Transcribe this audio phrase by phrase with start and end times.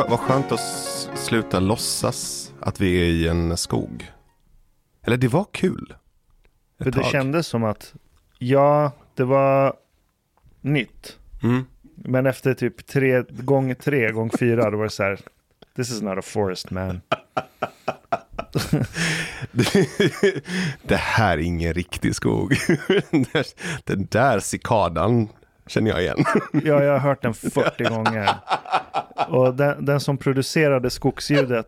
[0.00, 0.60] Vad, skö vad skönt att
[1.18, 4.10] sluta låtsas att vi är i en skog.
[5.06, 5.94] Eller det var kul.
[6.82, 7.94] För det kändes som att,
[8.38, 9.74] ja, det var
[10.60, 11.18] nytt.
[11.42, 11.64] Mm.
[11.94, 15.18] Men efter typ tre, gång tre, gång fyra, då var det så här,
[15.76, 17.00] this is not a forest man.
[20.82, 22.50] det här är ingen riktig skog.
[23.10, 23.46] Den där-
[23.84, 25.28] Den där cikadan
[25.70, 26.24] känner jag igen.
[26.52, 28.34] Ja, jag har hört den 40 gånger.
[29.28, 31.66] Och den, den som producerade skogsljudet,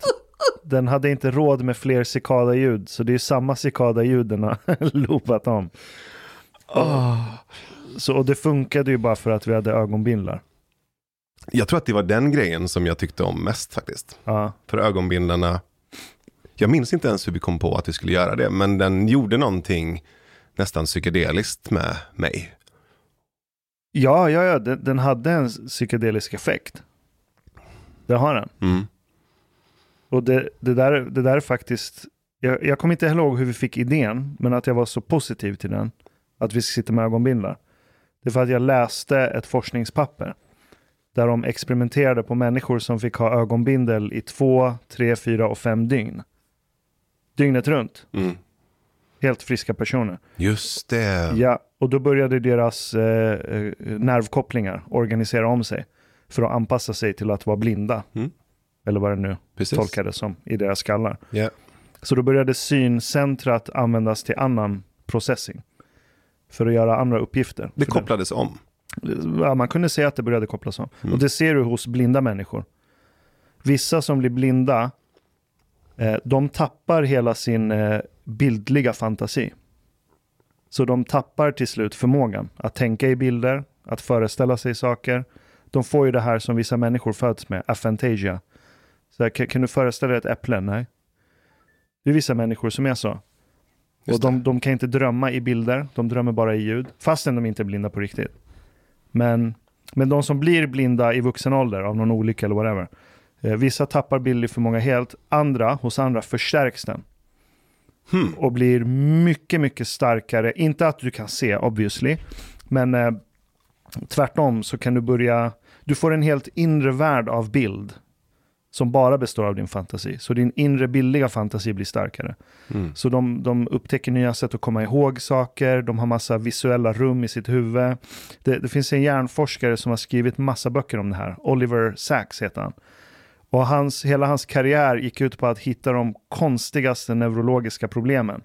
[0.62, 2.88] den hade inte råd med fler cikadaljud.
[2.88, 4.56] Så det är samma cikadaljud den har
[4.96, 5.70] loopat om.
[7.96, 10.42] Så, och det funkade ju bara för att vi hade ögonbindlar.
[11.52, 14.18] Jag tror att det var den grejen som jag tyckte om mest faktiskt.
[14.24, 15.60] Ja, För ögonbindlarna,
[16.54, 19.08] jag minns inte ens hur vi kom på att vi skulle göra det, men den
[19.08, 20.02] gjorde någonting
[20.56, 22.54] nästan psykedeliskt med mig.
[23.92, 26.82] Ja, ja, ja den, den hade en psykedelisk effekt.
[28.06, 28.48] Det har den.
[28.60, 28.86] Mm.
[30.08, 32.04] Och det, det, där, det där är faktiskt,
[32.40, 35.54] jag, jag kommer inte ihåg hur vi fick idén, men att jag var så positiv
[35.54, 35.90] till den,
[36.38, 37.56] att vi ska sitta med ögonbindlar.
[38.22, 40.34] Det är för att jag läste ett forskningspapper
[41.14, 45.88] där de experimenterade på människor som fick ha ögonbindel i två, tre, fyra och fem
[45.88, 46.22] dygn.
[47.36, 48.06] Dygnet runt.
[48.12, 48.36] Mm.
[49.22, 50.18] Helt friska personer.
[50.36, 51.32] Just det.
[51.36, 55.84] Ja, och då började deras eh, eh, nervkopplingar organisera om sig
[56.28, 58.02] för att anpassa sig till att vara blinda.
[58.12, 58.30] Mm.
[58.86, 59.78] Eller vad det nu Precis.
[59.78, 61.16] tolkades som i deras skallar.
[61.30, 61.50] Ja.
[62.02, 65.62] Så då började syncentrat användas till annan processing.
[66.50, 67.70] För att göra andra uppgifter.
[67.74, 68.58] Det För kopplades om.
[69.40, 70.88] Ja, man kunde se att det började kopplas om.
[71.02, 71.12] Mm.
[71.14, 72.64] Och det ser du hos blinda människor.
[73.62, 74.90] Vissa som blir blinda,
[76.24, 79.52] de tappar hela sin eh, bildliga fantasi.
[80.68, 85.24] Så de tappar till slut förmågan att tänka i bilder, att föreställa sig saker.
[85.70, 88.40] De får ju det här som vissa människor föds med, aphantasia.
[89.10, 90.60] Så här, kan, kan du föreställa dig ett äpple?
[90.60, 90.86] Nej.
[92.04, 93.18] Det är vissa människor som är så.
[94.06, 96.86] Och de, de kan inte drömma i bilder, de drömmer bara i ljud.
[96.98, 98.32] Fastän de inte är blinda på riktigt.
[99.10, 99.54] Men,
[99.94, 102.88] men de som blir blinda i vuxen ålder av någon olycka eller whatever.
[103.42, 107.04] Eh, vissa tappar bildlig förmåga helt, andra, hos andra förstärks den.
[108.10, 108.34] Hmm.
[108.34, 108.84] Och blir
[109.24, 110.52] mycket, mycket starkare.
[110.56, 112.16] Inte att du kan se obviously,
[112.68, 113.10] men eh,
[114.08, 115.52] tvärtom så kan du börja,
[115.84, 117.92] du får en helt inre värld av bild.
[118.74, 120.18] Som bara består av din fantasi.
[120.18, 122.34] Så din inre bildliga fantasi blir starkare.
[122.74, 122.94] Mm.
[122.94, 127.24] Så de, de upptäcker nya sätt att komma ihåg saker, de har massa visuella rum
[127.24, 127.96] i sitt huvud.
[128.42, 132.42] Det, det finns en hjärnforskare som har skrivit massa böcker om det här, Oliver Sacks
[132.42, 132.72] heter han.
[133.52, 138.42] Och hans, hela hans karriär gick ut på att hitta de konstigaste neurologiska problemen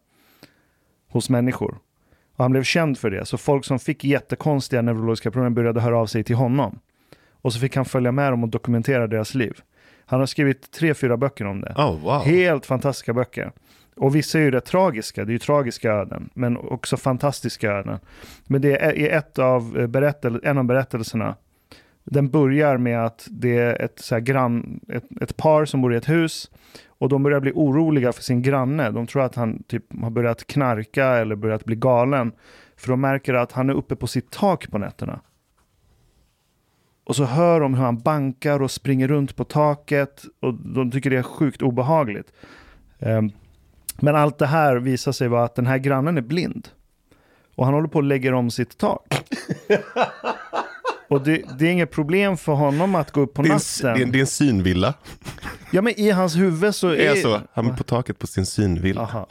[1.10, 1.78] hos människor.
[2.36, 5.98] Och han blev känd för det, så folk som fick jättekonstiga neurologiska problem började höra
[5.98, 6.80] av sig till honom.
[7.32, 9.62] Och så fick han följa med dem och dokumentera deras liv.
[10.06, 11.74] Han har skrivit tre, fyra böcker om det.
[11.78, 12.22] Oh, wow.
[12.22, 13.52] Helt fantastiska böcker.
[13.96, 18.00] Och vissa är ju rätt tragiska, det är ju tragiska öden, men också fantastiska öden.
[18.46, 21.36] Men det är ett av berättel- en av berättelserna,
[22.12, 25.94] den börjar med att det är ett, så här grann, ett, ett par som bor
[25.94, 26.52] i ett hus
[26.88, 28.92] och de börjar bli oroliga för sin granne.
[28.92, 32.32] De tror att han typ har börjat knarka eller börjat bli galen.
[32.78, 35.20] För de märker att han är uppe på sitt tak på nätterna.
[37.04, 41.10] Och så hör de hur han bankar och springer runt på taket och de tycker
[41.10, 42.34] det är sjukt obehagligt.
[43.00, 43.32] Ehm,
[44.00, 46.68] men allt det här visar sig vara att den här grannen är blind.
[47.56, 49.30] Och han håller på att lägga om sitt tak.
[51.10, 53.56] Och det, det är inget problem för honom att gå upp på Det är, en,
[53.56, 54.12] natten.
[54.12, 54.94] det, är, är en synvilla.
[55.72, 57.12] Ja men i hans huvud så Det är...
[57.12, 57.42] är så.
[57.54, 59.02] Han är på taket på sin synvilla.
[59.02, 59.28] Aha.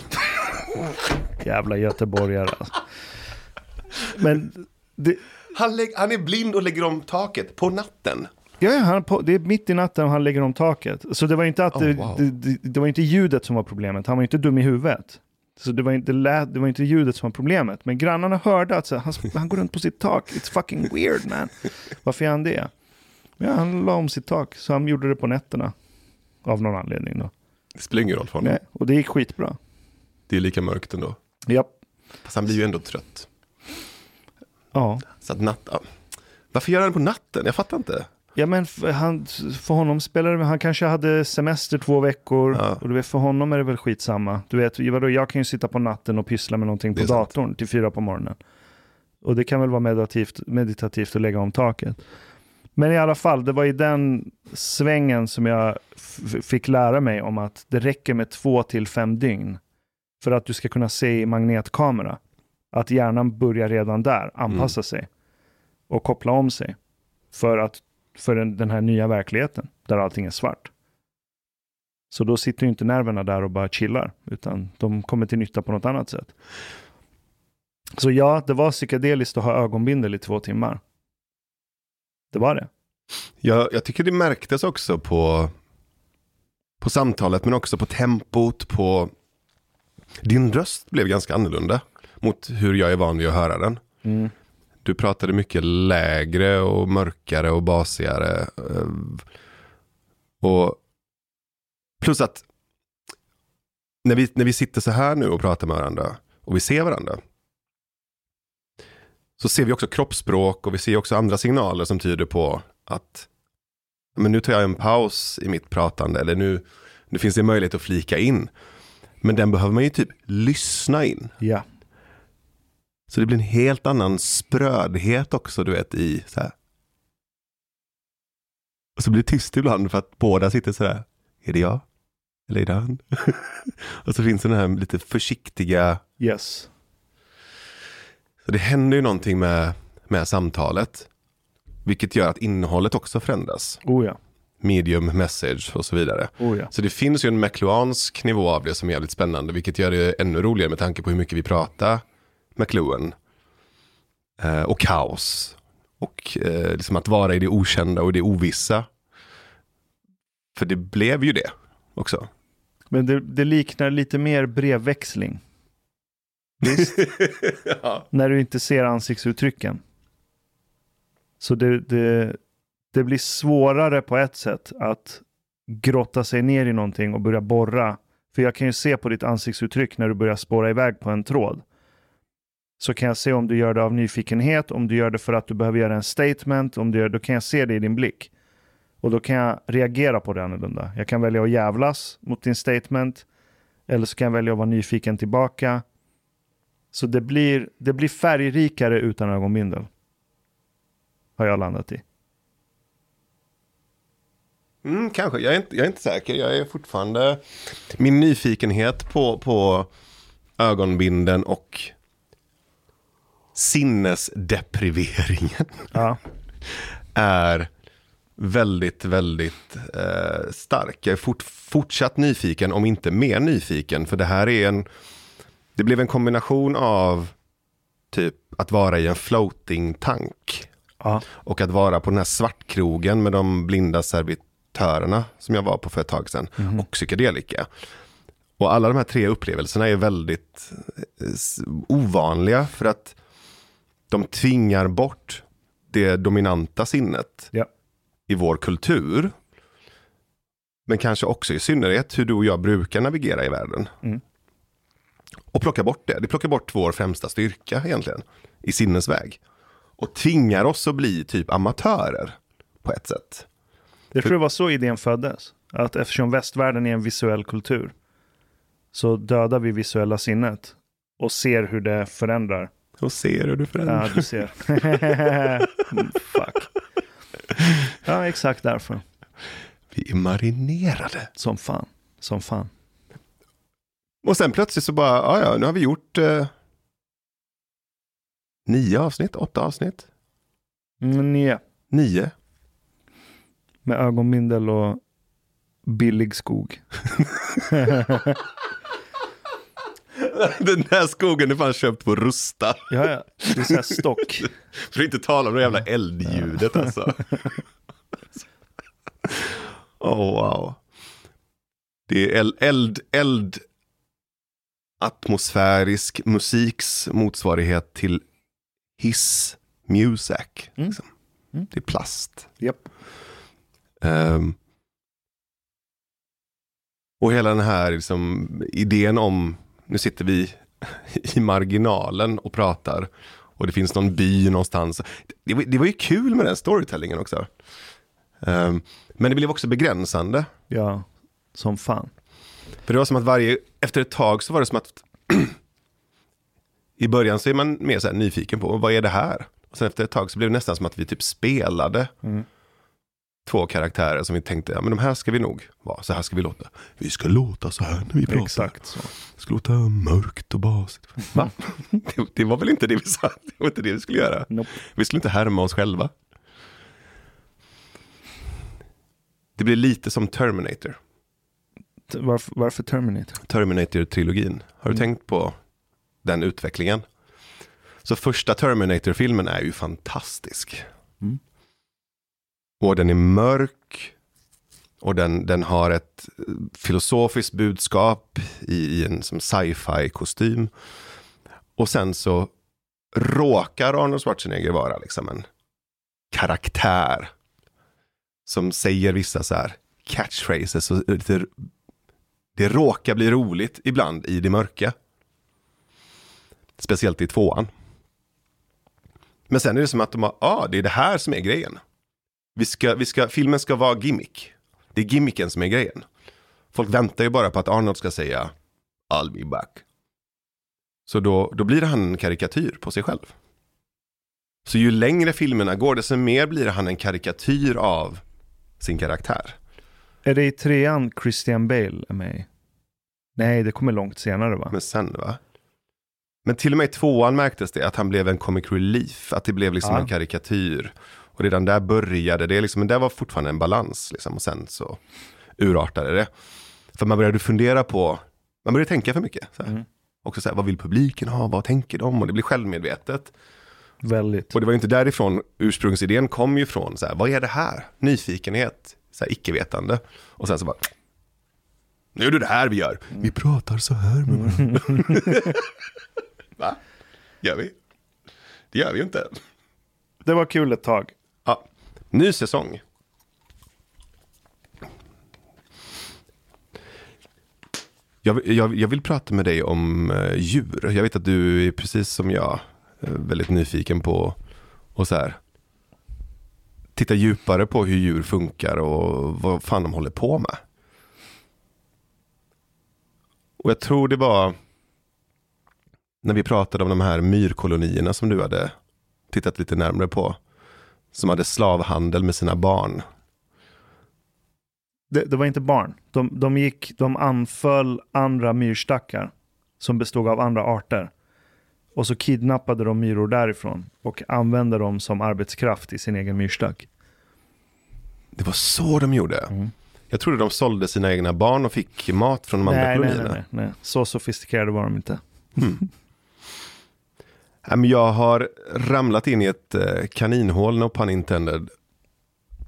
[1.44, 2.48] Jävla göteborgare.
[2.58, 2.74] alltså.
[4.16, 5.16] Men det,
[5.56, 8.26] Han, lägg, han är blind och lägger om taket på natten.
[8.58, 11.04] ja, han på, det är mitt i natten och han lägger om taket.
[11.12, 12.14] Så det var inte att Oh, det, wow.
[12.18, 14.06] det, det, det var inte ljudet som var problemet.
[14.06, 15.20] Han var inte dum i huvudet.
[15.56, 17.84] Så det var inte, det var inte ljudet som var problemet.
[17.84, 20.30] Men grannarna hörde att så, han, han går runt på sitt tak.
[20.30, 21.48] It's fucking weird man.
[22.02, 22.68] Varför gör han det?
[23.36, 24.54] Ja, han la om sitt tak.
[24.54, 25.72] Så han gjorde det på nätterna.
[26.42, 27.30] Av någon anledning då.
[27.74, 28.52] Det spelar ingen roll för honom.
[28.52, 29.56] Nej, och det gick skitbra.
[30.26, 31.14] Det är lika mörkt ändå.
[31.46, 31.70] Japp.
[32.22, 33.28] Fast han blir ju ändå trött.
[34.72, 35.00] Ja.
[35.20, 35.60] Så att natt...
[35.72, 35.80] ja.
[36.52, 37.42] Varför gör han det på natten?
[37.46, 38.06] Jag fattar inte.
[38.38, 39.26] Ja men för, han,
[39.60, 42.78] för honom spelar det, han kanske hade semester två veckor Ja.
[42.80, 44.40] och du vet, för honom är det väl skitsamma.
[44.48, 47.08] Du vet, vadå, jag kan ju sitta på natten och pyssla med någonting på sant.
[47.08, 48.34] datorn till fyra på morgonen.
[49.22, 51.96] Och det kan väl vara meditativt, meditativt att lägga om taket.
[52.74, 55.78] Men i alla fall, det var i den svängen som jag
[56.42, 59.58] fick lära mig om att det räcker med två till fem dygn
[60.24, 62.18] för att du ska kunna se i magnetkamera.
[62.72, 65.08] Att hjärnan börjar redan där anpassa sig
[65.88, 66.76] och koppla om sig.
[67.34, 67.78] För att
[68.16, 70.70] för den, den här nya verkligheten där allting är svart.
[72.08, 75.62] Så då sitter ju inte nerverna där och bara chillar, utan de kommer till nytta
[75.62, 76.34] på något annat sätt.
[77.96, 80.80] Så ja, det var psykedeliskt att ha ögonbindel i två timmar.
[82.32, 82.68] Det var det.
[83.40, 85.48] Jag, jag tycker det märktes också på,
[86.80, 89.08] på samtalet, men också på tempot, på...
[90.20, 91.80] Din röst blev ganska annorlunda
[92.16, 93.78] mot hur jag är van vid att höra den.
[94.02, 94.30] Mm.
[94.86, 98.40] Du pratade mycket lägre och mörkare och basigare.
[98.40, 98.88] Eh,
[100.40, 100.74] och
[102.00, 102.44] plus att
[104.04, 106.82] när vi, när vi sitter så här nu och pratar med varandra och vi ser
[106.82, 107.18] varandra.
[109.42, 113.28] Så ser vi också kroppsspråk och vi ser också andra signaler som tyder på att
[114.16, 116.64] men nu tar jag en paus i mitt pratande eller nu,
[117.08, 118.48] nu finns det möjlighet att flika in.
[119.20, 121.28] Men den behöver man ju typ lyssna in.
[121.38, 121.62] Ja,
[123.08, 126.50] så det blir en helt annan sprödhet också, du vet, i så här.
[128.96, 131.04] Och så blir det tyst ibland för att båda sitter så här.
[131.44, 131.80] Är det jag?
[132.48, 132.98] Eller är det han?
[134.04, 135.98] och så finns det den här lite försiktiga.
[136.18, 136.70] yes.
[138.46, 139.72] Så det händer ju någonting med,
[140.08, 141.08] med samtalet.
[141.84, 143.78] Vilket gör att innehållet också förändras.
[143.84, 144.18] Oh ja,
[144.60, 146.28] Medium, message och så vidare.
[146.38, 146.66] oh ja.
[146.70, 149.90] Så det finns ju en McLuhansk nivå av det som är jävligt spännande, vilket gör
[149.90, 152.00] det ännu roligare med tanke på hur mycket vi pratar
[152.58, 153.14] McLuhan.
[154.42, 155.56] Eh, och kaos.
[155.98, 158.84] Och eh, liksom att vara i det okända och det ovissa.
[160.58, 161.50] För det blev ju det
[161.94, 162.28] också.
[162.88, 165.38] Men det, det liknar lite mer brevväxling.
[166.58, 166.98] Visst?
[167.82, 168.06] ja.
[168.10, 169.78] när du inte ser ansiktsuttrycken.
[171.38, 172.36] Så det, det,
[172.94, 175.20] det blir svårare på ett sätt att
[175.66, 177.98] grotta sig ner i någonting och börja borra.
[178.34, 181.24] För jag kan ju se på ditt ansiktsuttryck när du börjar spåra iväg på en
[181.24, 181.62] tråd.
[182.78, 185.32] Så kan jag se om du gör det av nyfikenhet, om du gör det för
[185.32, 187.78] att du behöver göra en statement, om du gör, då kan jag se det i
[187.78, 188.30] din blick.
[189.00, 190.92] Och då kan jag reagera på det annorlunda.
[190.96, 193.26] Jag kan välja att jävlas mot din statement,
[193.86, 195.82] eller så kan jag välja att vara nyfiken tillbaka.
[196.90, 199.86] Så det blir, det blir färgrikare utan ögonbindel.
[201.36, 202.02] Har jag landat i.
[204.84, 206.34] Mm, kanske, jag är, inte, jag är inte säker.
[206.34, 207.38] Jag är fortfarande...
[207.96, 209.86] Min nyfikenhet på, på
[210.58, 211.80] ögonbinden och
[213.56, 216.16] sinnesdepriveringen Ja,
[217.14, 217.68] är
[218.36, 220.98] väldigt, väldigt eh, stark.
[221.00, 224.06] Jag är fort, fortsatt nyfiken, om inte mer nyfiken.
[224.06, 224.84] För det här är en...
[225.74, 227.28] Det blev en kombination av
[228.10, 230.68] typ att vara i en floating tank.
[231.04, 235.78] ja, Och att vara på den här svartkrogen med de blinda servitörerna som jag var
[235.78, 236.48] på för ett tag sedan.
[236.80, 237.66] Och psykedelika.
[238.58, 240.70] Och alla de här tre upplevelserna är väldigt
[241.20, 241.26] eh,
[241.88, 243.14] ovanliga för att
[244.08, 245.42] de tvingar bort
[245.90, 247.66] det dominanta sinnet ja,
[248.28, 249.30] i vår kultur.
[250.86, 253.88] Men kanske också i synnerhet hur du och jag brukar navigera i världen.
[254.02, 254.20] Mm.
[255.44, 256.18] Och plocka bort det.
[256.20, 258.22] Det plockar bort vår främsta styrka egentligen.
[258.62, 259.40] I sinnesväg.
[259.96, 262.34] Och tvingar oss att bli typ amatörer.
[262.82, 263.46] På ett sätt.
[264.12, 265.54] jag tror det var så idén föddes.
[265.72, 267.92] Att eftersom västvärlden är en visuell kultur
[268.92, 270.76] så dödar vi visuella sinnet
[271.18, 272.70] och ser hur det förändrar.
[273.00, 274.02] Och ser hur du förändrar.
[274.08, 274.52] Ja, du ser.
[275.92, 276.82] Mm, Fuck.
[278.04, 279.00] Ja, exakt därför.
[279.94, 281.28] Vi är marinerade.
[281.34, 281.86] Som fan.
[282.20, 282.68] Som fan.
[284.26, 286.46] Och sen plötsligt så bara, ja ja, nu har vi gjort eh,
[288.66, 290.06] nio avsnitt, åtta avsnitt,
[291.02, 291.58] Mm, nej.
[291.88, 292.30] nio.
[293.82, 294.98] Med ögonbindel och
[295.86, 296.82] billig skog.
[300.58, 302.74] Den här skogen är fan köpt på Rusta.
[302.90, 303.24] Ja, ja.
[303.54, 304.32] Det är så här stock.
[304.90, 307.00] För att inte tala om det jävla eldljudet alltså.
[309.98, 310.74] oh, wow.
[312.08, 313.58] Det är eld, eld, eld
[315.00, 318.22] atmosfärisk musiks motsvarighet till
[318.98, 319.56] hiss
[319.88, 320.70] music.
[320.74, 320.88] Mm.
[320.88, 321.06] Liksom.
[321.54, 321.66] Mm.
[321.70, 322.48] Det är plast.
[322.58, 322.88] Japp.
[324.02, 324.54] Ehm,
[327.20, 330.54] och hela den här liksom, idén om, nu sitter vi
[331.34, 333.08] i marginalen och pratar
[333.58, 335.00] och det finns någon by någonstans.
[335.44, 337.46] Det, var- det var ju kul med den storytellingen också.
[338.40, 338.82] Ehm,
[339.14, 340.44] men det blev också begränsande.
[340.68, 341.02] Ja,
[341.54, 342.10] som fan.
[342.84, 344.92] För det var som att varje, efter ett tag så var det som att
[346.98, 349.46] i början så är man mer så nyfiken på vad är det här?
[349.70, 352.44] Och sen efter ett tag så blev det nästan som att vi typ spelade Mm.
[353.46, 356.22] Två karaktärer som vi tänkte, ja men de här ska vi nog vara, så här
[356.22, 356.70] ska vi låta.
[356.98, 358.42] Vi ska låta så här när vi pratar.
[358.42, 358.98] Exakt så.
[359.36, 361.06] Det ska låta mörkt och basigt.
[361.34, 361.50] Va?
[361.90, 364.44] det, det var väl inte det vi sa, det var inte det vi skulle göra.
[364.48, 364.70] Nope.
[364.94, 366.08] Vi skulle inte härma oss själva.
[369.56, 370.98] Det blir lite som Terminator.
[372.14, 373.36] Varför, varför Terminator?
[373.46, 374.62] Terminator-trilogin.
[374.78, 374.98] Har du Mm.
[374.98, 375.54] tänkt på
[376.22, 377.02] den utvecklingen?
[378.02, 380.84] Så första Terminator-filmen är ju fantastisk.
[381.22, 381.38] Mm.
[382.78, 384.12] Och den är mörk.
[385.00, 390.68] Och den, den har ett eh, filosofiskt budskap i, i en sci-fi kostym.
[391.74, 392.48] Och sen så
[393.16, 395.46] råkar Arnold Schwarzenegger vara liksom en
[396.30, 397.30] karaktär.
[398.44, 400.90] Som säger vissa så här catchphrases.
[400.90, 401.46] Och lite,
[402.56, 404.92] det råkar bli roligt ibland i det mörka.
[406.78, 407.66] Speciellt i tvåan.
[409.48, 411.34] Men sen är det som att de har, ja ah, det är det här som
[411.34, 411.78] är grejen.
[412.58, 414.52] Vi ska, vi ska, filmen ska vara gimmick.
[414.94, 416.04] Det är gimmicken som är grejen.
[416.72, 418.50] Folk väntar ju bara på att Arnold ska säga
[419.14, 419.78] I'll be back.
[421.04, 423.34] Så då, då blir han en karikatyr på sig själv.
[424.68, 428.18] Så ju längre filmerna går, desto mer blir han en karikatyr av
[428.78, 429.54] sin karaktär.
[430.22, 432.44] Är det i trean Christian Bale är med?
[433.36, 434.68] Nej, det kommer långt senare va?
[434.72, 435.38] Men sen va?
[436.44, 439.32] Men till och med i tvåan märktes det att han blev en comic relief.
[439.32, 440.00] Att det blev liksom Ja.
[440.00, 440.92] en karikatyr.
[441.36, 444.12] Och redan där började det, liksom, men det var fortfarande en balans.
[444.12, 444.98] Liksom, och sen så
[445.58, 446.26] urartade det.
[446.98, 448.18] För man började fundera på,
[448.64, 449.48] man började tänka för mycket.
[449.56, 449.62] Så.
[449.62, 449.84] Mm.
[450.22, 452.20] Också så här, vad vill publiken ha, vad tänker de?
[452.20, 453.32] Och det blir självmedvetet.
[454.00, 454.54] Väldigt.
[454.54, 456.96] Och det var ju inte därifrån ursprungsidén kom ju ifrån.
[456.96, 457.84] Så här, vad är det här?
[457.98, 459.98] Nyfikenhet, så här, icke-vetande.
[460.08, 460.76] Och sen så bara,
[462.12, 462.98] nu är det det här vi gör.
[463.20, 465.52] Vi pratar så här med varandra.
[466.56, 466.76] Va?
[467.40, 467.70] Gör vi?
[468.70, 469.28] Det gör vi ju inte.
[470.24, 471.12] Det var kul ett tag.
[472.10, 472.80] Ny säsong.
[478.22, 480.90] Jag, jag, jag vill prata med dig om eh, djur.
[480.94, 482.60] Jag vet att du är precis som jag
[483.00, 484.34] eh, väldigt nyfiken på
[484.94, 485.36] och så här,
[486.94, 490.56] titta djupare på hur djur funkar och vad fan de håller på med.
[493.56, 494.54] Och jag tror det var
[496.22, 498.72] när vi pratade om de här myrkolonierna som du hade
[499.32, 500.36] tittat lite närmare på.
[501.16, 503.02] Som hade slavhandel med sina barn.
[505.10, 505.94] Det, det var inte barn.
[506.10, 509.30] De, de, gick, de anföll andra myrstackar
[509.78, 511.10] som bestod av andra arter.
[511.94, 516.88] Och så kidnappade de myror därifrån och använde dem som arbetskraft i sin egen myrstack.
[518.30, 519.38] Det var så de gjorde.
[519.38, 519.70] Mm.
[520.08, 523.08] Jag trodde de sålde sina egna barn och fick mat från de andra Nej, nej,
[523.08, 523.32] kolonierna.
[523.32, 523.74] nej, nej, nej.
[523.82, 525.18] Så sofistikerade var de inte.
[525.54, 525.78] Men
[527.84, 531.68] jag har ramlat in i ett eh, kaninhål, no pun intended.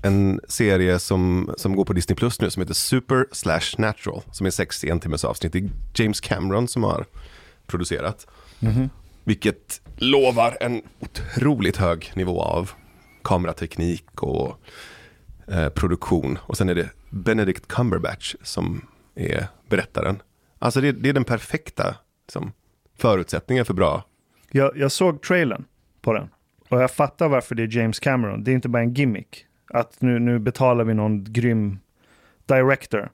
[0.02, 4.23] En serie som, som går på Disney Plus nu som heter Super Slash Natural.
[4.33, 5.52] Som är sex en timmes avsnitt.
[5.52, 7.07] Det är James Cameron som har
[7.67, 8.26] producerat.
[9.25, 12.71] Vilket lovar en otroligt hög nivå av
[13.23, 14.61] kamerateknik och
[15.47, 16.38] eh, produktion.
[16.43, 20.23] Och sen är det Benedict Cumberbatch som är berättaren.
[20.59, 22.52] Alltså det, det är den perfekta liksom,
[22.99, 24.05] förutsättningen för bra
[24.50, 25.64] Jag, jag såg trailern
[26.00, 26.28] på den.
[26.69, 28.45] Och jag fattar varför det är James Cameron.
[28.45, 29.47] Det är inte bara en gimmick.
[29.71, 31.78] Att nu, nu betalar vi någon grym
[32.47, 33.11] director.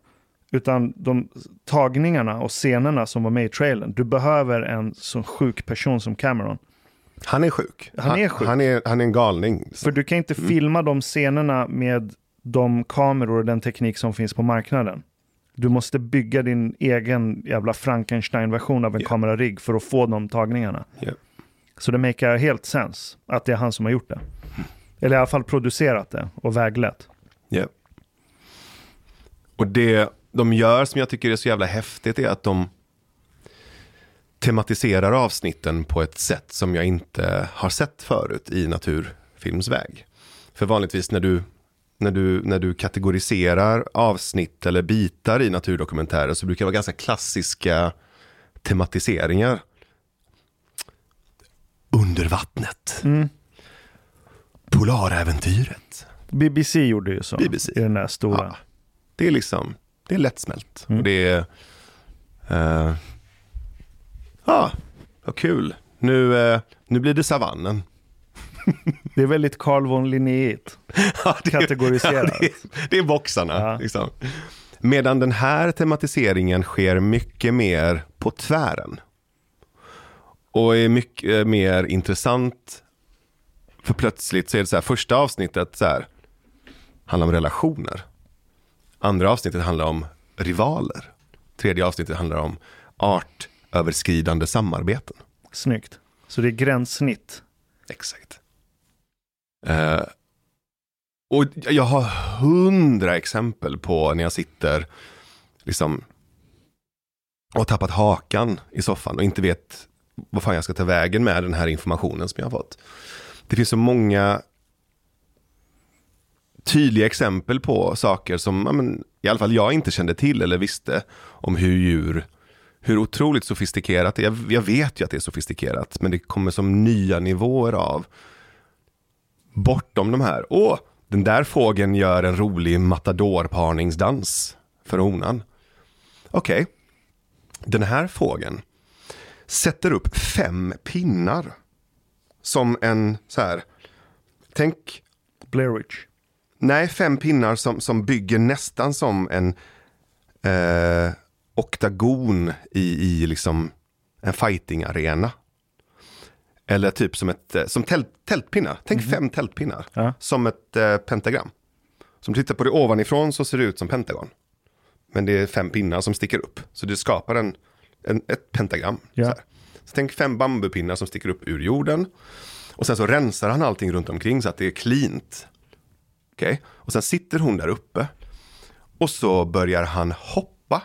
[0.53, 1.29] Utan de
[1.65, 3.93] tagningarna och scenerna som var med i trailern.
[3.93, 6.59] Du behöver en så sjuk person som Cameron.
[7.25, 7.91] Han är sjuk.
[7.99, 8.49] Han är sjuk.
[8.49, 9.69] Han är, han är en galning.
[9.75, 14.35] För du kan inte filma de scenerna med de kameror och den teknik som finns
[14.35, 15.03] på marknaden.
[15.57, 19.09] Du måste bygga din egen jävla Frankenstein-version av en Ja.
[19.09, 20.85] kamerarigg för att få de tagningarna.
[21.01, 21.13] Ja.
[21.79, 24.21] Så det makar helt sens att det är han som har gjort det.
[25.01, 27.09] Eller i alla fall producerat det och väglett.
[27.49, 27.65] Ja.
[29.57, 32.69] Och det de gör som jag tycker är så jävla häftigt är att de
[34.39, 40.07] tematiserar avsnitten på ett sätt som jag inte har sett förut i naturfilmsväg.
[40.55, 41.43] För vanligtvis när du,
[42.05, 46.93] när du, när du kategoriserar avsnitt eller bitar i naturdokumentärer så brukar det vara ganska
[46.93, 47.93] klassiska
[48.63, 49.63] tematiseringar.
[51.91, 53.01] Under vattnet.
[53.05, 53.29] Mm.
[54.71, 56.07] Polaräventyret.
[56.29, 57.73] BBC gjorde ju så BBC.
[57.77, 58.45] i den där stora.
[58.45, 58.57] Ja,
[59.17, 59.75] det är liksom,
[60.09, 60.87] det är lättsmält.
[60.89, 60.99] Mm.
[60.99, 61.45] Och det är,
[62.49, 62.95] eh,
[64.45, 64.73] ja,
[65.25, 65.75] vad kul.
[65.99, 67.83] Nu, eh, nu blir det savannen.
[69.15, 70.79] Det är väldigt Carl von Linnéigt.
[71.25, 72.31] Ja, Kategoriserat.
[72.33, 73.55] Ja, det, är- det är boxarna.
[73.61, 73.79] Ja.
[73.79, 74.11] Liksom.
[74.79, 79.01] Medan den här tematiseringen sker mycket mer på tvären.
[80.51, 82.83] Och är mycket eh, mer intressant.
[83.83, 86.07] För plötsligt så är det så här, första avsnittet så här,
[87.07, 88.03] handlar om relationer.
[88.99, 90.07] Andra avsnittet handlar om
[90.37, 91.13] rivaler.
[91.57, 92.57] Tredje avsnittet handlar om
[92.97, 95.17] artöverskridande samarbeten.
[95.53, 95.99] Snyggt.
[96.29, 97.43] Så det är gränssnitt.
[97.91, 98.41] Exakt.
[99.67, 100.03] Eh,
[101.31, 102.03] Och jag har
[102.41, 104.87] hundra exempel på när jag sitter
[105.65, 106.05] liksom
[107.55, 109.89] och har tappat hakan i soffan och inte vet
[110.31, 112.79] vad fan jag ska ta vägen med den här informationen som jag har fått.
[113.49, 114.43] Det finns så många
[116.65, 120.59] tydliga exempel på saker som ja, men, i alla fall jag inte kände till eller
[120.59, 121.03] visste
[121.43, 122.27] om hur djur,
[122.81, 124.25] hur otroligt sofistikerat det är.
[124.25, 128.07] Jag, jag vet ju att det är sofistikerat, men det kommer som nya nivåer av
[129.55, 130.47] bortom de här.
[130.51, 135.43] Åh, den där fågeln gör en rolig matadorparningsdans för honan.
[136.31, 136.75] Okej, okay.
[137.65, 138.63] den här fågeln
[139.47, 141.53] sätter upp fem pinnar.
[142.43, 143.63] Som en så här,
[144.53, 145.01] tänk...
[145.51, 145.95] Blair Witch.
[146.59, 149.55] Nej, fem pinnar som, som bygger nästan som en
[150.53, 151.13] eh,
[151.55, 153.71] oktagon i, i liksom
[154.21, 155.33] en fighting-arena.
[156.67, 158.81] Eller typ som ett, eh, som tält, tältpinnar.
[158.85, 159.87] Tänk mm fem tältpinnar.
[159.93, 160.15] Ja.
[160.19, 161.51] Som ett eh, pentagram.
[162.21, 164.29] Som tittar på det ovanifrån så ser det ut som pentagon.
[165.15, 166.61] Men det är fem pinnar som sticker upp.
[166.73, 167.57] Så det skapar en,
[168.03, 168.99] en ett pentagram.
[169.13, 169.31] Ja.
[169.31, 169.41] Så,
[169.85, 172.07] så tänk fem bambupinnar som sticker upp ur jorden.
[172.77, 175.47] Och sen så rensar han allting runt omkring så att det är cleant.
[176.33, 176.57] Okay?
[176.67, 178.09] Och sen sitter hon där uppe.
[178.99, 180.83] Och så börjar han hoppa.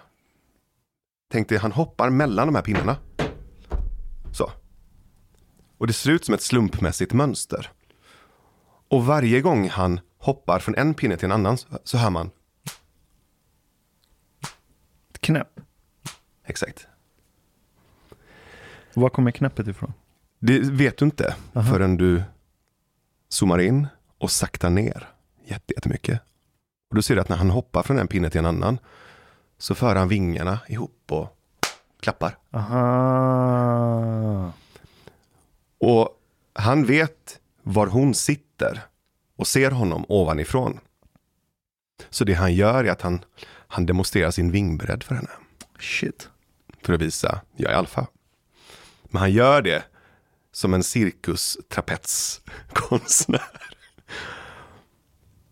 [1.32, 2.98] Tänk dig, han hoppar mellan de här pinnarna.
[5.80, 7.72] Och det ser ut som ett slumpmässigt mönster.
[8.88, 12.32] Och varje gång han hoppar från en pinne till en annan så hör man.
[15.20, 15.60] Knäpp.
[16.46, 16.88] Exakt.
[18.94, 19.94] Var kommer knäppet ifrån?
[20.40, 21.72] Det vet du inte Aha.
[21.72, 22.24] förrän du
[23.30, 23.88] zoomar in
[24.18, 25.10] och saktar ner
[25.46, 26.22] jättemycket.
[26.90, 28.80] Och då ser du att när han hoppar från en pinne till en annan
[29.58, 31.38] så för han vingarna ihop och
[32.00, 32.38] klappar.
[32.52, 34.54] Aha.
[35.80, 36.10] Och
[36.54, 38.82] han vet var hon sitter
[39.36, 40.80] och ser honom ovanifrån.
[42.10, 43.26] Så det han gör är att han,
[43.68, 45.32] han demonstrerar sin vingbredd för henne.
[45.80, 46.30] Shit.
[46.84, 48.08] För att visa, jag är alfa.
[49.04, 49.84] Men han gör det
[50.52, 53.76] som en cirkustrapetskonstnär.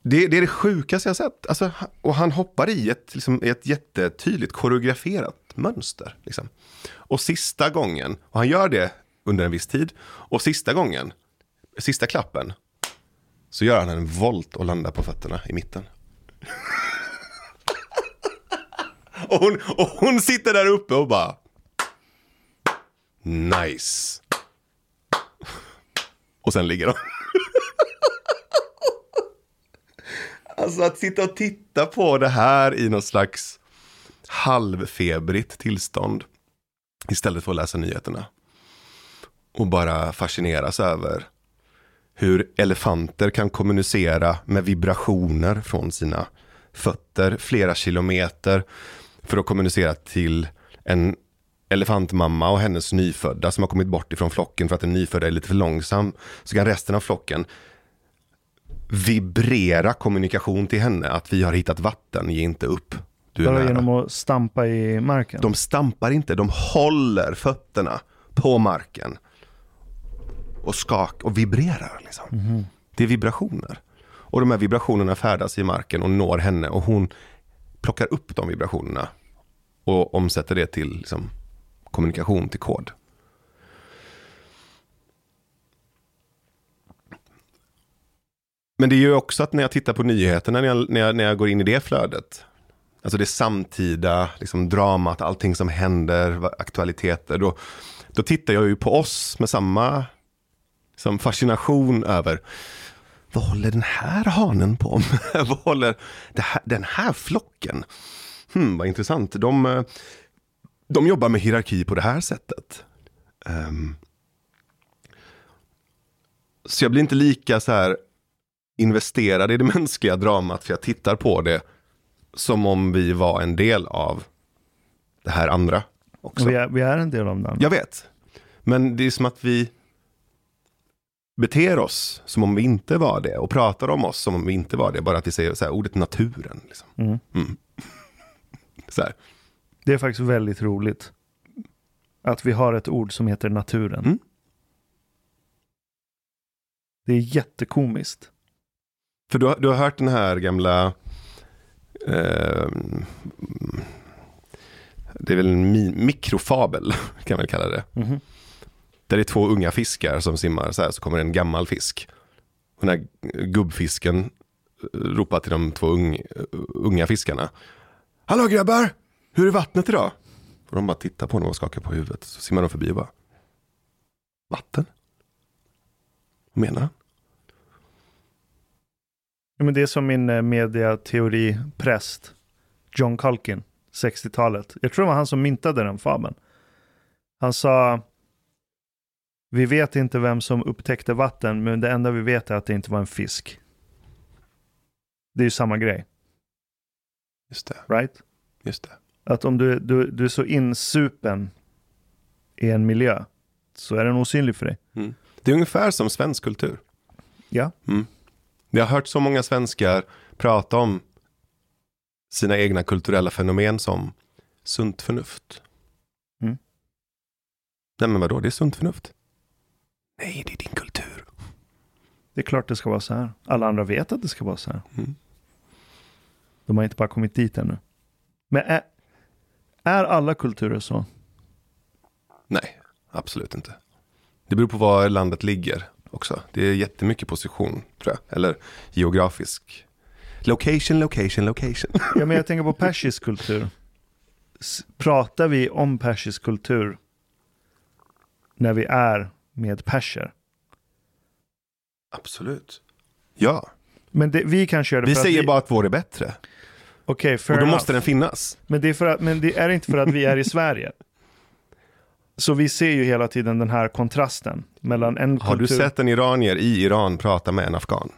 [0.01, 1.47] Det, det är det sjukaste jag sett.
[1.47, 6.15] Alltså, och han hoppar i ett, liksom, ett jättetydligt koreograferat mönster.
[6.23, 6.49] Liksom.
[6.89, 8.91] Och sista gången, och han gör det
[9.27, 11.13] under en viss tid, och sista gången,
[11.77, 12.53] sista klappen,
[13.49, 15.83] så gör han en volt och landar på fötterna i mitten.
[19.29, 21.35] och, hon, och hon sitter där uppe och bara...
[23.23, 24.21] Nice.
[26.41, 26.93] Och sen ligger de.
[30.57, 33.59] Alltså att sitta och titta på det här i någon slags
[34.27, 36.23] halvfebrigt tillstånd.
[37.09, 38.25] Istället för att läsa nyheterna.
[39.57, 41.27] Och bara fascineras över
[42.15, 46.27] hur elefanter kan kommunicera med vibrationer från sina
[46.73, 48.63] fötter flera kilometer
[49.23, 50.47] för att kommunicera till
[50.83, 51.15] en
[51.69, 55.31] elefantmamma och hennes nyfödda som har kommit bort ifrån flocken för att den nyfödda är
[55.31, 56.13] lite för långsam.
[56.43, 57.45] Så kan resten av flocken
[58.89, 62.95] vibrera kommunikation till henne att vi har hittat vatten, ge inte upp.
[63.33, 65.41] Du är Bara genom att stampa i marken?
[65.41, 67.99] De stampar inte, de håller fötterna
[68.33, 69.17] på marken.
[70.67, 72.01] Och skak och vibrerar.
[72.03, 72.25] Liksom.
[72.31, 72.65] Mm.
[72.95, 73.79] Det är vibrationer.
[74.09, 77.09] Och de här vibrationerna färdas i marken och når henne och hon
[77.81, 79.07] plockar upp de vibrationerna
[79.83, 81.29] och omsätter det till liksom,
[81.91, 82.91] kommunikation, till kod.
[88.77, 91.15] Men det är ju också att när jag tittar på nyheterna, när jag, när jag,
[91.15, 92.45] när jag går in i det flödet,
[93.01, 97.57] alltså det samtida liksom dramat, allting som händer, aktualiteter, då,
[98.07, 100.05] då tittar jag ju på oss med samma
[100.97, 102.41] liksom, fascination över
[103.31, 105.19] vad håller den här hanen på med?
[105.47, 105.95] vad håller
[106.35, 107.83] här, den här flocken?
[108.53, 109.31] Hmm, vad intressant.
[109.31, 109.83] De,
[110.87, 112.85] de jobbar med hierarki på det här sättet.
[113.45, 113.95] Um,
[116.65, 117.97] så jag blir inte lika så här
[118.77, 121.61] investerad i det mänskliga dramat för jag tittar på det
[122.33, 124.23] som om vi var en del av
[125.23, 125.83] det här andra.
[126.21, 126.45] Också.
[126.45, 128.05] Vi är, vi är en del av det Jag vet.
[128.63, 129.71] Men det är som att vi
[131.37, 134.53] beter oss som om vi inte var det och pratar om oss som om vi
[134.53, 135.01] inte var det.
[135.01, 136.61] Bara att vi säger så här, ordet naturen.
[136.67, 136.87] Liksom.
[136.95, 137.19] Mm.
[137.33, 137.57] Mm.
[138.87, 139.13] så här.
[139.85, 141.11] Det är faktiskt väldigt roligt.
[142.21, 144.05] Att vi har ett ord som heter naturen.
[144.05, 144.19] Mm.
[147.05, 148.31] Det är jättekomiskt.
[149.31, 150.93] För du har, du har hört den här gamla...
[152.07, 152.67] Eh,
[155.13, 157.83] det är väl en mi mikrofabel, kan man kalla det.
[157.95, 158.19] Mm.
[159.07, 162.07] Där det är två unga fiskar som simmar så här, så kommer en gammal fisk.
[162.79, 163.07] Den här
[163.45, 164.29] gubbfisken
[164.93, 166.21] ropar till de två ung,
[166.67, 167.49] unga fiskarna.
[168.25, 168.89] Hallå grabbar,
[169.33, 170.11] hur är vattnet idag?
[170.69, 172.23] Och de bara tittar på honom och skakar på huvudet.
[172.23, 173.07] Så simmar de förbi och bara.
[174.49, 174.85] Vatten?
[176.53, 176.89] Vad menar han?
[179.57, 182.33] Ja, men det är som min eh, mediateoripräst mediateori-präst,
[182.97, 184.75] John Culkin, 60-talet.
[184.81, 186.35] Jag tror det var han som myntade den fabeln.
[187.39, 188.01] Han sa,
[189.49, 192.73] vi vet inte vem som upptäckte vatten, men det enda vi vet är att det
[192.73, 193.59] inte var en fisk.
[195.33, 196.05] Det är ju samma grej,
[197.49, 198.21] Just det, right?
[198.63, 198.89] just det.
[199.23, 201.49] Att om du, du, du är så insupen
[202.55, 203.23] i en miljö,
[203.75, 204.77] så är den osynlig för dig.
[205.41, 206.77] Det är ungefär som svensk kultur.
[207.49, 207.71] Ja.
[208.69, 210.03] Jag har hört så många svenskar
[210.37, 211.01] prata om
[212.29, 214.13] sina egna kulturella fenomen som
[214.63, 215.61] sunt förnuft.
[216.41, 216.57] Mm.
[217.99, 219.13] Nej men vadå, det är sunt förnuft.
[220.17, 221.25] Nej, det är din kultur.
[222.33, 223.33] Det är klart det ska vara så här.
[223.45, 224.81] Alla andra vet att det ska vara så här.
[224.97, 225.15] Mm.
[226.65, 227.77] De har inte bara kommit dit ännu.
[228.49, 228.81] Men är,
[229.83, 231.05] är alla kulturer så?
[232.47, 233.75] Nej, absolut inte.
[234.47, 236.41] Det beror på var landet ligger också.
[236.51, 238.37] Det är jättemycket position, tror jag.
[238.37, 238.55] Eller
[238.91, 239.85] geografisk.
[240.41, 241.91] Location, location, location.
[242.15, 243.67] Ja, men jag tänker på persisk kultur.
[244.97, 246.97] Pratar vi om persisk kultur
[248.55, 250.33] när vi är med perser?
[252.11, 252.81] Absolut.
[253.35, 253.69] Ja,
[254.11, 255.47] Men det, vi kanske gör det vi för säger att vi...
[255.47, 256.33] bara att vår är bättre.
[257.05, 257.75] Okej, fair Och då enough.
[257.75, 258.57] måste den finnas.
[258.67, 260.91] Men, det är för att, men det är inte för att vi är i Sverige.
[262.37, 265.75] Så vi ser ju hela tiden den här kontrasten mellan en Har du kultur...
[265.83, 268.09] sett en iranier i Iran prata med en afghan?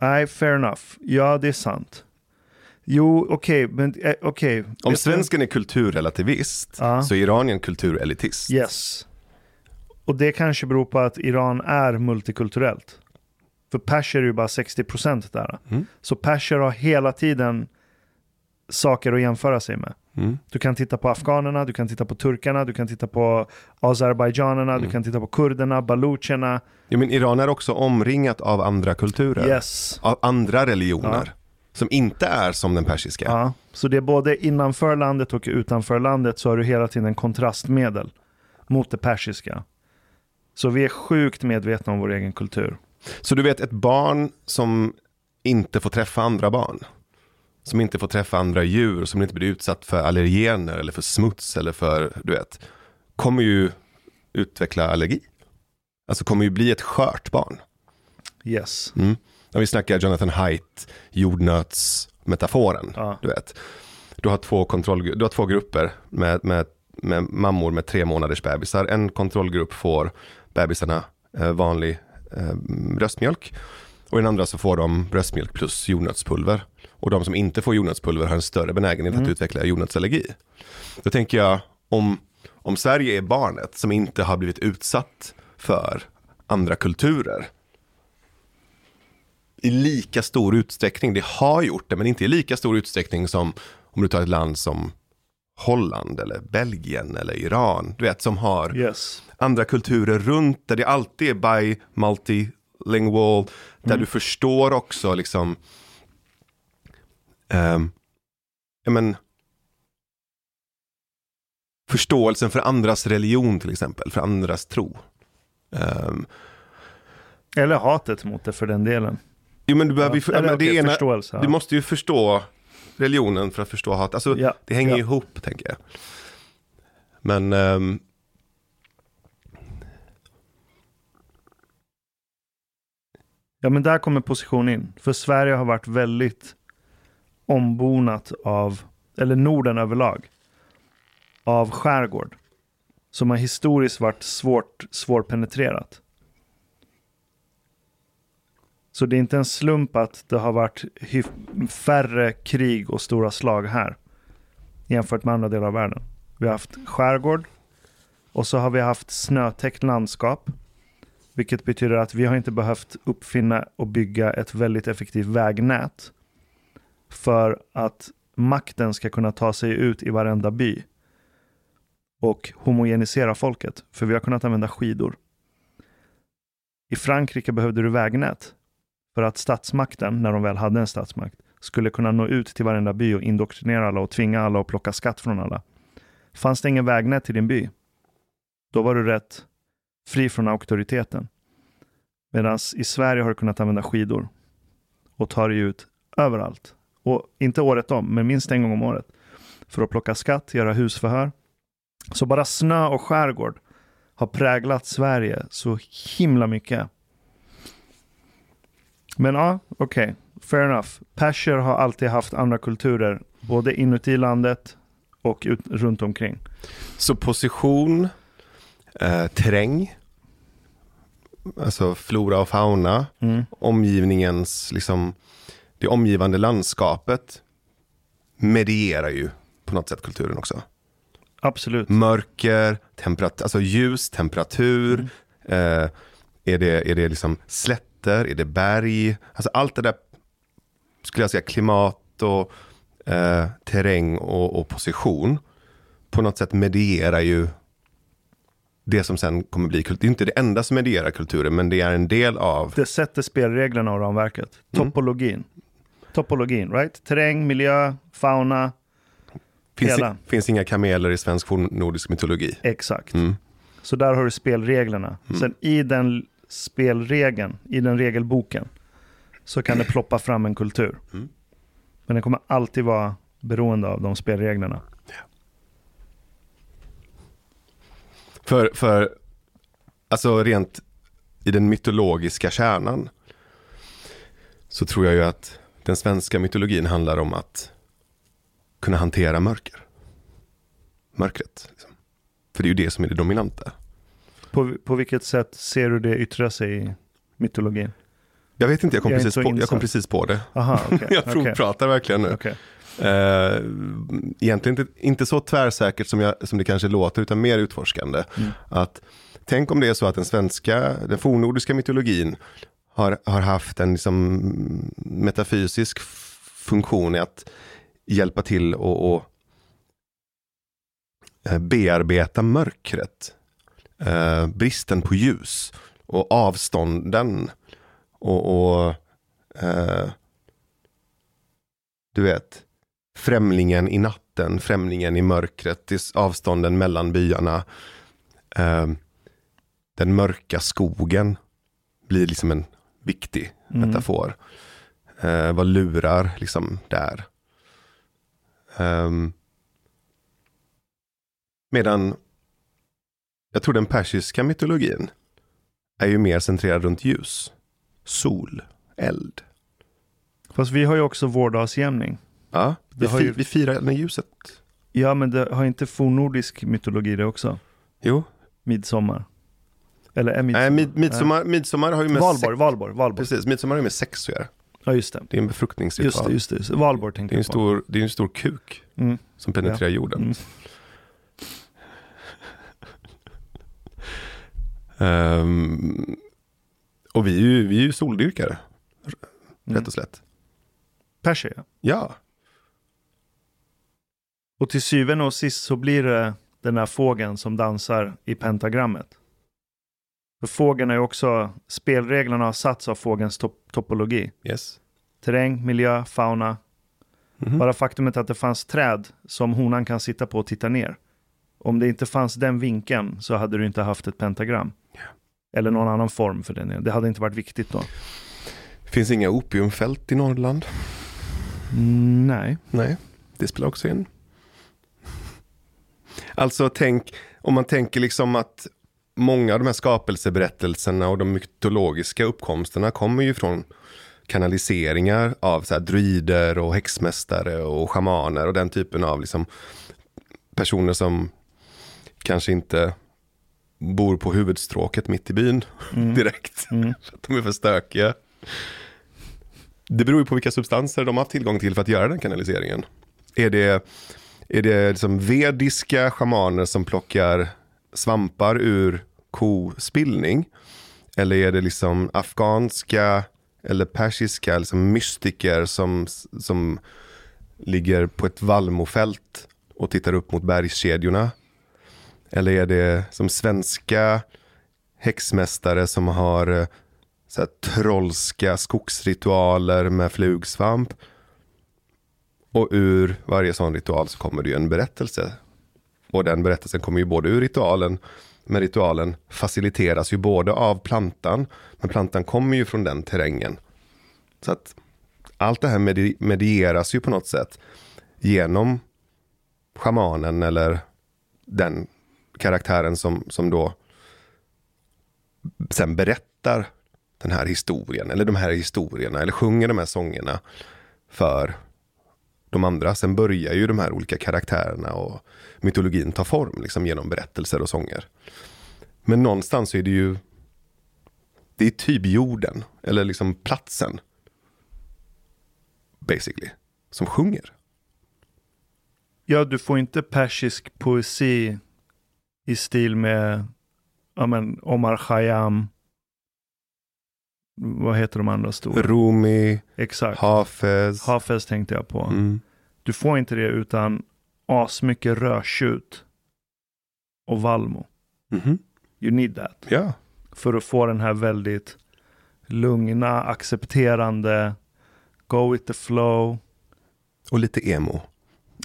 [0.00, 0.80] Nej, fair enough.
[1.00, 2.04] Ja, det är sant.
[2.84, 4.64] Jo, okej, men eh, okej.
[4.84, 7.02] Om svensken är kulturrelativist Ja.
[7.02, 8.50] så är Iranien kulturelitist.
[8.50, 9.06] Yes.
[10.10, 12.98] Och det kanske beror på att Iran är multikulturellt.
[13.72, 15.58] För perser är ju bara 60% där.
[15.70, 15.86] Mm.
[16.00, 17.68] Så perser har hela tiden
[18.68, 19.94] saker att jämföra sig med.
[20.16, 20.38] Mm.
[20.52, 23.46] Du kan titta på afghanerna, du kan titta på turkarna, du kan titta på
[23.80, 24.84] azerbajdzjanerna, Mm.
[24.84, 26.60] du kan titta på kurderna, balucherna.
[26.88, 29.48] Ja, men Iran är också omringat av andra kulturer.
[29.48, 30.00] Yes.
[30.02, 31.32] Av andra religioner.
[31.72, 33.24] Som inte är som den persiska.
[33.24, 37.14] Ja, så det är både innanför landet och utanför landet så har du hela tiden
[37.14, 38.12] kontrastmedel
[38.66, 39.64] mot det persiska.
[40.60, 42.76] Så vi är sjukt medvetna om vår egen kultur.
[43.20, 44.94] Så du vet ett barn som
[45.42, 46.78] inte får träffa andra barn.
[47.62, 49.04] Som inte får träffa andra djur.
[49.04, 52.60] Som inte blir utsatt för allergener eller för smuts eller för, du vet.
[53.16, 53.70] Kommer ju
[54.32, 55.20] utveckla allergi.
[56.08, 57.60] Alltså kommer ju bli ett skört barn.
[58.44, 58.92] Yes.
[58.96, 59.16] Mm.
[59.54, 62.92] Om vi snackar Jonathan Haidt, jordnötsmetaforen.
[62.96, 63.18] Ja.
[63.22, 63.58] Du vet.
[64.16, 68.42] Du har två, kontroll, du har två grupper med, med, med mammor med tre månaders
[68.42, 68.84] bebisar.
[68.86, 70.10] En kontrollgrupp får
[70.60, 71.04] bebisarna
[71.38, 71.98] eh, vanlig
[72.36, 72.54] eh,
[72.96, 73.54] bröstmjölk.
[74.10, 76.64] Och i den andra så får de bröstmjölk plus jordnötspulver.
[76.90, 80.26] Och de som inte får jordnötspulver har en större benägenhet att utveckla jordnötsallergi.
[81.02, 82.18] Då tänker jag, om,
[82.52, 86.02] om Sverige är barnet som inte har blivit utsatt för
[86.46, 87.48] andra kulturer
[89.62, 93.52] i lika stor utsträckning, det har gjort det, men inte i lika stor utsträckning som
[93.82, 94.92] om du tar ett land som
[95.60, 99.22] Holland eller Belgien eller Iran, du vet, som har Yes.
[99.36, 103.46] andra kulturer runt, där det alltid är by multilingual,
[103.82, 105.56] där du förstår också liksom,
[107.54, 107.92] um,
[108.84, 109.16] ja men,
[111.90, 114.98] förståelsen för andras religion till exempel, för andras tro.
[115.72, 116.26] Ehm,
[117.56, 119.18] Eller hatet mot det för den delen.
[119.66, 121.36] jo men du behöver ju, för, Eller men det ena, förståelse.
[121.36, 121.42] ja.
[121.42, 122.42] du måste ju förstå
[123.00, 124.14] religionen för att förstå hat.
[124.14, 124.98] Alltså, Ja, det hänger ja.
[124.98, 125.76] ihop, tänker jag.
[127.20, 128.00] Men ehm,
[133.62, 134.92] Ja, men där kommer position in.
[134.96, 136.54] För Sverige har varit väldigt
[137.46, 138.82] ombonat av,
[139.18, 140.30] eller Norden överlag,
[141.44, 142.36] av skärgård.
[143.10, 146.02] Som har historiskt varit svårt, svårpenetrerat.
[149.00, 150.84] Så det är inte en slump att det har varit
[151.70, 153.96] färre krig och stora slag här.
[154.86, 156.02] Jämfört med andra delar av världen.
[156.38, 157.44] Vi har haft skärgård.
[158.32, 160.50] Och så har vi haft snötäckt landskap.
[161.34, 166.12] Vilket betyder att vi har inte behövt uppfinna och bygga ett väldigt effektivt vägnät.
[167.08, 170.84] För att makten ska kunna ta sig ut i varenda by.
[172.20, 173.84] Och homogenisera folket.
[173.92, 175.16] För vi har kunnat använda skidor.
[176.90, 178.54] I Frankrike behövde du vägnät.
[179.14, 182.92] För att statsmakten, när de väl hade en statsmakt, skulle kunna nå ut till varenda
[182.92, 185.62] by och indoktrinera alla och tvinga alla att plocka skatt från alla.
[186.34, 187.70] Fanns det ingen vägnät till din by,
[188.72, 189.44] då var du rätt
[190.08, 191.28] fri från auktoriteten.
[192.32, 194.28] Medan i Sverige har du kunnat använda skidor.
[195.16, 196.74] och ta dig ut överallt.
[197.02, 199.06] Och inte året om, men minst en gång om året.
[199.68, 201.32] För att plocka skatt, göra husförhör.
[202.12, 203.58] Så bara snö och skärgård
[204.14, 205.78] har präglat Sverige så
[206.18, 206.88] himla mycket.
[209.16, 210.04] Men ja, okej.
[210.04, 210.14] Okay.
[210.42, 210.88] Fair enough.
[211.14, 214.76] Perser har alltid haft andra kulturer, både inuti landet
[215.22, 216.38] och ut, runt omkring.
[216.96, 218.08] Så position,
[219.00, 219.94] eh, terräng,
[221.56, 223.44] alltså flora och fauna, mm.
[223.50, 225.14] omgivningens, liksom,
[225.78, 227.42] det omgivande landskapet
[228.36, 229.30] medierar ju
[229.64, 230.62] på något sätt kulturen också.
[231.42, 231.88] Absolut.
[231.88, 235.08] Mörker, temperat alltså ljus, temperatur,
[235.48, 235.82] mm.
[235.82, 235.90] eh,
[236.44, 237.36] är det, är det liksom
[238.00, 239.16] slätter, är det berg?
[239.34, 239.94] Alltså allt det där,
[241.02, 242.52] skulle jag säga, klimat och
[243.12, 245.38] eh, terräng och, och position
[246.10, 247.48] på något sätt medierar ju
[248.84, 250.00] det som sen kommer bli kultur.
[250.00, 252.72] Det är inte det enda som medierar kulturen, men det är en del av...
[252.76, 254.50] Det sätter spelreglerna och ramverket.
[254.72, 254.86] Mm.
[254.86, 255.34] Topologin.
[255.34, 255.44] Mm.
[256.12, 257.04] Topologin, right?
[257.04, 258.72] Terräng, miljö, fauna.
[259.78, 260.16] Finns, hela.
[260.26, 262.58] finns inga kameler i svensk fornnordisk mytologi.
[262.62, 263.14] Exakt.
[263.14, 263.36] Mm.
[263.82, 265.18] Så där har du spelreglerna.
[265.28, 265.40] Mm.
[265.40, 268.68] Sen i den spelregeln, i den regelboken,
[269.44, 270.98] så kan det ploppa fram en kultur.
[271.12, 271.28] Mm.
[272.06, 274.80] Men den kommer alltid vara beroende av de spelreglerna.
[278.42, 279.14] För, för,
[280.08, 280.80] alltså rent
[281.44, 283.08] i den mytologiska kärnan
[284.68, 287.72] så tror jag ju att den svenska mytologin handlar om att
[288.80, 289.86] kunna hantera mörker.
[291.12, 291.66] Mörkret.
[291.70, 291.90] Liksom.
[292.54, 293.72] För det är ju det som är det dominanta.
[294.50, 296.94] På, på vilket sätt ser du det yttra sig i
[297.36, 297.92] mytologin?
[298.56, 300.40] Jag vet inte, jag kom, jag precis, på, jag kom precis på det.
[300.52, 301.88] Aha, okay, jag provpratar okay.
[301.88, 302.32] verkligen nu.
[302.32, 302.54] Okay.
[302.98, 303.62] Uh,
[304.40, 308.24] egentligen inte, inte så tvärsäkert som, jag, som det kanske låter, utan mer utforskande.
[308.36, 308.50] Mm.
[308.68, 309.00] Att,
[309.44, 312.36] tänk om det är så att den svenska, den fornnordiska mytologin
[312.94, 314.42] har, har haft en liksom
[314.96, 315.98] metafysisk
[316.54, 317.50] funktion i att
[318.06, 319.24] hjälpa till och, och
[321.50, 323.34] eh, bearbeta mörkret.
[324.06, 325.72] Uh, bristen på ljus
[326.06, 327.50] och avstånden.
[328.12, 328.94] Och, och
[329.62, 330.10] uh,
[332.12, 332.62] du vet,
[333.16, 337.64] främlingen i natten, främlingen i mörkret, avstånden mellan byarna.
[338.56, 338.86] Eh,
[339.94, 341.36] den mörka skogen
[342.08, 342.64] blir liksom en
[343.02, 343.88] viktig mm.
[343.88, 344.36] metafor.
[345.20, 347.24] Eh, vad lurar liksom där?
[348.78, 349.10] Eh,
[351.70, 352.16] medan
[353.52, 355.10] jag tror den persiska mytologin
[355.98, 357.52] är ju mer centrerad runt ljus,
[358.04, 358.62] sol,
[358.96, 359.40] eld.
[360.50, 362.18] Fast vi har ju också vårdagsjämning.
[362.50, 363.32] Ja, vi, fi, ju...
[363.32, 364.26] vi firar med ljuset.
[364.92, 367.58] Ja, men det har inte fornnordisk mytologi det också?
[368.02, 368.24] Jo.
[368.62, 369.24] Midsommar.
[370.14, 370.70] Eller är midsommar?
[370.70, 372.58] Nej, mid, midsommar, midsommar har ju med Valborg, sex...
[372.58, 373.28] Valborg, Valborg.
[373.28, 374.46] Precis, midsommar har ju med sex att göra.
[374.84, 375.22] Ja, just det.
[375.30, 376.32] Det är en befruktningsritual.
[376.32, 376.76] Just det, just det.
[376.76, 377.52] Valborg tänkte jag på.
[377.52, 379.18] Stor, det är en stor kuk mm.
[379.36, 379.96] som penetrerar ja.
[379.96, 380.22] jorden.
[380.22, 380.34] Mm.
[385.00, 386.16] Um,
[387.14, 388.58] och vi är ju, vi är ju soldyrkare,
[389.66, 389.78] mm.
[389.78, 390.22] rätt och slätt.
[391.22, 391.64] Persia?
[391.80, 392.14] Ja.
[394.58, 399.18] Och till syvende och sist så blir det den här fågeln som dansar i pentagrammet.
[400.40, 404.32] För fågeln är ju också, spelreglerna har satts av fågelns top topologi.
[404.44, 404.80] Yes.
[405.24, 406.46] Terräng, miljö, fauna.
[406.46, 407.58] Mm -hmm.
[407.58, 410.96] Bara faktumet att det fanns träd som honan kan sitta på och titta ner.
[411.58, 414.72] Om det inte fanns den vinkeln så hade du inte haft ett pentagram.
[415.56, 416.84] Eller någon annan form för den.
[416.84, 417.82] Det hade inte varit viktigt då.
[418.84, 420.64] Finns inga opiumfält i Norrland.
[421.72, 422.56] Mm, nej.
[422.70, 422.96] Nej,
[423.36, 424.06] det spelar också in.
[426.34, 428.66] Alltså tänk, om man tänker liksom att
[429.16, 433.64] många av de här skapelseberättelserna och de mytologiska uppkomsterna kommer ju från
[434.26, 439.46] kanaliseringar av så här druider och häxmästare och schamaner och den typen av liksom
[440.56, 441.30] personer som
[442.18, 442.94] kanske inte
[443.80, 445.64] bor på huvudstråket mitt i byn
[445.96, 446.14] mm.
[446.14, 446.66] direkt.
[446.70, 446.94] Mm.
[447.26, 448.14] de är för stökiga.
[449.88, 452.18] Det beror ju på vilka substanser de har haft tillgång till för att göra den
[452.18, 452.84] kanaliseringen.
[453.34, 453.86] Är det,
[454.48, 457.48] är det liksom vediska shamaner som plockar
[457.92, 460.44] svampar ur kospillning?
[461.16, 463.24] Eller är det liksom afghanska
[463.62, 466.06] eller persiska liksom mystiker som,
[466.40, 466.78] som
[467.58, 471.30] ligger på ett vallmofält och tittar upp mot bergskedjorna?
[472.30, 474.22] Eller är det som svenska
[474.98, 476.66] häxmästare som har eh,
[477.28, 480.94] så här, trollska skogsritualer med flugsvamp.
[482.52, 485.32] Och ur varje sån ritual så kommer det ju en berättelse.
[486.12, 487.98] Och den berättelsen kommer ju både ur ritualen,
[488.44, 493.58] men ritualen faciliteras ju både av plantan, men plantan kommer ju från den terrängen.
[494.40, 494.74] Så att
[495.36, 497.58] allt det här medi- medieras ju på något sätt
[498.18, 498.80] genom
[499.78, 500.78] schamanen eller
[501.46, 501.86] den
[502.40, 503.74] karaktären som, som då
[505.70, 506.66] sen berättar
[507.18, 510.40] den här historien, eller de här historierna, eller sjunger de här sångerna
[511.08, 511.54] för
[512.50, 512.94] de andra.
[512.94, 515.20] Sen börjar ju de här olika karaktärerna och
[515.60, 518.04] mytologin ta form liksom, genom berättelser och sånger.
[519.02, 520.16] Men någonstans är det ju
[521.56, 524.00] det är typ jorden, eller liksom platsen.
[525.98, 526.50] Basically.
[526.90, 527.52] Som sjunger.
[529.24, 531.58] Ja, du får inte persisk poesi
[532.46, 533.44] i stil med
[534.14, 535.68] ja, men Omar Khayyam.
[537.62, 538.82] Vad heter de andra stora?
[538.82, 540.20] Rumi, Exakt.
[540.20, 541.06] Hafez.
[541.06, 542.04] Hafez tänkte jag på.
[542.04, 542.40] Mm.
[542.82, 544.02] Du får inte det utan
[544.46, 546.04] asmycket rödtjut
[547.26, 547.86] och vallmo.
[548.30, 548.58] Mhm.
[549.00, 549.66] You need that.
[549.68, 549.92] Ja.
[550.32, 551.78] För att få den här väldigt
[552.46, 554.54] lugna, accepterande,
[555.26, 556.38] go with the flow.
[557.30, 558.00] Och lite emo.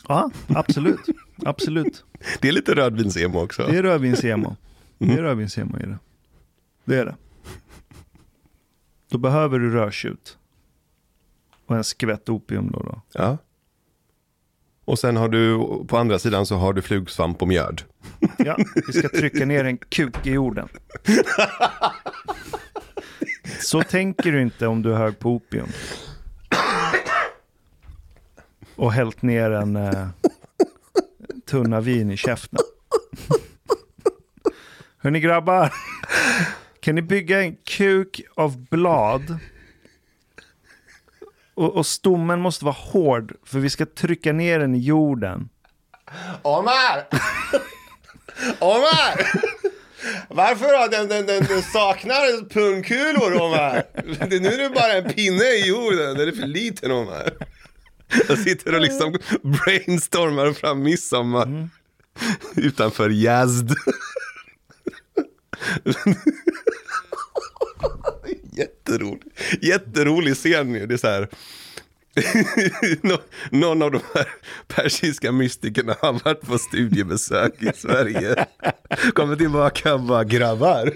[0.07, 0.99] Ja, absolut.
[1.45, 2.05] absolut.
[2.41, 3.67] Det är lite rödvins-emo också.
[3.67, 4.55] Det är rödvins-emo.
[4.97, 5.23] Det är Mm.
[5.23, 5.97] rödvins-emo i det.
[6.85, 7.15] Det är det.
[9.11, 10.37] Då behöver du rödtjut.
[11.65, 12.79] Och en skvätt opium då.
[12.79, 13.01] då.
[13.13, 13.37] Ja.
[14.85, 15.57] Och sen har du,
[15.87, 17.81] på andra sidan så har du flugsvamp och mjöd.
[18.37, 18.57] Ja,
[18.87, 20.67] vi ska trycka ner en kuk i jorden.
[23.59, 25.67] Så tänker du inte om du är hög på opium.
[28.75, 30.07] Och hällt ner en eh,
[31.49, 32.59] tunna vin i käften.
[34.97, 35.73] Hörni grabbar,
[36.79, 39.37] kan ni bygga en kuk av blad?
[41.53, 45.49] Och, och stommen måste vara hård, för vi ska trycka ner den i jorden.
[46.41, 47.07] Omar!
[48.59, 49.29] Omar!
[50.29, 50.87] Varför då?
[50.91, 53.83] Den, den, den, den saknar pungkulor, Omar.
[54.29, 56.17] Det- Nu är det bara en pinne i jorden.
[56.17, 57.33] Den är för liten, Omar.
[58.29, 61.69] Jag sitter och liksom brainstormar fram midsommar.
[62.55, 63.71] Utanför Yazd.
[68.57, 69.21] Jätterolig.
[69.61, 70.85] Jätterolig scen ju.
[70.85, 71.29] Det är så här.
[73.01, 74.27] Nå- Någon av de här
[74.67, 78.45] persiska mystikerna har varit på studiebesök i Sverige.
[79.13, 80.93] Kommer tillbaka och bara grabbar.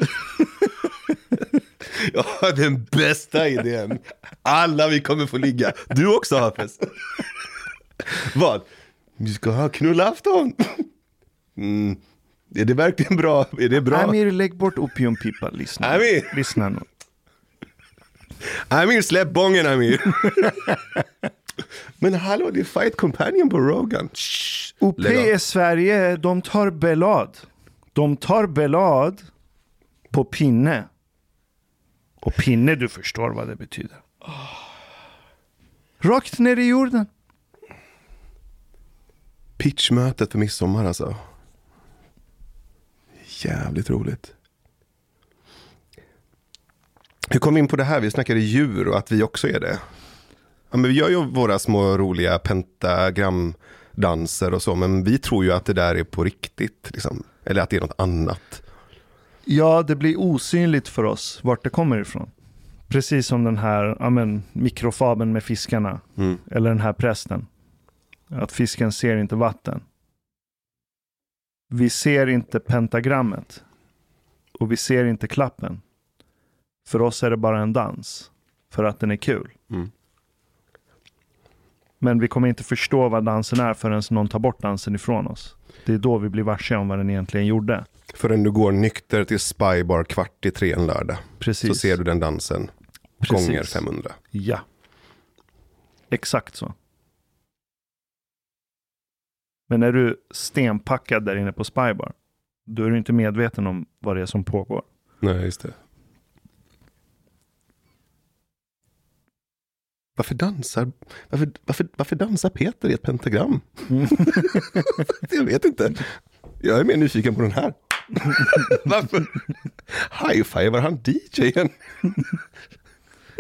[2.14, 4.00] Jag har den bästa idén.
[4.42, 5.72] Alla vi kommer få ligga.
[5.90, 6.80] Du också Hafez.
[8.36, 8.62] Vad?
[9.18, 10.54] Vi ska ha knullafton.
[11.58, 11.96] Mm.
[12.56, 13.46] Är det verkligen bra?
[13.60, 13.98] Är det bra?
[13.98, 15.50] Amir, lägg bort opiumpipa.
[15.50, 15.88] Lyssna.
[15.88, 16.36] Amir!
[16.36, 16.80] Lyssna nu.
[18.68, 20.02] Amir, släpp bången Amir.
[22.00, 24.10] Men hallå, det är Fight Companion på Rogan.
[24.14, 27.38] Shh, OP är Sverige, de tar belad.
[27.94, 29.22] De tar belad
[30.12, 30.84] på pinne.
[32.20, 33.98] Och pinne, du förstår vad det betyder.
[36.00, 37.06] Rakt ner i jorden.
[39.58, 41.16] Pitchmötet för midsommar alltså.
[43.44, 44.34] Jävligt roligt.
[47.30, 48.00] Hur kom vi in på det här?
[48.00, 49.80] Vi snackade djur och att vi också är det.
[50.72, 55.52] Ja, men vi gör ju våra små roliga pentagramdanser och så, men vi tror ju
[55.52, 56.90] att det där är på riktigt.
[56.94, 57.24] Liksom.
[57.44, 58.62] Eller att det är något annat.
[59.52, 62.32] Ja, det blir osynligt för oss vart det kommer ifrån.
[62.88, 66.02] Precis som den här ja, men, mikrofabeln med fiskarna.
[66.16, 66.38] Mm.
[66.52, 67.48] Eller den här prästen.
[68.28, 69.82] Att fisken ser inte vatten.
[71.70, 73.64] Vi ser inte pentagrammet.
[74.60, 75.82] Och vi ser inte klappen.
[76.88, 78.32] För oss är det bara en dans.
[78.72, 79.52] För att den är kul.
[79.70, 79.92] Mm.
[82.00, 85.56] Men vi kommer inte förstå vad dansen är förrän någon tar bort dansen ifrån oss.
[85.86, 87.86] Det är då vi blir varse om vad den egentligen gjorde.
[88.14, 91.18] Förrän du går nykter till Spybar kvart i tre en lördag.
[91.40, 91.68] Precis.
[91.70, 92.72] Så ser du den dansen
[93.20, 93.48] Precis.
[93.48, 94.12] gånger 500.
[94.32, 94.60] Ja.
[96.10, 96.74] Exakt så.
[99.70, 102.14] Men när du är stenpackad där inne på Spybar,
[102.66, 104.82] då är du inte medveten om vad det är som pågår.
[105.20, 105.74] Nej, just det.
[110.16, 110.92] Varför dansar,
[111.30, 113.62] varför, varför, varför dansar Peter i ett pentagram?
[115.30, 115.94] jag vet inte.
[116.62, 117.74] Jag är mer nyfiken på den här.
[118.86, 119.26] varför
[120.12, 121.70] high-fivar han DJen?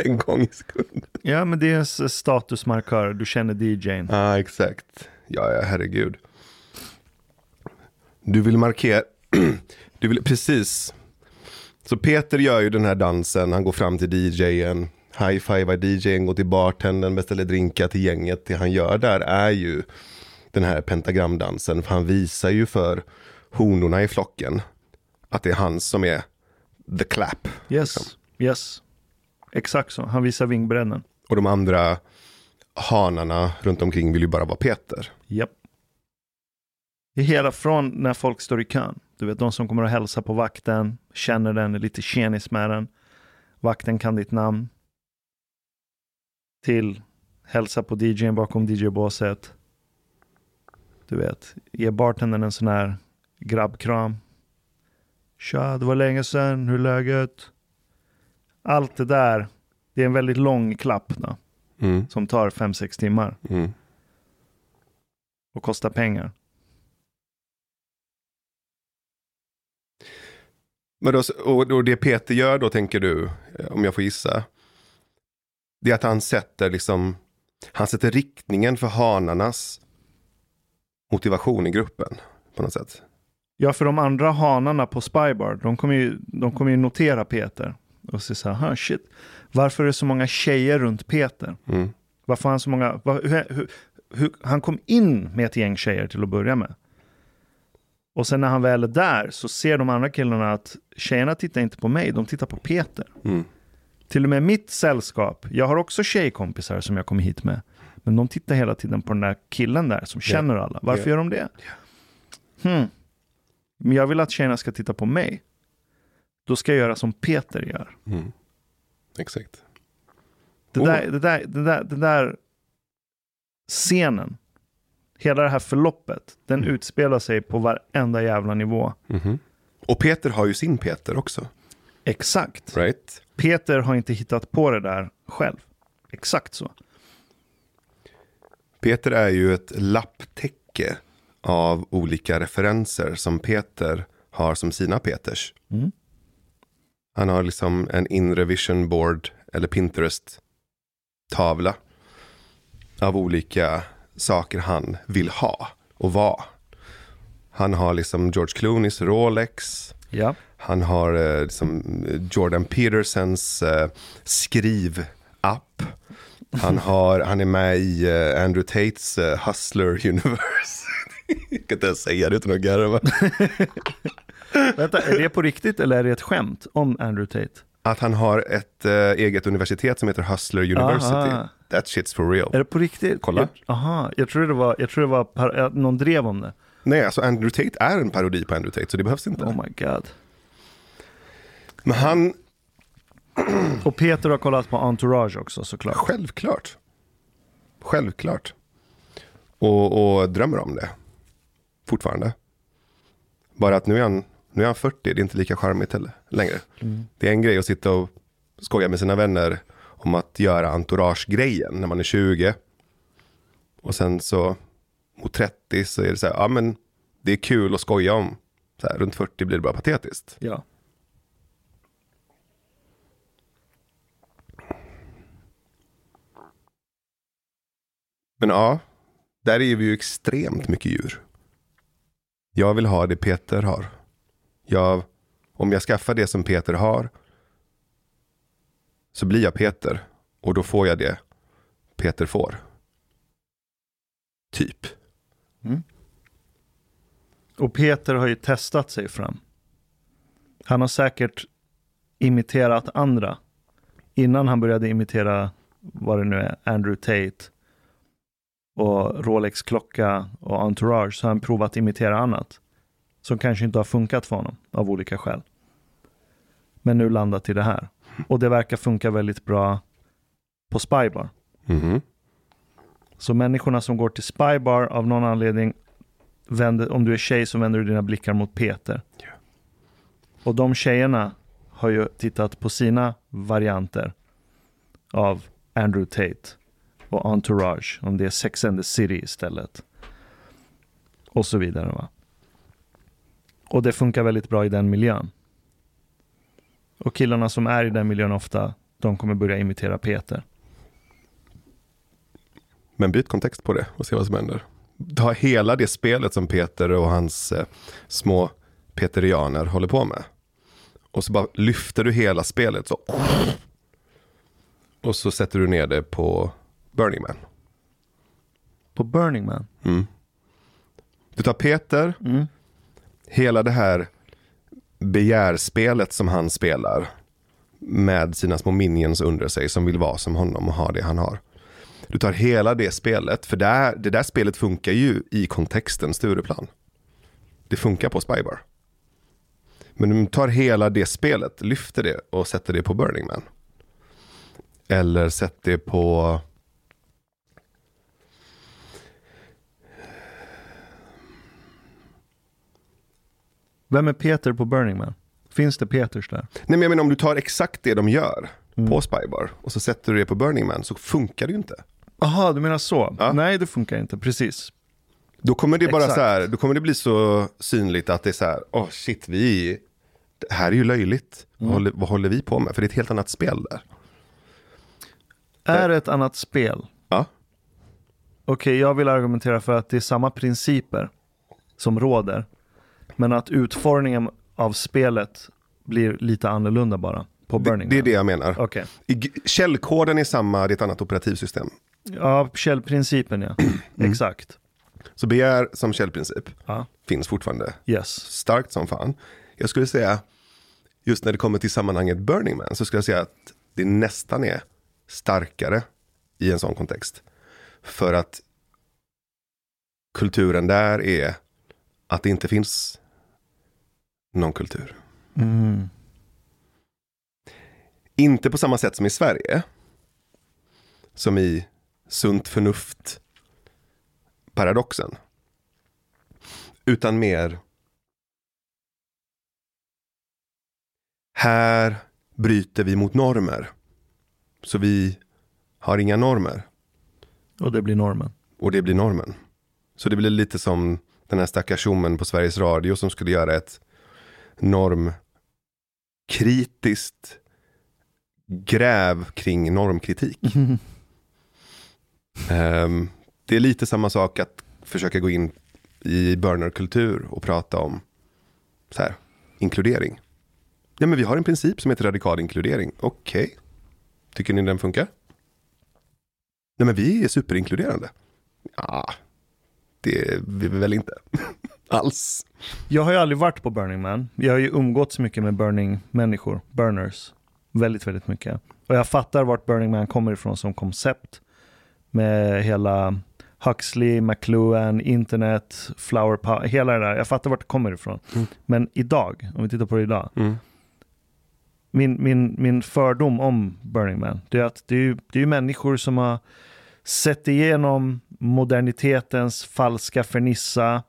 [0.05, 1.01] en gång i sekunden.
[1.21, 3.13] Ja, men det är en statusmarkör.
[3.13, 4.07] Du känner DJn.
[4.11, 5.09] Ja, ah, exakt.
[5.27, 6.17] Ja, ja, herregud.
[8.23, 9.03] Du vill markera,
[9.99, 10.93] du vill, precis.
[11.85, 16.33] Så Peter gör ju den här dansen, han går fram till DJen, high-fivar DJen, går
[16.33, 18.45] till bartendern, beställer drinkar till gänget.
[18.45, 19.83] Det han gör där är ju
[20.51, 23.03] den här pentagramdansen, för han visar ju för
[23.51, 24.61] honorna i flocken
[25.29, 26.23] att det är han som är
[26.99, 27.47] the clap.
[27.69, 28.83] Yes, yes.
[29.51, 30.05] Exakt så.
[30.05, 31.03] Han visar vingbredden.
[31.29, 31.97] Och de andra
[32.73, 35.11] hanarna runt omkring vill ju bara vara Peter.
[35.27, 35.51] Japp.
[37.15, 38.99] I hela från när folk står i kön.
[39.17, 42.69] Du vet de som kommer och hälsa på vakten, känner den, är lite tjenis med
[42.69, 42.87] den.
[43.59, 44.69] Vakten kan ditt namn.
[46.65, 47.01] Till
[47.43, 49.53] hälsa på DJn bakom DJ-båset.
[51.07, 52.97] Du vet, ge bartendern en sån här
[53.39, 54.15] grabbkram.
[55.37, 57.51] Tja, det var länge sedan, hur är läget?
[58.61, 59.47] Allt det där,
[59.93, 61.37] det är en väldigt lång klapp då,
[61.81, 62.07] Mm.
[62.09, 63.69] som tar 5-6 timmar Mm.
[65.53, 66.31] och kostar pengar.
[71.01, 73.29] Men då, och, det Peter gör då, tänker du,
[73.59, 74.43] eh, om jag får gissa,
[75.81, 77.15] det är att han sätter liksom,
[77.71, 79.81] han sätter riktningen för hanarnas
[81.11, 82.17] motivation i gruppen
[82.55, 83.01] på något sätt.
[83.61, 87.75] Ja, för de andra hanarna på Spybar, de kommer ju, de kommer ju notera Peter
[88.11, 89.01] och se så här, "Huh, shit,
[89.51, 91.55] varför är det så många tjejer runt Peter?
[91.67, 91.89] Mm.
[92.25, 93.67] Varför har han så många, var, hur, hur,
[94.15, 96.75] hur, han kom in med ett gäng tjejer till att börja med.
[98.15, 101.61] Och sen när han väl är där så ser de andra killarna att tjejerna tittar
[101.61, 103.05] inte på mig, de tittar på Peter.
[103.25, 103.43] Mm.
[104.07, 107.61] Till och med mitt sällskap, jag har också tjejkompisar som jag kom hit med.
[107.95, 110.79] Men de tittar hela tiden på den där killen där som känner alla.
[110.81, 111.09] Varför Ja.
[111.09, 111.47] gör de det?
[112.63, 112.85] Hmm.
[113.81, 115.43] Men jag vill att tjejerna ska titta på mig.
[116.47, 117.97] Då ska jag göra som Peter gör.
[118.05, 118.31] Mm.
[119.19, 119.63] Exakt.
[120.71, 120.85] Det, Oh.
[120.85, 122.35] där, det, där, det, där, det där
[123.69, 124.37] scenen,
[125.19, 126.75] hela det här förloppet, den Mm.
[126.75, 128.93] utspelar sig på varenda jävla nivå.
[129.07, 129.39] Mhm.
[129.87, 131.47] Och Peter har ju sin Peter också.
[132.03, 132.77] Exakt.
[132.77, 133.21] Right?
[133.35, 135.57] Peter har inte hittat på det där själv.
[136.11, 136.71] Exakt så.
[138.79, 140.97] Peter är ju ett lapptäcke
[141.41, 145.53] av olika referenser som Peter har som sina Peters.
[145.71, 145.91] Mm.
[147.15, 151.73] Han har liksom en inre vision board eller Pinterest-tavla
[152.99, 153.81] av olika
[154.15, 156.43] saker han vill ha och vara.
[157.51, 159.93] Han har liksom George Clooneys Rolex.
[160.09, 160.35] Ja.
[160.57, 161.83] Han har eh, liksom
[162.31, 163.89] Jordan Petersons eh,
[164.23, 165.83] skrivapp.
[166.51, 170.78] Han, har, han är med i eh, Andrew Tates eh, Hustler Universe.
[171.49, 172.99] Jag kan inte ens säga det utan att garva.
[174.75, 177.61] Vänta, är det på riktigt eller är det ett skämt om Andrew Tate?
[177.81, 181.13] Att han har ett eh, eget universitet som heter Hustler University.
[181.13, 181.49] Aha.
[181.69, 182.49] That shit's for real.
[182.53, 183.21] Är det på riktigt?
[183.21, 183.41] Kolla.
[183.41, 186.41] Jag, aha, jag tror det var, jag tror det var par, ja, någon drev om
[186.41, 186.53] det.
[186.83, 189.43] Nej, alltså Andrew Tate är en parodi på Andrew Tate så det behövs inte.
[189.43, 190.07] Oh my god.
[191.83, 192.33] Men han,
[193.83, 195.95] Och Peter har kollat på Entourage också såklart.
[195.95, 196.77] självklart.
[197.81, 198.53] Självklart.
[199.59, 200.89] Och, och drömmer om det.
[201.89, 202.33] Fortfarande.
[203.53, 206.11] Bara att nu är han, nu är han 40, det är inte lika charmigt heller
[206.29, 206.59] längre.
[206.79, 207.07] Mm.
[207.17, 208.09] Det är en grej att sitta och
[208.59, 212.53] skoja med sina vänner om att göra entourage-grejen när man är 20.
[213.81, 214.55] Och sen så
[215.15, 216.75] mot 30 så är det så här, ja men
[217.21, 218.37] det är kul att skoja om.
[218.81, 220.37] Så här, runt 40 blir det bara patetiskt.
[220.39, 220.63] Ja.
[228.37, 228.79] Men ja,
[229.41, 231.21] där är vi ju extremt mycket djur.
[232.51, 233.85] Jag vill ha det Peter har.
[234.65, 235.03] Jag,
[235.53, 237.09] om jag skaffar det som Peter har
[239.11, 240.03] så blir jag Peter
[240.41, 241.19] och då får jag det
[241.95, 242.55] Peter får.
[244.51, 244.87] Typ.
[245.61, 245.83] Mm.
[247.57, 249.39] Och Peter har ju testat sig fram.
[250.65, 251.45] Han har säkert
[252.19, 253.37] imiterat andra.
[254.15, 257.51] Innan han började imitera vad det nu är, Andrew Tate
[258.79, 262.59] och Rolex klocka och Entourage så har han provat imitera annat.
[263.21, 265.41] Som kanske inte har funkat för honom av olika skäl.
[266.81, 267.89] Men nu landat i det här.
[268.27, 269.79] Och det verkar funka väldigt bra
[270.69, 271.29] på Spybar.
[271.65, 272.01] Mhm.
[273.17, 275.73] Så människorna som går till Spybar av någon anledning,
[276.47, 279.01] vänder, om du är tjej så vänder du dina blickar mot Peter.
[279.17, 279.29] Ja.
[280.43, 281.31] Och de tjejerna
[281.69, 284.13] har ju tittat på sina varianter
[285.13, 286.49] av Andrew Tate
[287.09, 289.83] och Entourage, om det är Sex and the City istället.
[291.29, 291.91] Och så vidare.
[291.91, 292.09] Va?
[293.69, 295.31] Och det funkar väldigt bra i den miljön.
[296.97, 300.43] Och killarna som är i den miljön ofta, de kommer börja imitera Peter.
[302.95, 304.63] Men byt kontext på det och se vad som händer.
[305.15, 307.65] Ta hela det spelet som Peter och hans eh,
[308.07, 308.49] små
[308.93, 310.23] peterianer håller på med.
[311.11, 312.97] Och så bara lyfter du hela spelet så.
[315.01, 316.51] Och så sätter du ner det på
[316.99, 317.35] Burning Man.
[318.93, 319.67] På Burning Man.
[319.83, 320.07] Mm.
[321.35, 322.45] Du tar Peter, Mm.
[323.27, 324.07] hela det här
[324.99, 327.07] begärspelet som han spelar
[327.79, 331.17] med sina små minions under sig som vill vara som honom och ha det han
[331.17, 331.39] har.
[332.07, 336.67] Du tar hela det spelet, för där, det där spelet funkar ju i kontexten Stureplan.
[337.67, 338.61] Det funkar på Spybar.
[339.93, 343.41] Men du tar hela det spelet, lyfter det och sätter det på Burning Man.
[344.87, 346.39] Eller sätter det på...
[353.91, 355.13] Vem är Peter på Burning Man?
[355.49, 356.47] Finns det Peters där?
[356.53, 358.49] Nej men jag menar om du tar exakt det de gör
[358.89, 361.75] på Spybar och så sätter du det på Burning Man så funkar det ju inte.
[362.21, 363.15] Jaha, du menar så?
[363.19, 363.33] Ja.
[363.33, 364.17] Nej, det funkar inte.
[364.17, 364.69] Precis.
[365.41, 366.15] Då kommer det bara Exakt.
[366.15, 369.29] så här, då kommer det bli så synligt att det är så här, åh shit,
[369.29, 369.77] vi,
[370.37, 371.47] det här är ju löjligt.
[371.57, 372.75] Vad, håller, vad håller vi på med?
[372.75, 373.81] För det är ett helt annat spel där.
[375.63, 376.85] Är det ett annat spel?
[377.09, 377.25] Ja.
[378.45, 381.09] Okej, jag vill argumentera för att det är samma principer
[381.77, 382.45] som råder.
[383.19, 385.49] Men att utformningen av spelet
[385.83, 388.05] blir lite annorlunda bara på Det, Burning det är Man.
[388.05, 388.55] det jag menar.
[389.07, 391.69] I g- Källkoden är samma, det är ett annat operativsystem.
[392.03, 393.55] Ja, källprincipen ja.
[393.97, 394.11] Mm.
[394.11, 394.57] Exakt.
[395.15, 396.85] Så begär som källprincip Ja.
[397.07, 398.07] finns fortfarande Yes.
[398.09, 399.13] starkt som fan.
[399.55, 400.19] Jag skulle säga,
[401.03, 404.43] just när det kommer till sammanhanget Burning Man, så skulle jag säga att det nästan
[404.43, 404.63] är
[405.07, 405.81] starkare
[406.37, 407.23] i en sån kontext.
[407.83, 408.41] För att
[410.13, 411.33] kulturen där är
[412.07, 412.99] att det inte finns
[414.31, 414.95] någon kultur.
[415.35, 415.89] Mm.
[418.15, 419.63] Inte på samma sätt som i Sverige.
[421.13, 421.67] Som i
[422.07, 423.21] sunt förnuft
[424.53, 425.15] paradoxen.
[426.85, 427.59] Utan mer
[431.33, 431.95] här
[432.35, 433.69] bryter vi mot normer.
[434.63, 435.17] Så vi
[435.79, 436.63] har inga normer.
[437.59, 438.33] Och det blir normen.
[438.59, 439.33] Och det blir normen.
[439.95, 443.55] Så det blir lite som den här stackars tjommen på Sveriges Radio som skulle göra
[443.55, 443.81] ett
[444.61, 447.39] normkritiskt
[448.47, 450.39] gräv kring normkritik.
[452.49, 453.09] Ehm,
[453.45, 455.51] det är lite samma sak att försöka gå in
[455.99, 458.01] i burnerkultur och prata om
[458.89, 459.15] så här,
[459.59, 460.19] inkludering.
[460.97, 462.91] Ja, men vi har en princip som heter radikal inkludering.
[462.99, 463.57] Okej.
[464.33, 465.07] Tycker ni den funkar?
[466.79, 468.09] Nej, men vi är superinkluderande.
[468.75, 469.13] Ja,
[470.01, 471.11] det är vi väl inte
[471.89, 472.45] alls.
[472.87, 474.29] Jag har ju aldrig varit på Burning Man.
[474.35, 477.33] Jag har ju umgåtts mycket med burning-människor, burners.
[477.71, 478.61] Väldigt, väldigt mycket.
[478.87, 481.41] Och jag fattar vart Burning Man kommer ifrån som koncept.
[482.11, 483.19] Med hela
[483.59, 487.15] Huxley, McLuhan, internet, flower power, hela det där.
[487.15, 488.19] Jag fattar vart det kommer ifrån.
[488.35, 488.47] Mm.
[488.65, 490.29] Men idag, om vi tittar på det idag.
[490.35, 490.55] Mm.
[491.91, 495.45] Min, min, min fördom om Burning Man, det är att det är ju det är
[495.45, 496.39] människor som har
[497.03, 501.03] sett igenom modernitetens falska fernissa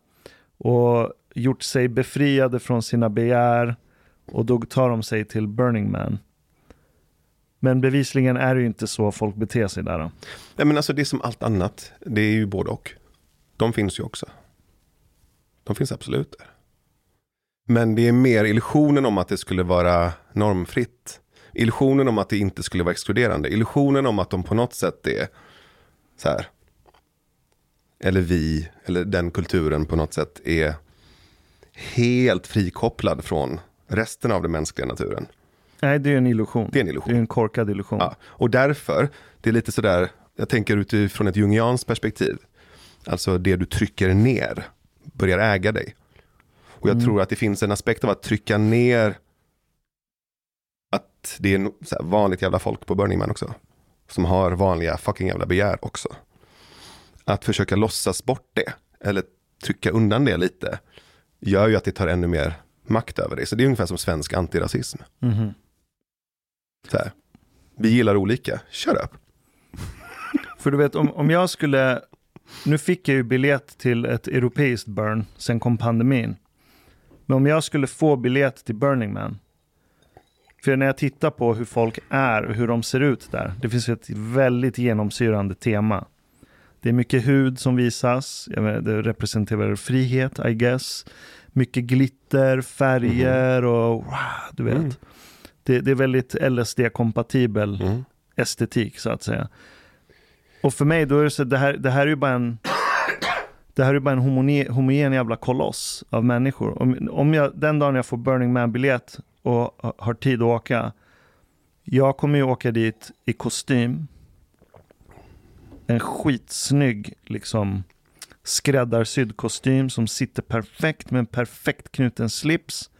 [0.61, 3.77] och gjort sig befriade från sina begär
[4.27, 6.19] och då tar de sig till Burning Man.
[7.59, 9.99] Men bevisligen är det ju inte så folk beter sig där.
[9.99, 10.11] Då.
[10.57, 11.93] Nej, men alltså det är som allt annat.
[12.01, 12.93] Det är ju både och.
[13.57, 14.27] De finns ju också.
[15.65, 16.47] De finns absolut där.
[17.67, 21.21] Men det är mer illusionen om att det skulle vara normfritt.
[21.55, 23.49] Illusionen om att det inte skulle vara exkluderande.
[23.49, 25.29] Illusionen om att de på något sätt är
[26.17, 26.47] så här.
[28.01, 30.75] Eller vi, eller den kulturen på något sätt är
[31.73, 35.27] helt frikopplad från resten av den mänskliga naturen.
[35.83, 36.71] Nej, det är en illusion.
[36.73, 37.15] Det är en Det illusion.
[37.15, 37.99] är en korkad illusion.
[37.99, 39.09] Ja, och därför,
[39.41, 42.37] det är lite sådär, jag tänker utifrån ett jungianskt perspektiv.
[43.07, 44.67] Alltså det du trycker ner
[45.05, 45.95] börjar äga dig.
[46.63, 47.05] Och jag Mm.
[47.05, 49.19] tror att det finns en aspekt av att trycka ner
[50.93, 51.71] att det är
[52.03, 53.55] vanligt jävla folk på Burning Man också.
[54.09, 56.09] Som har vanliga fucking jävla begär också.
[57.31, 59.23] Att försöka låtsas bort det, eller
[59.65, 60.79] trycka undan det lite,
[61.41, 62.55] gör ju att det tar ännu mer
[62.87, 63.47] makt över dig.
[63.47, 64.99] Så det är ungefär som svensk antirasism.
[65.19, 65.55] Mhm.
[66.89, 67.13] Så här.
[67.79, 69.11] Vi gillar olika, shut up.
[70.59, 72.03] För du vet, om, om jag skulle...
[72.67, 76.37] Nu fick jag ju biljett till ett europeiskt burn, sen kom pandemin.
[77.27, 79.39] Men om jag skulle få biljett till Burning Man.
[80.65, 83.53] För när jag tittar på hur folk är och hur de ser ut där.
[83.61, 86.07] Det finns ett väldigt genomsyrande tema.
[86.81, 88.49] Det är mycket hud som visas.
[88.55, 91.05] Jag menar, det representerar frihet, I guess.
[91.47, 94.05] Mycket glitter, färger och wow,
[94.53, 94.75] du vet.
[94.77, 94.91] Mm.
[95.63, 98.05] Det, det är väldigt LSD-kompatibel Mm.
[98.37, 99.49] estetik så att säga.
[100.63, 102.59] Och för mig då är det så, det här, det här är ju bara en
[103.75, 106.83] det här är bara en homone, homogen jävla koloss av människor.
[106.83, 110.93] Om, om jag, den dagen jag får Burning Man-biljett och ha- har tid att åka,
[111.85, 114.07] jag kommer ju åka dit i kostym,
[115.91, 117.85] en skitsnygg liksom
[118.43, 122.91] skräddarsydd kostym som sitter perfekt med en perfekt knuten slips.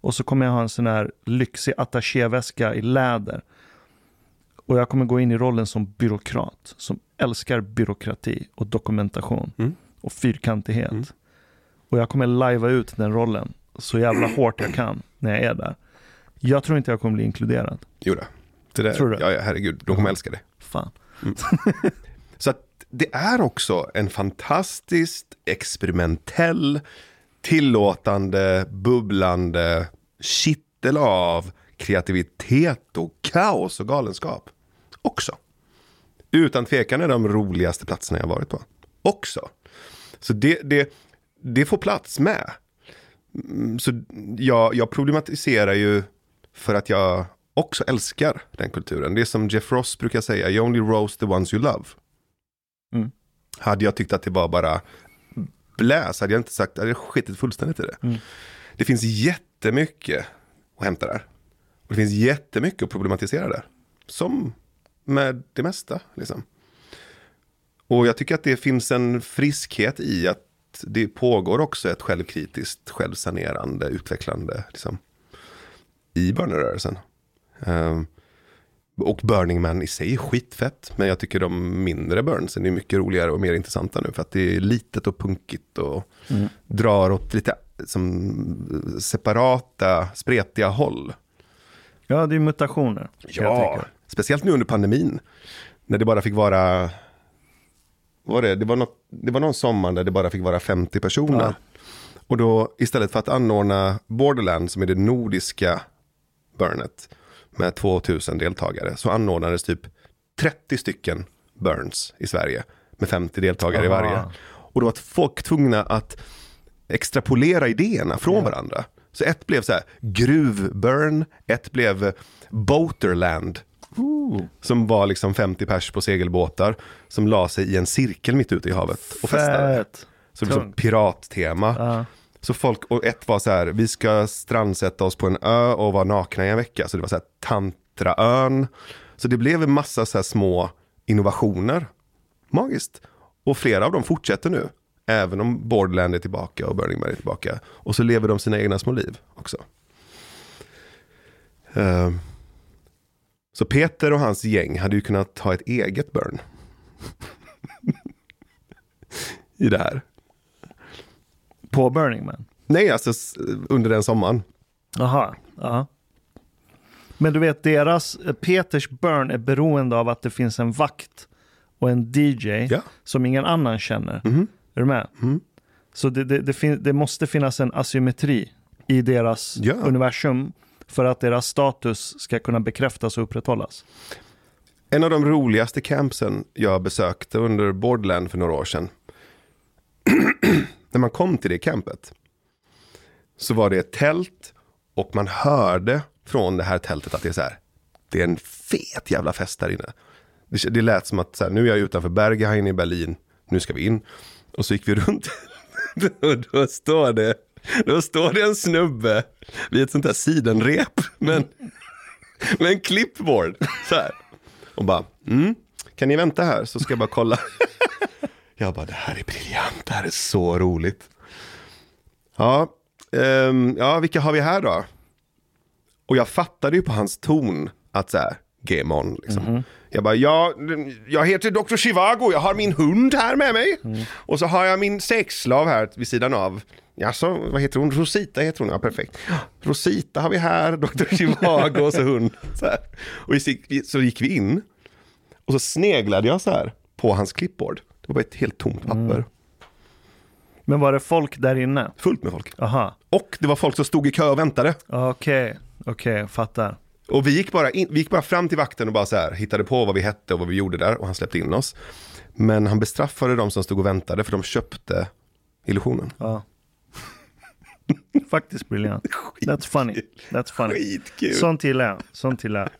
[0.00, 3.42] Och så kommer jag ha en sån här lyxig attachéväska i läder.
[4.66, 9.74] Och jag kommer gå in i rollen som byråkrat som älskar byråkrati och dokumentation Mm.
[10.00, 10.90] och fyrkantighet.
[10.90, 11.04] Mm.
[11.88, 15.54] Och jag kommer lajva ut den rollen så jävla hårt jag kan när jag är
[15.54, 15.76] där.
[16.40, 17.78] Jag tror inte jag kommer bli inkluderad.
[18.00, 18.22] Jo då.
[18.72, 19.16] Det där, Tror du?
[19.20, 20.40] Ja, ja, herregud, de kommer älska det.
[20.58, 20.90] Fan.
[22.38, 22.60] Så att
[22.90, 26.80] det är också en fantastiskt experimentell,
[27.40, 29.88] tillåtande, bubblande
[30.20, 34.50] kittel av kreativitet och kaos och galenskap.
[35.02, 35.36] Också.
[36.30, 38.62] Utan tvekan är de roligaste platserna jag varit på.
[39.02, 39.48] Också.
[40.20, 40.92] Så det, det,
[41.42, 42.50] det får plats med.
[43.34, 43.92] Mm, så
[44.38, 46.02] jag, jag problematiserar ju
[46.54, 47.24] för att jag
[47.54, 49.14] också älskar den kulturen.
[49.14, 51.84] Det är som Jeff Ross brukar säga, you only roast the ones you love.
[53.58, 54.80] Hade jag tyckt att det var bara
[55.76, 57.96] bläs, hade jag inte sagt, hade jag skitit fullständigt i det.
[58.02, 58.18] Mm.
[58.76, 60.26] Det finns jättemycket
[60.78, 61.26] att hämta där.
[61.82, 63.66] Och det finns jättemycket att problematisera där.
[64.06, 64.52] Som
[65.04, 66.00] med det mesta.
[66.14, 66.42] Liksom.
[67.86, 70.44] Och jag tycker att det finns en friskhet i att
[70.82, 74.98] det pågår också ett självkritiskt, självsanerande, utvecklande liksom,
[76.14, 76.98] i börnerörelsen.
[77.60, 78.06] Ehm,
[78.98, 82.98] och Burning Man i sig är skitfett, men jag tycker de mindre burnsen är mycket
[82.98, 86.48] roligare och mer intressanta nu för att det är litet och punkigt och Mm.
[86.66, 87.54] drar åt lite
[87.86, 91.12] som separata, spretiga håll.
[92.06, 93.10] Ja, det är mutationer.
[93.28, 95.20] Ja, speciellt nu under pandemin.
[95.86, 96.90] När det bara fick vara...
[98.24, 98.54] Var det?
[98.54, 101.40] Det, var något, det var någon sommar där det bara fick vara 50 personer.
[101.44, 101.54] Ja.
[102.26, 105.80] Och då istället för att anordna Borderland som är det nordiska
[106.58, 107.08] burnet
[107.58, 109.80] med 2000 deltagare så anordnades typ
[110.40, 112.62] 30 stycken burns i Sverige
[112.98, 113.96] med 50 deltagare i Aha.
[114.02, 114.22] varje.
[114.50, 116.16] Och då var folk tvungna att
[116.88, 118.40] extrapolera idéerna från Ja.
[118.40, 118.84] varandra.
[119.12, 122.12] Så ett blev så här gruvburn, ett blev
[122.50, 123.60] boaterland.
[124.60, 126.76] Som var liksom 50 pers på segelbåtar
[127.08, 129.76] som la sig i en cirkel mitt ute i havet och festade.
[129.76, 130.06] Fett.
[130.32, 130.76] Så det Tungt.
[130.76, 131.74] pirattema.
[131.78, 132.04] Ja.
[132.40, 135.92] Så folk, och ett var så här, vi ska strandsätta oss på en ö och
[135.92, 136.88] vara nakna i en vecka.
[136.88, 138.66] Så det var så här tantraön.
[139.16, 140.70] Så det blev en massa så här små
[141.06, 141.86] innovationer.
[142.50, 143.00] Magiskt.
[143.44, 144.68] Och flera av dem fortsätter nu.
[145.06, 147.60] Även om Borderland är tillbaka och Burning Man är tillbaka.
[147.66, 149.56] Och så lever de sina egna små liv också.
[151.72, 152.18] Ehm.
[153.52, 156.40] Så Peter och hans gäng hade ju kunnat ha ett eget burn.
[159.56, 160.02] I det här.
[161.70, 162.44] På Burning Man.
[162.66, 163.12] Nej, alltså
[163.68, 164.42] under den sommaren.
[164.98, 165.86] Jaha, ja.
[167.18, 171.28] Men du vet, deras, eh, Peters burn är beroende av att det finns en vakt
[171.78, 172.82] och en DJ Ja.
[173.04, 174.20] som ingen annan känner.
[174.24, 174.46] Mhm.
[174.74, 175.08] Är du med?
[175.22, 175.40] Mm.
[175.94, 178.52] Så det, det, det, fin- det måste finnas en asymmetri
[178.86, 179.74] i deras Ja.
[179.74, 180.52] universum
[180.86, 183.84] för att deras status ska kunna bekräftas och upprätthållas.
[184.90, 188.88] En av de roligaste campsen jag besökte under Borderland för några år sedan.
[190.90, 192.12] När man kom till det campet.
[193.36, 194.54] Så var det ett tält
[194.94, 197.58] och man hörde från det här tältet att det är så här.
[198.08, 199.92] Det är en fet jävla fest där inne.
[200.48, 203.16] Det, det lät som att så här, nu är jag utanför Berghain i Berlin.
[203.50, 204.00] Nu ska vi in.
[204.56, 205.30] Och så gick vi runt.
[206.22, 207.34] och då står det,
[207.86, 209.24] då står det en snubbe
[209.70, 211.00] vid ett sånt här sidenrep.
[211.18, 211.44] Men
[212.58, 213.56] med en clipboard.
[213.88, 214.10] Så här.
[214.74, 215.54] Och bara, mm,
[215.94, 217.38] kan ni vänta här så ska jag bara kolla.
[218.58, 221.10] jag bara, det här är briljant, det här är så roligt.
[222.36, 222.74] Ja,
[223.12, 224.84] ehm, ja vilka har vi här då?
[226.06, 229.62] Och jag fattade ju på hans ton att så här, game on liksom.
[229.90, 230.54] Jag bara, ja,
[231.08, 231.76] jag heter Dr.
[231.76, 233.78] Chivago, jag har min hund här med mig.
[234.10, 236.60] Och så har jag min sexslav här vid sidan av.
[236.94, 237.90] Ja, så vad heter hon?
[237.90, 239.18] Rosita heter hon, ja perfekt.
[239.62, 241.16] Rosita har vi här, Dr.
[241.16, 242.30] Chivago och så hund.
[242.54, 242.78] Så, här.
[243.08, 243.34] och
[243.86, 244.62] så gick vi in.
[245.44, 247.80] Och så sneglade jag så här på hans clipboard.
[248.08, 249.24] Det var ett helt tomt papper.
[250.64, 251.90] Men var det folk där inne?
[251.96, 252.52] Fullt med folk.
[252.58, 254.74] Aha, Och det var folk som stod i kö och väntade.
[254.86, 256.76] okej, okej, fattar.
[257.08, 259.32] Och vi gick, bara in, vi gick bara fram till vakten och bara så här,
[259.32, 261.76] hittade på vad vi hette och vad vi gjorde där och han släppte in oss.
[262.34, 265.08] Men han bestraffade de som stod och väntade för de köpte
[265.66, 266.12] illusionen.
[266.18, 266.42] Ja.
[268.30, 269.04] Faktiskt briljant.
[269.40, 270.02] That's funny.
[270.30, 270.74] That's funny.
[270.74, 271.34] Skitkul.
[271.34, 271.98] Sånt gillar jag.
[272.12, 272.70] Sånt gillar jag.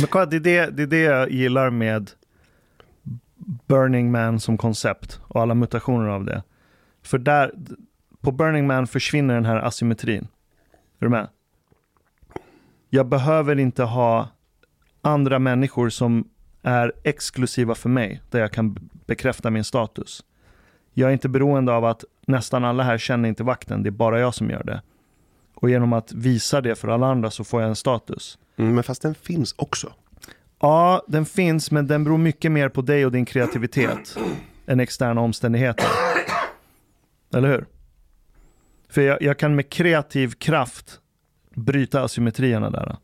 [0.00, 2.10] Men kolla, det är det, det är det jag gillar med
[3.66, 6.42] Burning Man som koncept och alla mutationer av det.
[7.02, 7.52] För där,
[8.20, 10.28] på Burning Man försvinner den här asymmetrin.
[10.98, 11.28] Är du med?
[12.90, 14.28] Jag behöver inte ha
[15.02, 16.28] andra människor som
[16.62, 20.24] är exklusiva för mig, där jag kan bekräfta min status.
[20.92, 24.20] Jag är inte beroende av att nästan alla här känner inte vakten, det är bara
[24.20, 24.82] jag som gör det.
[25.54, 28.38] Och genom att visa det för alla andra så får jag en status.
[28.56, 29.92] Mm, men fast den finns också.
[30.64, 34.16] Ja, den finns, men den beror mycket mer på dig och din kreativitet
[34.66, 35.86] än externa omständigheter.
[37.34, 37.66] Eller hur?
[38.88, 41.00] För jag, jag kan med kreativ kraft
[41.54, 42.96] bryta asymmetrierna där.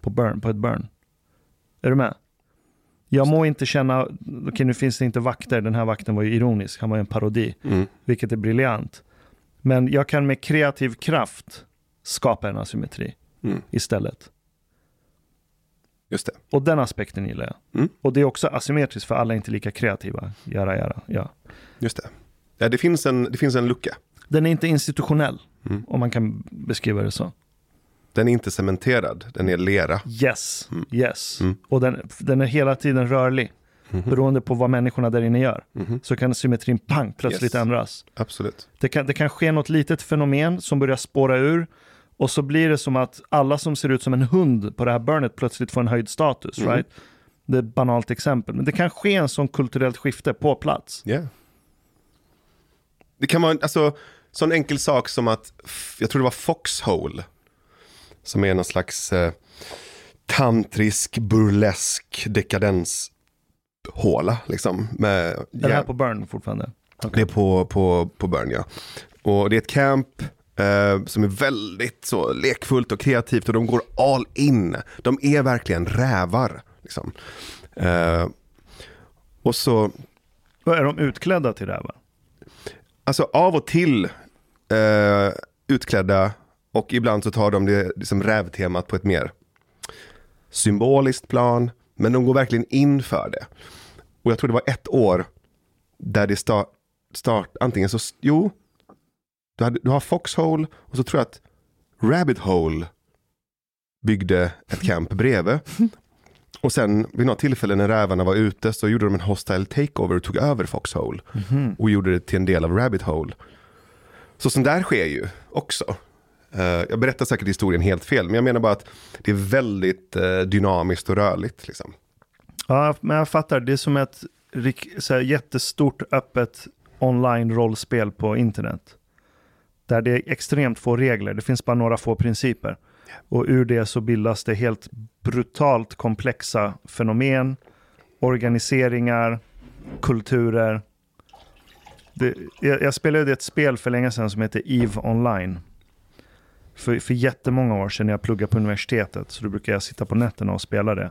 [0.00, 0.88] På, burn, på ett burn.
[1.82, 2.14] Är du med?
[3.08, 6.22] Jag må inte känna, okej okay, nu finns det inte vakter, den här vakten var
[6.22, 7.86] ju ironisk, han var ju en parodi, Mm.
[8.04, 9.02] vilket är briljant.
[9.60, 11.64] Men jag kan med kreativ kraft
[12.02, 13.62] skapa en asymmetri Mm.
[13.70, 14.31] istället.
[16.12, 16.32] Just det.
[16.50, 17.80] Och den aspekten gillar jag.
[17.80, 17.88] Mm.
[18.02, 20.32] Och det är också asymmetriskt för alla är inte lika kreativa.
[20.44, 21.00] Jara, jara.
[21.06, 21.30] Ja.
[21.78, 22.08] Just det.
[22.58, 23.96] Ja, det, finns en, det finns en lucka.
[24.28, 25.38] Den är inte institutionell,
[25.70, 25.84] Mm.
[25.88, 27.32] om man kan beskriva det så.
[28.12, 30.00] Den är inte cementerad, den är lera.
[30.22, 30.84] Yes, Mm.
[30.92, 31.40] yes.
[31.40, 31.56] Mm.
[31.68, 33.52] Och den, den är hela tiden rörlig.
[33.90, 34.10] Mhm.
[34.10, 35.64] Beroende på vad människorna där inne gör.
[35.72, 36.00] Mhm.
[36.02, 37.62] Så kan symmetrin pang plötsligt Yes.
[37.62, 38.04] ändras.
[38.14, 38.68] Absolut.
[38.80, 41.66] Det kan, det kan ske något litet fenomen som börjar spåra ur.
[42.22, 44.92] Och så blir det som att alla som ser ut som en hund på det
[44.92, 46.58] här burnet plötsligt får en höjd status.
[46.58, 46.72] Mm.
[46.72, 46.86] Right?
[47.46, 48.54] Det är ett banalt exempel.
[48.54, 51.02] Men det kan ske en sån kulturellt skifte på plats.
[51.06, 51.24] Yeah.
[53.18, 53.96] Det kan vara, alltså,
[54.30, 55.52] sån enkel sak som att,
[56.00, 57.24] jag tror det var Foxhole,
[58.22, 59.32] som är någon slags eh,
[60.26, 64.88] tantrisk, burlesk dekadenshåla, liksom.
[64.98, 66.70] Med, Är det här på burn fortfarande?
[67.12, 68.64] Det är på, på, på Burn, ja.
[69.22, 70.22] Och det är ett camp
[70.56, 74.76] eh, som är väldigt så lekfullt och kreativt och de går all in.
[75.02, 76.62] De är verkligen rävar.
[76.82, 77.12] Liksom.
[77.76, 78.28] Eh,
[79.42, 79.90] och så,
[80.64, 81.66] Vad Är de utklädda till?
[81.66, 81.94] Va?
[83.04, 85.32] alltså av och till eh,
[85.66, 86.32] utklädda
[86.72, 89.32] och ibland så tar de det liksom rävtemat på ett mer
[90.50, 91.70] symboliskt plan.
[91.94, 93.46] Men de går verkligen in för det.
[94.22, 95.24] Och jag tror det var ett år
[95.98, 96.68] där det start,
[97.14, 98.50] start antingen så, jo,
[99.56, 101.40] du, hade, du har Foxhole och så tror jag att
[102.02, 102.86] Rabbit Hole
[104.02, 105.58] byggde ett camp bredvid.
[106.60, 110.16] Och sen vid något tillfälle när rävarna var ute så gjorde de en hostile takeover
[110.16, 111.20] och tog över Foxhole.
[111.78, 113.34] Och gjorde det till en del av Rabbit Hole.
[114.38, 115.96] Så sånt där sker ju också.
[116.52, 118.86] Eh, jag berättar säkert historien helt fel, men jag menar bara att
[119.18, 121.68] det är väldigt eh, dynamiskt och rörligt.
[121.68, 121.94] Liksom.
[122.68, 123.60] Ja, men jag fattar.
[123.60, 124.24] Det är som ett
[124.98, 126.66] så här, jättestort öppet
[126.98, 128.96] online-rollspel på internet.
[129.92, 131.34] Där det är extremt få regler.
[131.34, 132.76] Det finns bara några få principer.
[133.28, 134.88] Och ur det så bildas det helt
[135.22, 137.56] brutalt komplexa fenomen,
[138.20, 139.38] organiseringar,
[140.02, 140.82] kulturer.
[142.14, 145.58] Det, jag, jag spelade ett spel för länge sedan som heter EVE Online.
[146.74, 149.30] För, för jättemånga år sedan när jag pluggade på universitetet.
[149.30, 151.10] Så då brukar jag sitta på nätterna och spela det.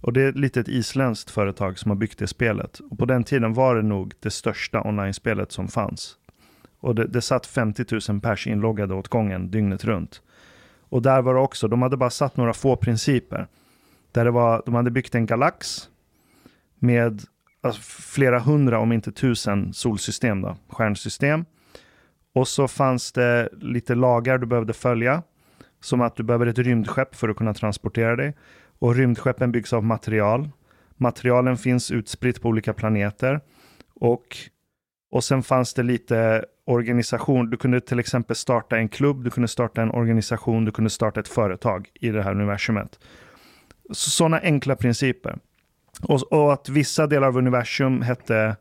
[0.00, 2.80] Och det är lite ett isländskt företag som har byggt det spelet.
[2.90, 6.16] Och på den tiden var det nog det största online-spelet som fanns.
[6.80, 10.22] Och det, det satt 50 000 pers inloggade åt gången dygnet runt.
[10.88, 13.46] Och där var det också, de hade bara satt några få principer.
[14.12, 15.88] Där det var, de hade byggt en galax
[16.78, 17.22] med
[17.60, 21.44] alltså, flera hundra, om inte tusen solsystem, då, stjärnsystem.
[22.34, 25.22] Och så fanns det lite lagar du behövde följa.
[25.80, 28.34] Som att du behöver ett rymdskepp för att kunna transportera dig.
[28.78, 30.50] Och rymdskeppen byggs av material.
[30.96, 33.40] Materialen finns utspritt på olika planeter.
[33.94, 34.36] Och,
[35.10, 37.50] och sen fanns det lite organisation.
[37.50, 41.20] Du kunde till exempel starta en klubb, du kunde starta en organisation, du kunde starta
[41.20, 42.98] ett företag i det här universumet.
[43.90, 45.38] Sådana enkla principer.
[46.02, 48.56] Och, och att vissa delar av universum hette,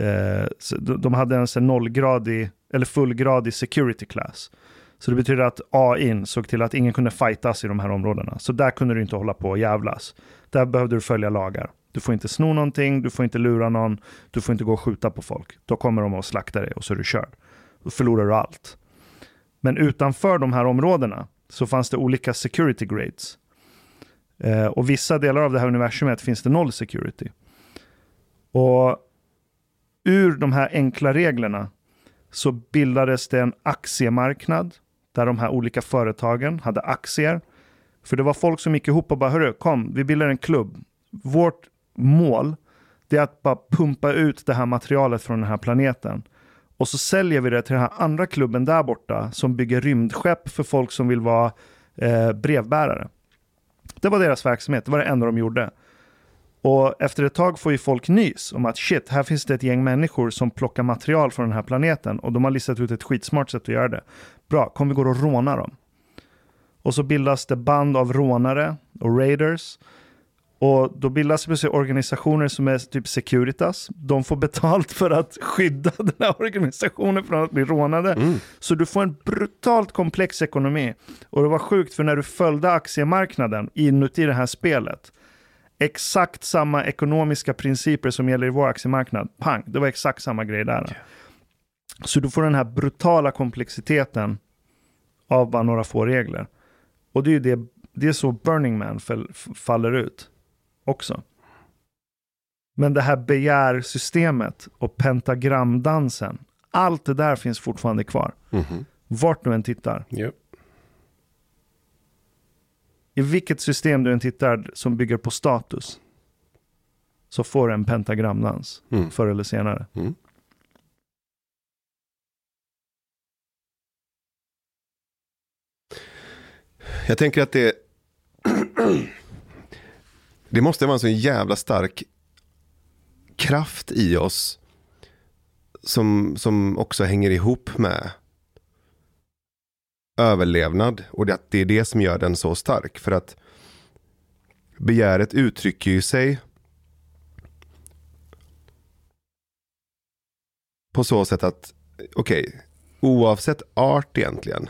[0.00, 0.44] eh,
[0.78, 4.50] de hade en sån nollgradig eller fullgradig security class.
[4.98, 8.38] Så det betyder att AI såg till att ingen kunde fightas i de här områdena.
[8.38, 10.14] Så där kunde du inte hålla på och jävlas.
[10.50, 11.70] Där behövde du följa lagar.
[11.96, 14.80] Du får inte sno någonting, du får inte lura någon, du får inte gå och
[14.80, 15.58] skjuta på folk.
[15.66, 17.28] Då kommer de och slakta dig och så är du körd.
[17.82, 18.78] Då förlorar du allt.
[19.60, 23.38] Men utanför de här områdena så fanns det olika security grades.
[24.38, 27.28] Eh, och vissa delar av det här universumet finns det noll security.
[28.52, 28.98] Och
[30.04, 31.70] ur de här enkla reglerna
[32.30, 34.74] så bildades det en aktiemarknad
[35.14, 37.40] där de här olika företagen hade aktier.
[38.04, 40.84] För det var folk som gick ihop och bara, hörru, kom, vi bildar en klubb.
[41.10, 42.56] Vårt mål,
[43.08, 46.22] det är att bara pumpa ut det här materialet från den här planeten.
[46.76, 50.48] Och så säljer vi det till den här andra klubben där borta som bygger rymdskepp
[50.48, 51.52] för folk som vill vara
[51.94, 53.08] eh, brevbärare.
[54.00, 55.70] Det var deras verksamhet, det var det enda de gjorde.
[56.62, 59.62] Och efter ett tag får ju folk nys om att shit, här finns det ett
[59.62, 63.02] gäng människor som plockar material från den här planeten och de har listat ut ett
[63.02, 64.00] skitsmart sätt att göra det.
[64.48, 65.76] Bra, kom vi går och råna dem.
[66.82, 69.78] Och så bildas det band av rånare och raiders.
[70.58, 73.88] Och då bildas det organisationer som är typ Securitas.
[73.94, 78.12] De får betalt för att skydda den här organisationen från att bli rånade.
[78.12, 78.34] Mm.
[78.58, 80.94] Så du får en brutalt komplex ekonomi.
[81.30, 85.12] Och det var sjukt för när du följde aktiemarknaden inuti det här spelet.
[85.78, 89.28] Exakt samma ekonomiska principer som gäller i vår aktiemarknad.
[89.38, 90.98] Pang, det var exakt samma grej där.
[92.04, 94.38] Så du får den här brutala komplexiteten
[95.28, 96.46] av bara några få regler.
[97.12, 97.58] Och det är ju det,
[97.94, 100.30] det är så Burning Man fall, faller ut
[100.86, 101.22] också.
[102.76, 106.38] Men det här begärsystemet och pentagramdansen,
[106.70, 108.34] allt det där finns fortfarande kvar.
[108.50, 108.84] Mhm.
[109.08, 110.04] Vart du än tittar.
[110.08, 110.30] Ja.
[113.14, 116.00] I vilket system du än tittar som bygger på status
[117.28, 119.10] så får du en pentagramdans Mm.
[119.10, 119.86] förr eller senare.
[119.94, 120.14] Mm.
[127.08, 127.72] Jag tänker att det
[130.48, 132.02] Det måste vara en så jävla stark
[133.36, 134.58] kraft i oss
[135.82, 138.10] som, som också hänger ihop med
[140.16, 142.98] överlevnad och det, att det är det som gör den så stark.
[142.98, 143.36] För att
[144.78, 146.40] begäret uttrycker ju sig
[150.92, 151.74] på så sätt att,
[152.14, 152.62] okej,
[153.00, 154.68] oavsett art egentligen.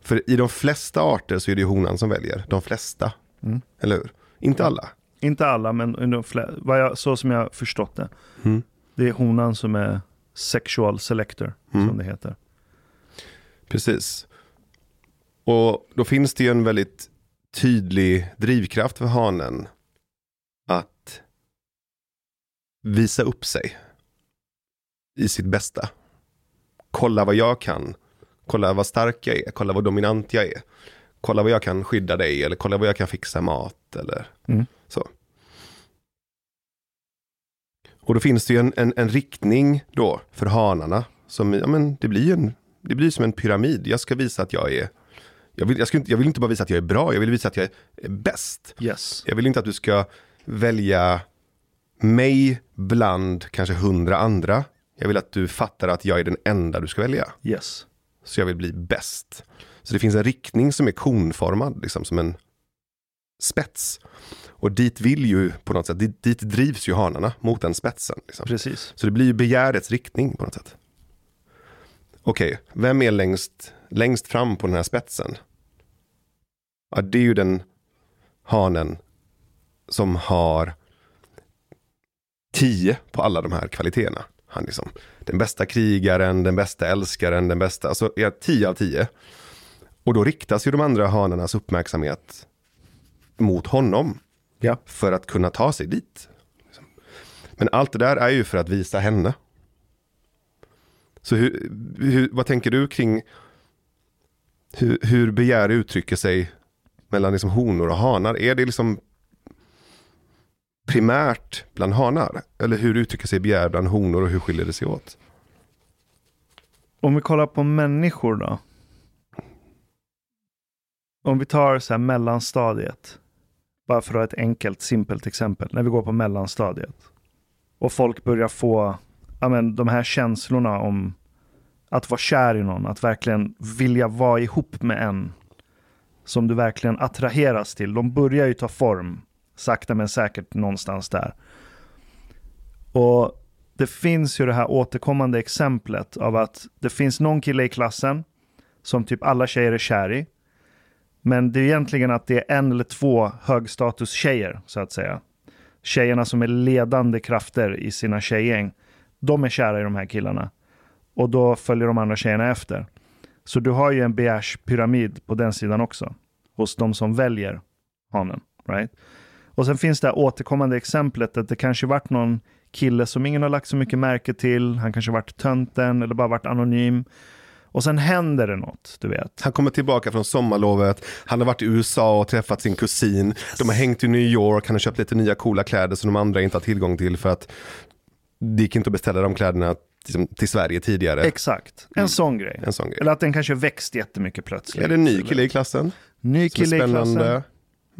[0.00, 2.46] För i de flesta arter så är det ju honan som väljer.
[2.48, 3.12] De flesta.
[3.42, 3.60] Mm.
[3.80, 4.12] Eller hur?
[4.42, 4.88] Inte alla.
[5.20, 6.22] Inte alla, men
[6.58, 8.08] vad jag, så som jag förstått det.
[8.44, 8.62] Mm.
[8.94, 10.00] Det är honan som är
[10.34, 11.88] sexual selector, Mm.
[11.88, 12.36] som det heter.
[13.68, 14.26] Precis.
[15.44, 17.10] Och då finns det ju en väldigt
[17.54, 19.68] tydlig drivkraft för hanen
[20.68, 21.20] att
[22.82, 23.76] visa upp sig
[25.18, 25.88] i sitt bästa.
[26.90, 27.94] Kolla vad jag kan.
[28.46, 29.50] Kolla vad stark jag är.
[29.50, 30.62] Kolla vad dominant jag är.
[31.22, 34.66] Kolla vad jag kan skydda dig eller kolla vad jag kan fixa mat eller Mm.
[34.88, 35.08] så.
[38.00, 41.04] Och då finns det ju en, en, en riktning då för hanarna.
[41.26, 43.86] Som, ja, men det, blir en, det blir som en pyramid.
[43.86, 44.88] Jag ska visa att jag är
[45.54, 47.20] jag vill, jag, ska inte, jag vill inte bara visa att jag är bra, jag
[47.20, 48.74] vill visa att jag är bäst.
[48.80, 49.22] Yes.
[49.26, 50.04] Jag vill inte att du ska
[50.44, 51.20] välja
[52.00, 54.64] mig bland kanske hundra andra.
[54.98, 57.32] Jag vill att du fattar att jag är den enda du ska välja.
[57.42, 57.86] Yes.
[58.24, 59.44] Så jag vill bli bäst.
[59.82, 62.36] Så det finns en riktning som är konformad, liksom som en
[63.42, 64.00] spets.
[64.48, 68.20] Och dit vill ju på något sätt, dit, dit drivs ju hanarna mot den spetsen.
[68.26, 68.46] Liksom.
[68.46, 68.92] Precis.
[68.94, 70.76] Så det blir ju begärets riktning på något sätt.
[72.22, 75.36] Okej, vem är längst, längst fram på den här spetsen?
[76.96, 77.62] Ja, det är ju den
[78.42, 78.98] hanen
[79.88, 80.74] som har
[82.52, 84.24] tio på alla de här kvaliteterna.
[84.46, 89.08] Han liksom, den bästa krigaren, den bästa älskaren, den bästa, alltså är tio av tio.
[90.04, 92.46] Och då riktas ju de andra hanarnas uppmärksamhet
[93.38, 94.18] mot honom
[94.60, 94.76] Ja.
[94.84, 96.28] för att kunna ta sig dit.
[97.52, 99.34] Men allt det där är ju för att visa henne.
[101.22, 103.22] Så hur, hur, vad tänker du kring
[104.72, 106.52] hur, hur begär uttrycker sig
[107.08, 108.38] mellan liksom honor och hanar?
[108.38, 109.00] Är det liksom
[110.86, 112.42] primärt bland hanar?
[112.58, 115.18] Eller hur uttrycker sig begär bland honor och hur skiljer det sig åt?
[117.00, 118.58] Om vi kollar på människor då.
[121.22, 123.18] Om vi tar så här mellanstadiet.
[123.88, 125.68] Bara för att ha ett enkelt, simpelt exempel.
[125.72, 126.96] När vi går på mellanstadiet.
[127.78, 128.98] Och folk börjar få
[129.40, 131.14] ja, men, de här känslorna om
[131.88, 132.86] att vara kär i någon.
[132.86, 135.32] Att verkligen vilja vara ihop med en.
[136.24, 137.94] Som du verkligen attraheras till.
[137.94, 139.20] De börjar ju ta form.
[139.56, 141.34] Sakta men säkert någonstans där.
[142.92, 143.42] Och
[143.74, 148.24] det finns ju det här återkommande exemplet av att det finns någon kille i klassen
[148.82, 150.26] som typ alla tjejer är kär i.
[151.22, 155.20] Men det är egentligen att det är en eller två högstatus-tjejer, så att säga.
[155.82, 158.72] Tjejerna som är ledande krafter i sina tjejgäng.
[159.20, 160.50] De är kära i de här killarna.
[161.14, 162.86] Och då följer de andra tjejerna efter.
[163.44, 166.14] Så du har ju en begärspyramid på den sidan också.
[166.56, 167.60] Hos de som väljer
[168.12, 168.40] hanen.
[168.68, 168.90] Right?
[169.54, 173.42] Och sen finns det här återkommande exemplet att det kanske varit någon kille som ingen
[173.42, 174.78] har lagt så mycket märke till.
[174.78, 177.04] Han kanske varit tönten eller bara varit anonym.
[177.72, 179.40] Och sen händer det något, du vet.
[179.40, 183.68] Han kommer tillbaka från sommarlovet, han har varit i USA och träffat sin kusin, de
[183.68, 186.42] har hängt i New York, han har köpt lite nya coola kläder som de andra
[186.42, 187.52] inte har tillgång till för att
[188.40, 189.74] det gick inte att beställa de kläderna
[190.06, 191.22] liksom, till Sverige tidigare.
[191.22, 192.60] Exakt, en sån grej.
[192.62, 192.98] En sån grej.
[193.00, 194.84] Eller att den kanske växt jättemycket plötsligt.
[194.84, 195.92] Är det en ny kille i klassen?
[196.20, 197.42] Ny kille i klassen.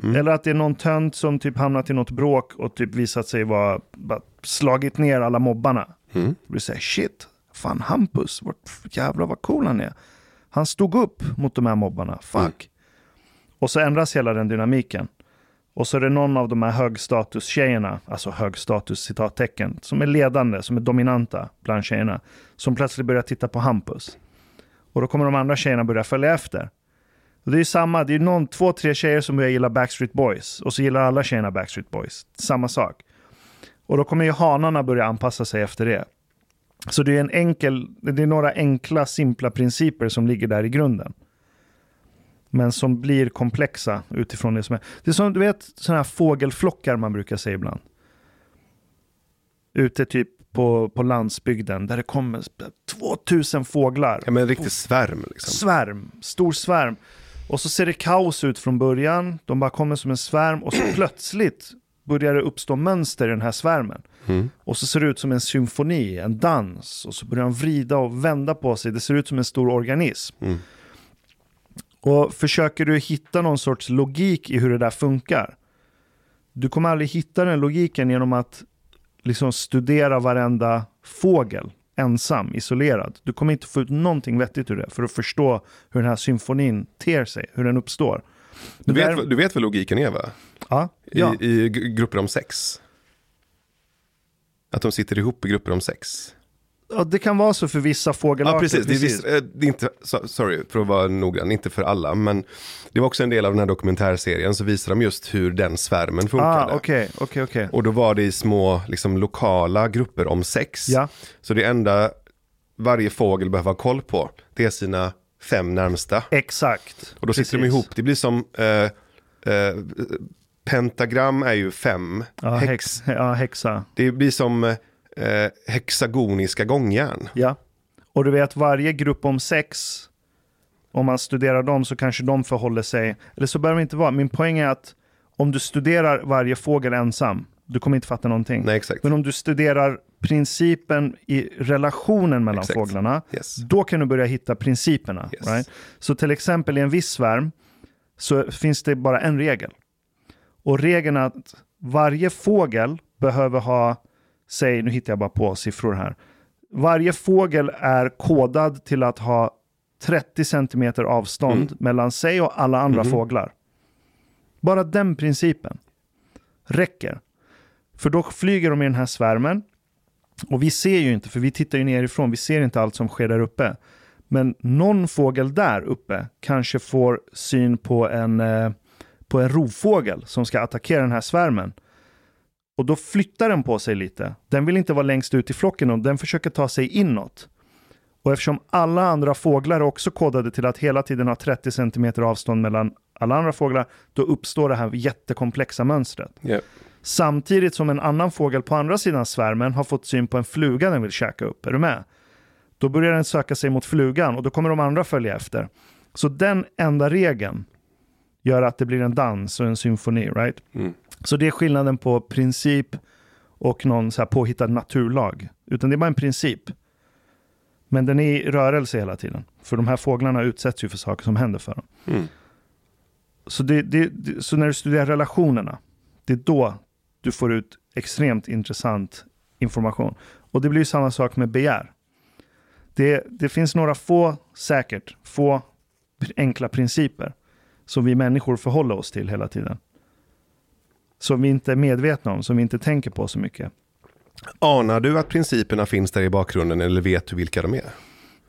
[0.03, 0.17] Mm.
[0.17, 3.27] Eller att det är någon tönt som typ hamnat i något bråk och typ visat
[3.27, 3.81] sig vara
[4.43, 5.89] slagit ner alla mobbarna.
[6.13, 6.35] Mm.
[6.47, 7.27] Du säger shit,
[7.63, 8.57] fan Hampus, vart,
[8.91, 9.93] jävlar vad cool han är.
[10.51, 12.43] Han stod upp mot de här mobbarna, fuck.
[12.43, 12.73] Mm.
[13.59, 15.09] Och så ändras hela den dynamiken.
[15.75, 20.63] Och så är det någon av de här högstatus-tjejerna, alltså högstatus citattecken, som är ledande,
[20.63, 22.21] som är dominanta bland tjejerna,
[22.57, 24.19] som plötsligt börjar titta på Hampus.
[24.93, 26.71] Och då kommer de andra tjejerna börja följa efter.
[27.45, 30.13] Och det är ju samma, det är någon, två, tre tjejer som börjar gilla Backstreet
[30.13, 30.61] Boys.
[30.61, 32.27] Och så gillar alla tjejerna Backstreet Boys.
[32.39, 33.03] Samma sak.
[33.87, 36.05] Och då kommer ju hanarna börja anpassa sig efter det.
[36.91, 40.69] Så det är, en enkel, det är några enkla, simpla principer som ligger där i
[40.69, 41.13] grunden.
[42.51, 44.81] Men som blir komplexa utifrån det som är.
[45.05, 47.81] Det är som du vet sådana här fågelflockar man brukar säga ibland.
[49.75, 52.43] Ute typ på, på landsbygden där det kommer
[52.91, 54.23] 2000 fåglar.
[54.25, 55.25] Ja, men en riktig svärm.
[55.31, 55.53] Liksom.
[55.53, 56.97] Svärm, stor svärm.
[57.49, 59.39] Och så ser det kaos ut från början.
[59.45, 61.73] De bara kommer som en svärm och så plötsligt
[62.05, 64.03] börjar det uppstå mönster i den här svärmen.
[64.27, 64.51] Mm.
[64.65, 67.05] Och så ser det ut som en symfoni, en dans.
[67.05, 68.93] Och så börjar de vrida och vända på sig.
[68.93, 70.37] Det ser ut som en stor organism.
[70.41, 70.59] Mm.
[72.01, 75.57] Och försöker du hitta någon sorts logik i hur det där funkar.
[76.53, 78.63] Du kommer aldrig hitta den logiken genom att
[79.23, 83.19] liksom studera varenda fågel ensam, isolerad.
[83.23, 86.17] Du kommer inte få ut någonting vettigt ur det för att förstå hur den här
[86.17, 88.23] symfonin ter sig, hur den uppstår.
[88.79, 90.31] Du, vet, där- du vet vad logiken är va?
[90.69, 91.35] ja, I, ja.
[91.41, 92.81] I grupper om sex.
[94.73, 96.35] Att de sitter ihop i grupper om sex.
[96.95, 98.57] ja, det kan vara så för vissa fågelarter.
[98.57, 99.23] Ja, precis.
[99.23, 102.15] Det är, eh, det är inte, so- sorry, för att vara noggrann, inte för alla,
[102.15, 102.45] men
[102.93, 105.77] det var också en del av den här dokumentärserien, så visar de just hur den
[105.79, 106.73] svärmen funkade.
[106.73, 107.69] Ah, okej, okej, okej.
[107.73, 110.89] Och då var det i små liksom, lokala grupper om sex.
[110.89, 111.09] Ja,
[111.41, 112.11] Så det enda
[112.77, 115.13] varje fågel behöver ha koll på, det är sina
[115.43, 116.25] fem närmsta.
[116.31, 117.15] exakt.
[117.21, 117.75] Och då sitter de Precis.
[117.75, 118.67] ihop, det blir som eh,
[119.55, 119.77] eh,
[120.65, 122.69] pentagram är ju fem, Ja, hex.
[123.01, 123.85] hex, ja, hexa.
[123.95, 124.77] Det blir som eh,
[125.69, 127.29] hexagoniska gångjärn.
[127.33, 127.57] Ja.
[128.13, 129.99] Och du vet varje grupp om sex,
[130.93, 134.11] om man studerar dem så kanske de förhåller sig, eller så behöver det inte vara.
[134.11, 134.95] Min poäng är att
[135.37, 138.63] om du studerar varje fågel ensam, du kommer inte fatta någonting.
[138.65, 139.03] Nej, exakt.
[139.03, 142.75] Men om du studerar principen i relationen mellan Exakt.
[142.79, 143.57] fåglarna, Yes.
[143.57, 145.31] då kan du börja hitta principerna.
[145.33, 145.47] Yes.
[145.47, 145.71] Right?
[145.99, 147.53] Så till exempel i en viss svärm
[148.19, 149.73] så finns det bara en regel.
[150.65, 154.03] Och regeln är att varje fågel behöver ha,
[154.51, 156.17] säg, nu hittar jag bara på siffror här.
[156.71, 159.57] Varje fågel är kodad till att ha
[160.03, 161.77] 30 centimeter avstånd Mm.
[161.81, 163.11] mellan sig och alla andra Mhm.
[163.11, 163.53] fåglar.
[164.61, 165.79] Bara den principen
[166.67, 167.21] räcker.
[167.97, 169.63] För då flyger de i den här svärmen.
[170.51, 173.09] Och vi ser ju inte, för vi tittar ju nerifrån, vi ser inte allt som
[173.09, 173.77] sker där uppe.
[174.29, 178.71] Men någon fågel där uppe kanske får syn på en, eh,
[179.29, 181.73] på en rovfågel som ska attackera den här svärmen.
[182.77, 184.35] Och då flyttar den på sig lite.
[184.49, 187.49] Den vill inte vara längst ut i flocken och den försöker ta sig inåt.
[188.23, 192.13] Och eftersom alla andra fåglar är också kodade till att hela tiden ha 30 cm
[192.17, 196.33] avstånd mellan alla andra fåglar, då uppstår det här jättekomplexa mönstret.
[196.41, 196.61] Ja.
[197.03, 200.91] Samtidigt som en annan fågel på andra sidan svärmen har fått syn på en fluga
[200.91, 201.67] den vill käka upp.
[201.67, 202.05] Är du med?
[202.79, 205.69] Då börjar den söka sig mot flugan och då kommer de andra följa efter.
[206.15, 207.65] Så den enda regeln
[208.43, 210.57] gör att det blir en dans och en symfoni, right?
[210.75, 210.95] Mm.
[211.25, 212.97] Så det är skillnaden på princip
[213.45, 215.49] och någon så här påhittad naturlag.
[215.67, 216.61] Utan det är bara en princip.
[217.89, 219.45] Men den är i rörelse hela tiden.
[219.63, 221.85] För de här fåglarna utsätts ju för saker som händer för dem.
[222.07, 222.23] Mm.
[223.47, 224.11] Så, det, det,
[224.45, 225.79] så när du studerar relationerna,
[226.25, 226.75] det är då
[227.23, 229.25] du får ut extremt intressant
[229.59, 230.15] information.
[230.51, 231.93] Och det blir ju samma sak med begär.
[232.95, 235.63] Det, det finns några få, säkert, få
[236.37, 237.33] enkla principer
[237.87, 239.79] som vi människor förhåller oss till hela tiden.
[241.19, 243.73] Som vi inte är medvetna om, som vi inte tänker på så mycket.
[244.59, 247.85] Anar du att principerna finns där i bakgrunden eller vet du vilka de är?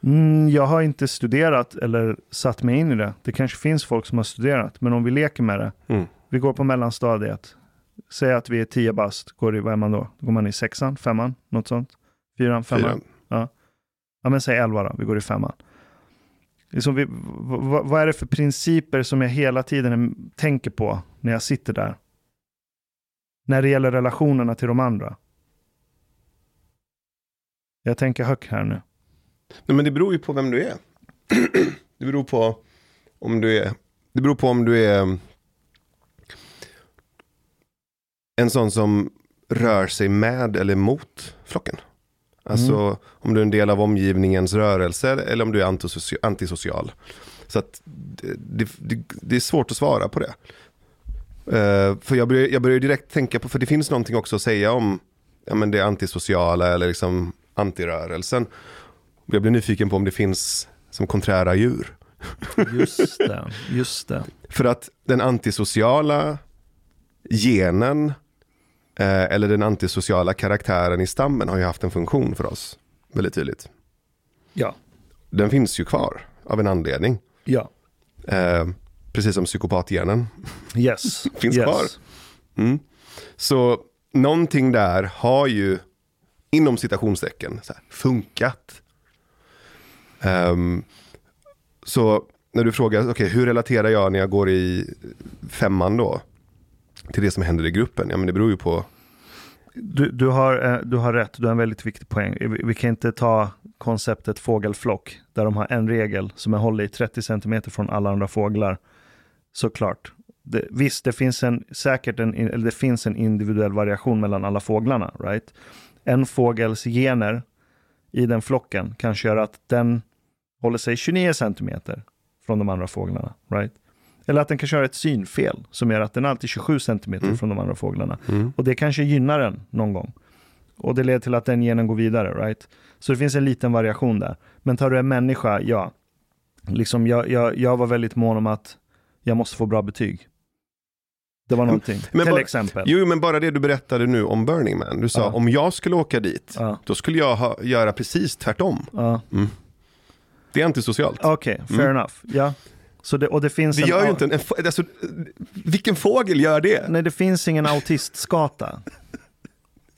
[0.03, 3.13] Mm, jag har inte studerat eller satt mig in i det.
[3.24, 5.71] Det kanske finns folk som har studerat, men om vi leker med det.
[5.88, 6.05] Mm.
[6.30, 7.55] Vi går på mellanstadiet.
[8.14, 9.32] Säg att vi är 10 bast.
[9.32, 10.07] Går i, vad är man då?
[10.20, 11.89] Går man i sexan, femman, något sånt?
[12.38, 13.01] Fyran, femman?
[13.30, 13.49] Fyra.
[14.24, 14.95] Ja, men säg 11 då.
[14.99, 15.53] Vi går i femman.
[16.70, 20.99] Liksom vi, v- v- vad är det för principer som jag hela tiden tänker på
[21.20, 21.97] när jag sitter där?
[23.47, 25.18] När det gäller relationerna till de andra.
[27.84, 28.82] Jag tänker högt här nu.
[29.66, 30.74] Nej, men det beror ju på vem du är.
[31.97, 32.57] det beror på
[33.20, 33.72] om du är,
[34.14, 35.18] det beror på om du är
[38.36, 39.09] en sån som
[39.49, 41.75] rör sig med eller mot flocken.
[42.43, 42.95] Alltså Mm.
[43.05, 46.91] om du är en del av omgivningens rörelse eller om du är antisoci- antisocial.
[47.47, 50.34] Så att det, det, det, är svårt att svara på det.
[51.57, 54.41] Eh, för jag börjar, jag börjar direkt tänka på, för det finns någonting också att
[54.41, 54.99] säga om
[55.45, 58.45] ja, men det antisociala eller liksom antirörelsen.
[59.25, 61.95] Jag blir nyfiken på om det finns som konträra djur.
[62.73, 64.23] Just det, just det.
[64.49, 66.38] För att den antisociala
[67.29, 68.13] genen
[69.00, 72.80] eller den antisociala karaktären i stammen har ju haft en funktion för oss.
[73.14, 73.70] Väldigt tydligt.
[74.54, 74.76] Ja,
[75.30, 77.20] Den finns ju kvar av en anledning.
[77.44, 77.70] ja.
[78.28, 78.68] Eh,
[79.14, 80.28] precis som psykopathjärnan.
[80.76, 81.24] Yes.
[81.38, 81.66] Finns yes.
[81.66, 81.82] kvar.
[82.56, 82.80] Mm.
[83.36, 83.80] Så
[84.14, 85.80] någonting där har ju,
[86.52, 88.82] inom citationstecken, här, funkat.
[90.22, 90.84] Ehm,
[91.84, 92.24] så
[92.54, 94.94] när du frågar, okej, hur relaterar jag när jag går i
[95.50, 96.22] femman då?
[97.12, 98.10] Till det som händer i gruppen?
[98.10, 98.86] Ja, men det beror ju på
[99.74, 102.38] Du, du, har, eh, du har rätt, du har en väldigt viktig poäng.
[102.64, 106.88] Vi, kan inte ta konceptet fågelflock, där de har en regel som är håller i
[106.88, 108.78] 30 cm från alla andra fåglar.
[109.51, 110.14] Såklart.
[110.43, 114.60] Det, visst, det finns, en, säkert en, eller det finns en individuell variation mellan alla
[114.60, 115.14] fåglarna.
[115.20, 115.54] Right?
[116.04, 117.43] En fågels gener
[118.12, 120.01] i den flocken kanske gör att den
[120.62, 121.70] håller sig 29 cm
[122.45, 123.34] från de andra fåglarna.
[123.51, 123.74] Right?
[124.26, 126.99] Eller att den kanske har ett synfel som gör att den alltid är 27 cm
[127.13, 127.38] Mm.
[127.38, 128.17] från de andra fåglarna.
[128.30, 128.53] Mm.
[128.55, 130.13] Och det kanske gynnar den någon gång.
[130.78, 132.67] Och det leder till att den genen går vidare, right?
[132.99, 134.36] Så det finns en liten variation där.
[134.59, 135.91] Men tar du en människa, ja.
[136.67, 138.78] Liksom jag, jag, jag var väldigt mån om att
[139.24, 140.28] jag måste få bra betyg.
[141.49, 141.99] Det var någonting.
[142.11, 142.84] Men till bara- exempel.
[142.86, 145.01] Jo, men bara det du berättade nu om Burning Man.
[145.01, 145.32] Du sa, Ja.
[145.32, 148.86] om jag skulle åka dit, Ja, då skulle jag ha, göra precis tvärtom.
[148.91, 149.21] ja.
[150.53, 151.19] Det är antisocialt.
[151.24, 151.95] Okej, fair Mm.
[151.97, 152.13] enough.
[152.24, 152.53] Ja.
[153.12, 154.84] Det, och det finns Det en, gör ju inte en, en alltså,
[155.54, 156.89] vilken fågel gör det?
[156.89, 158.82] Nej, det finns ingen autistskata.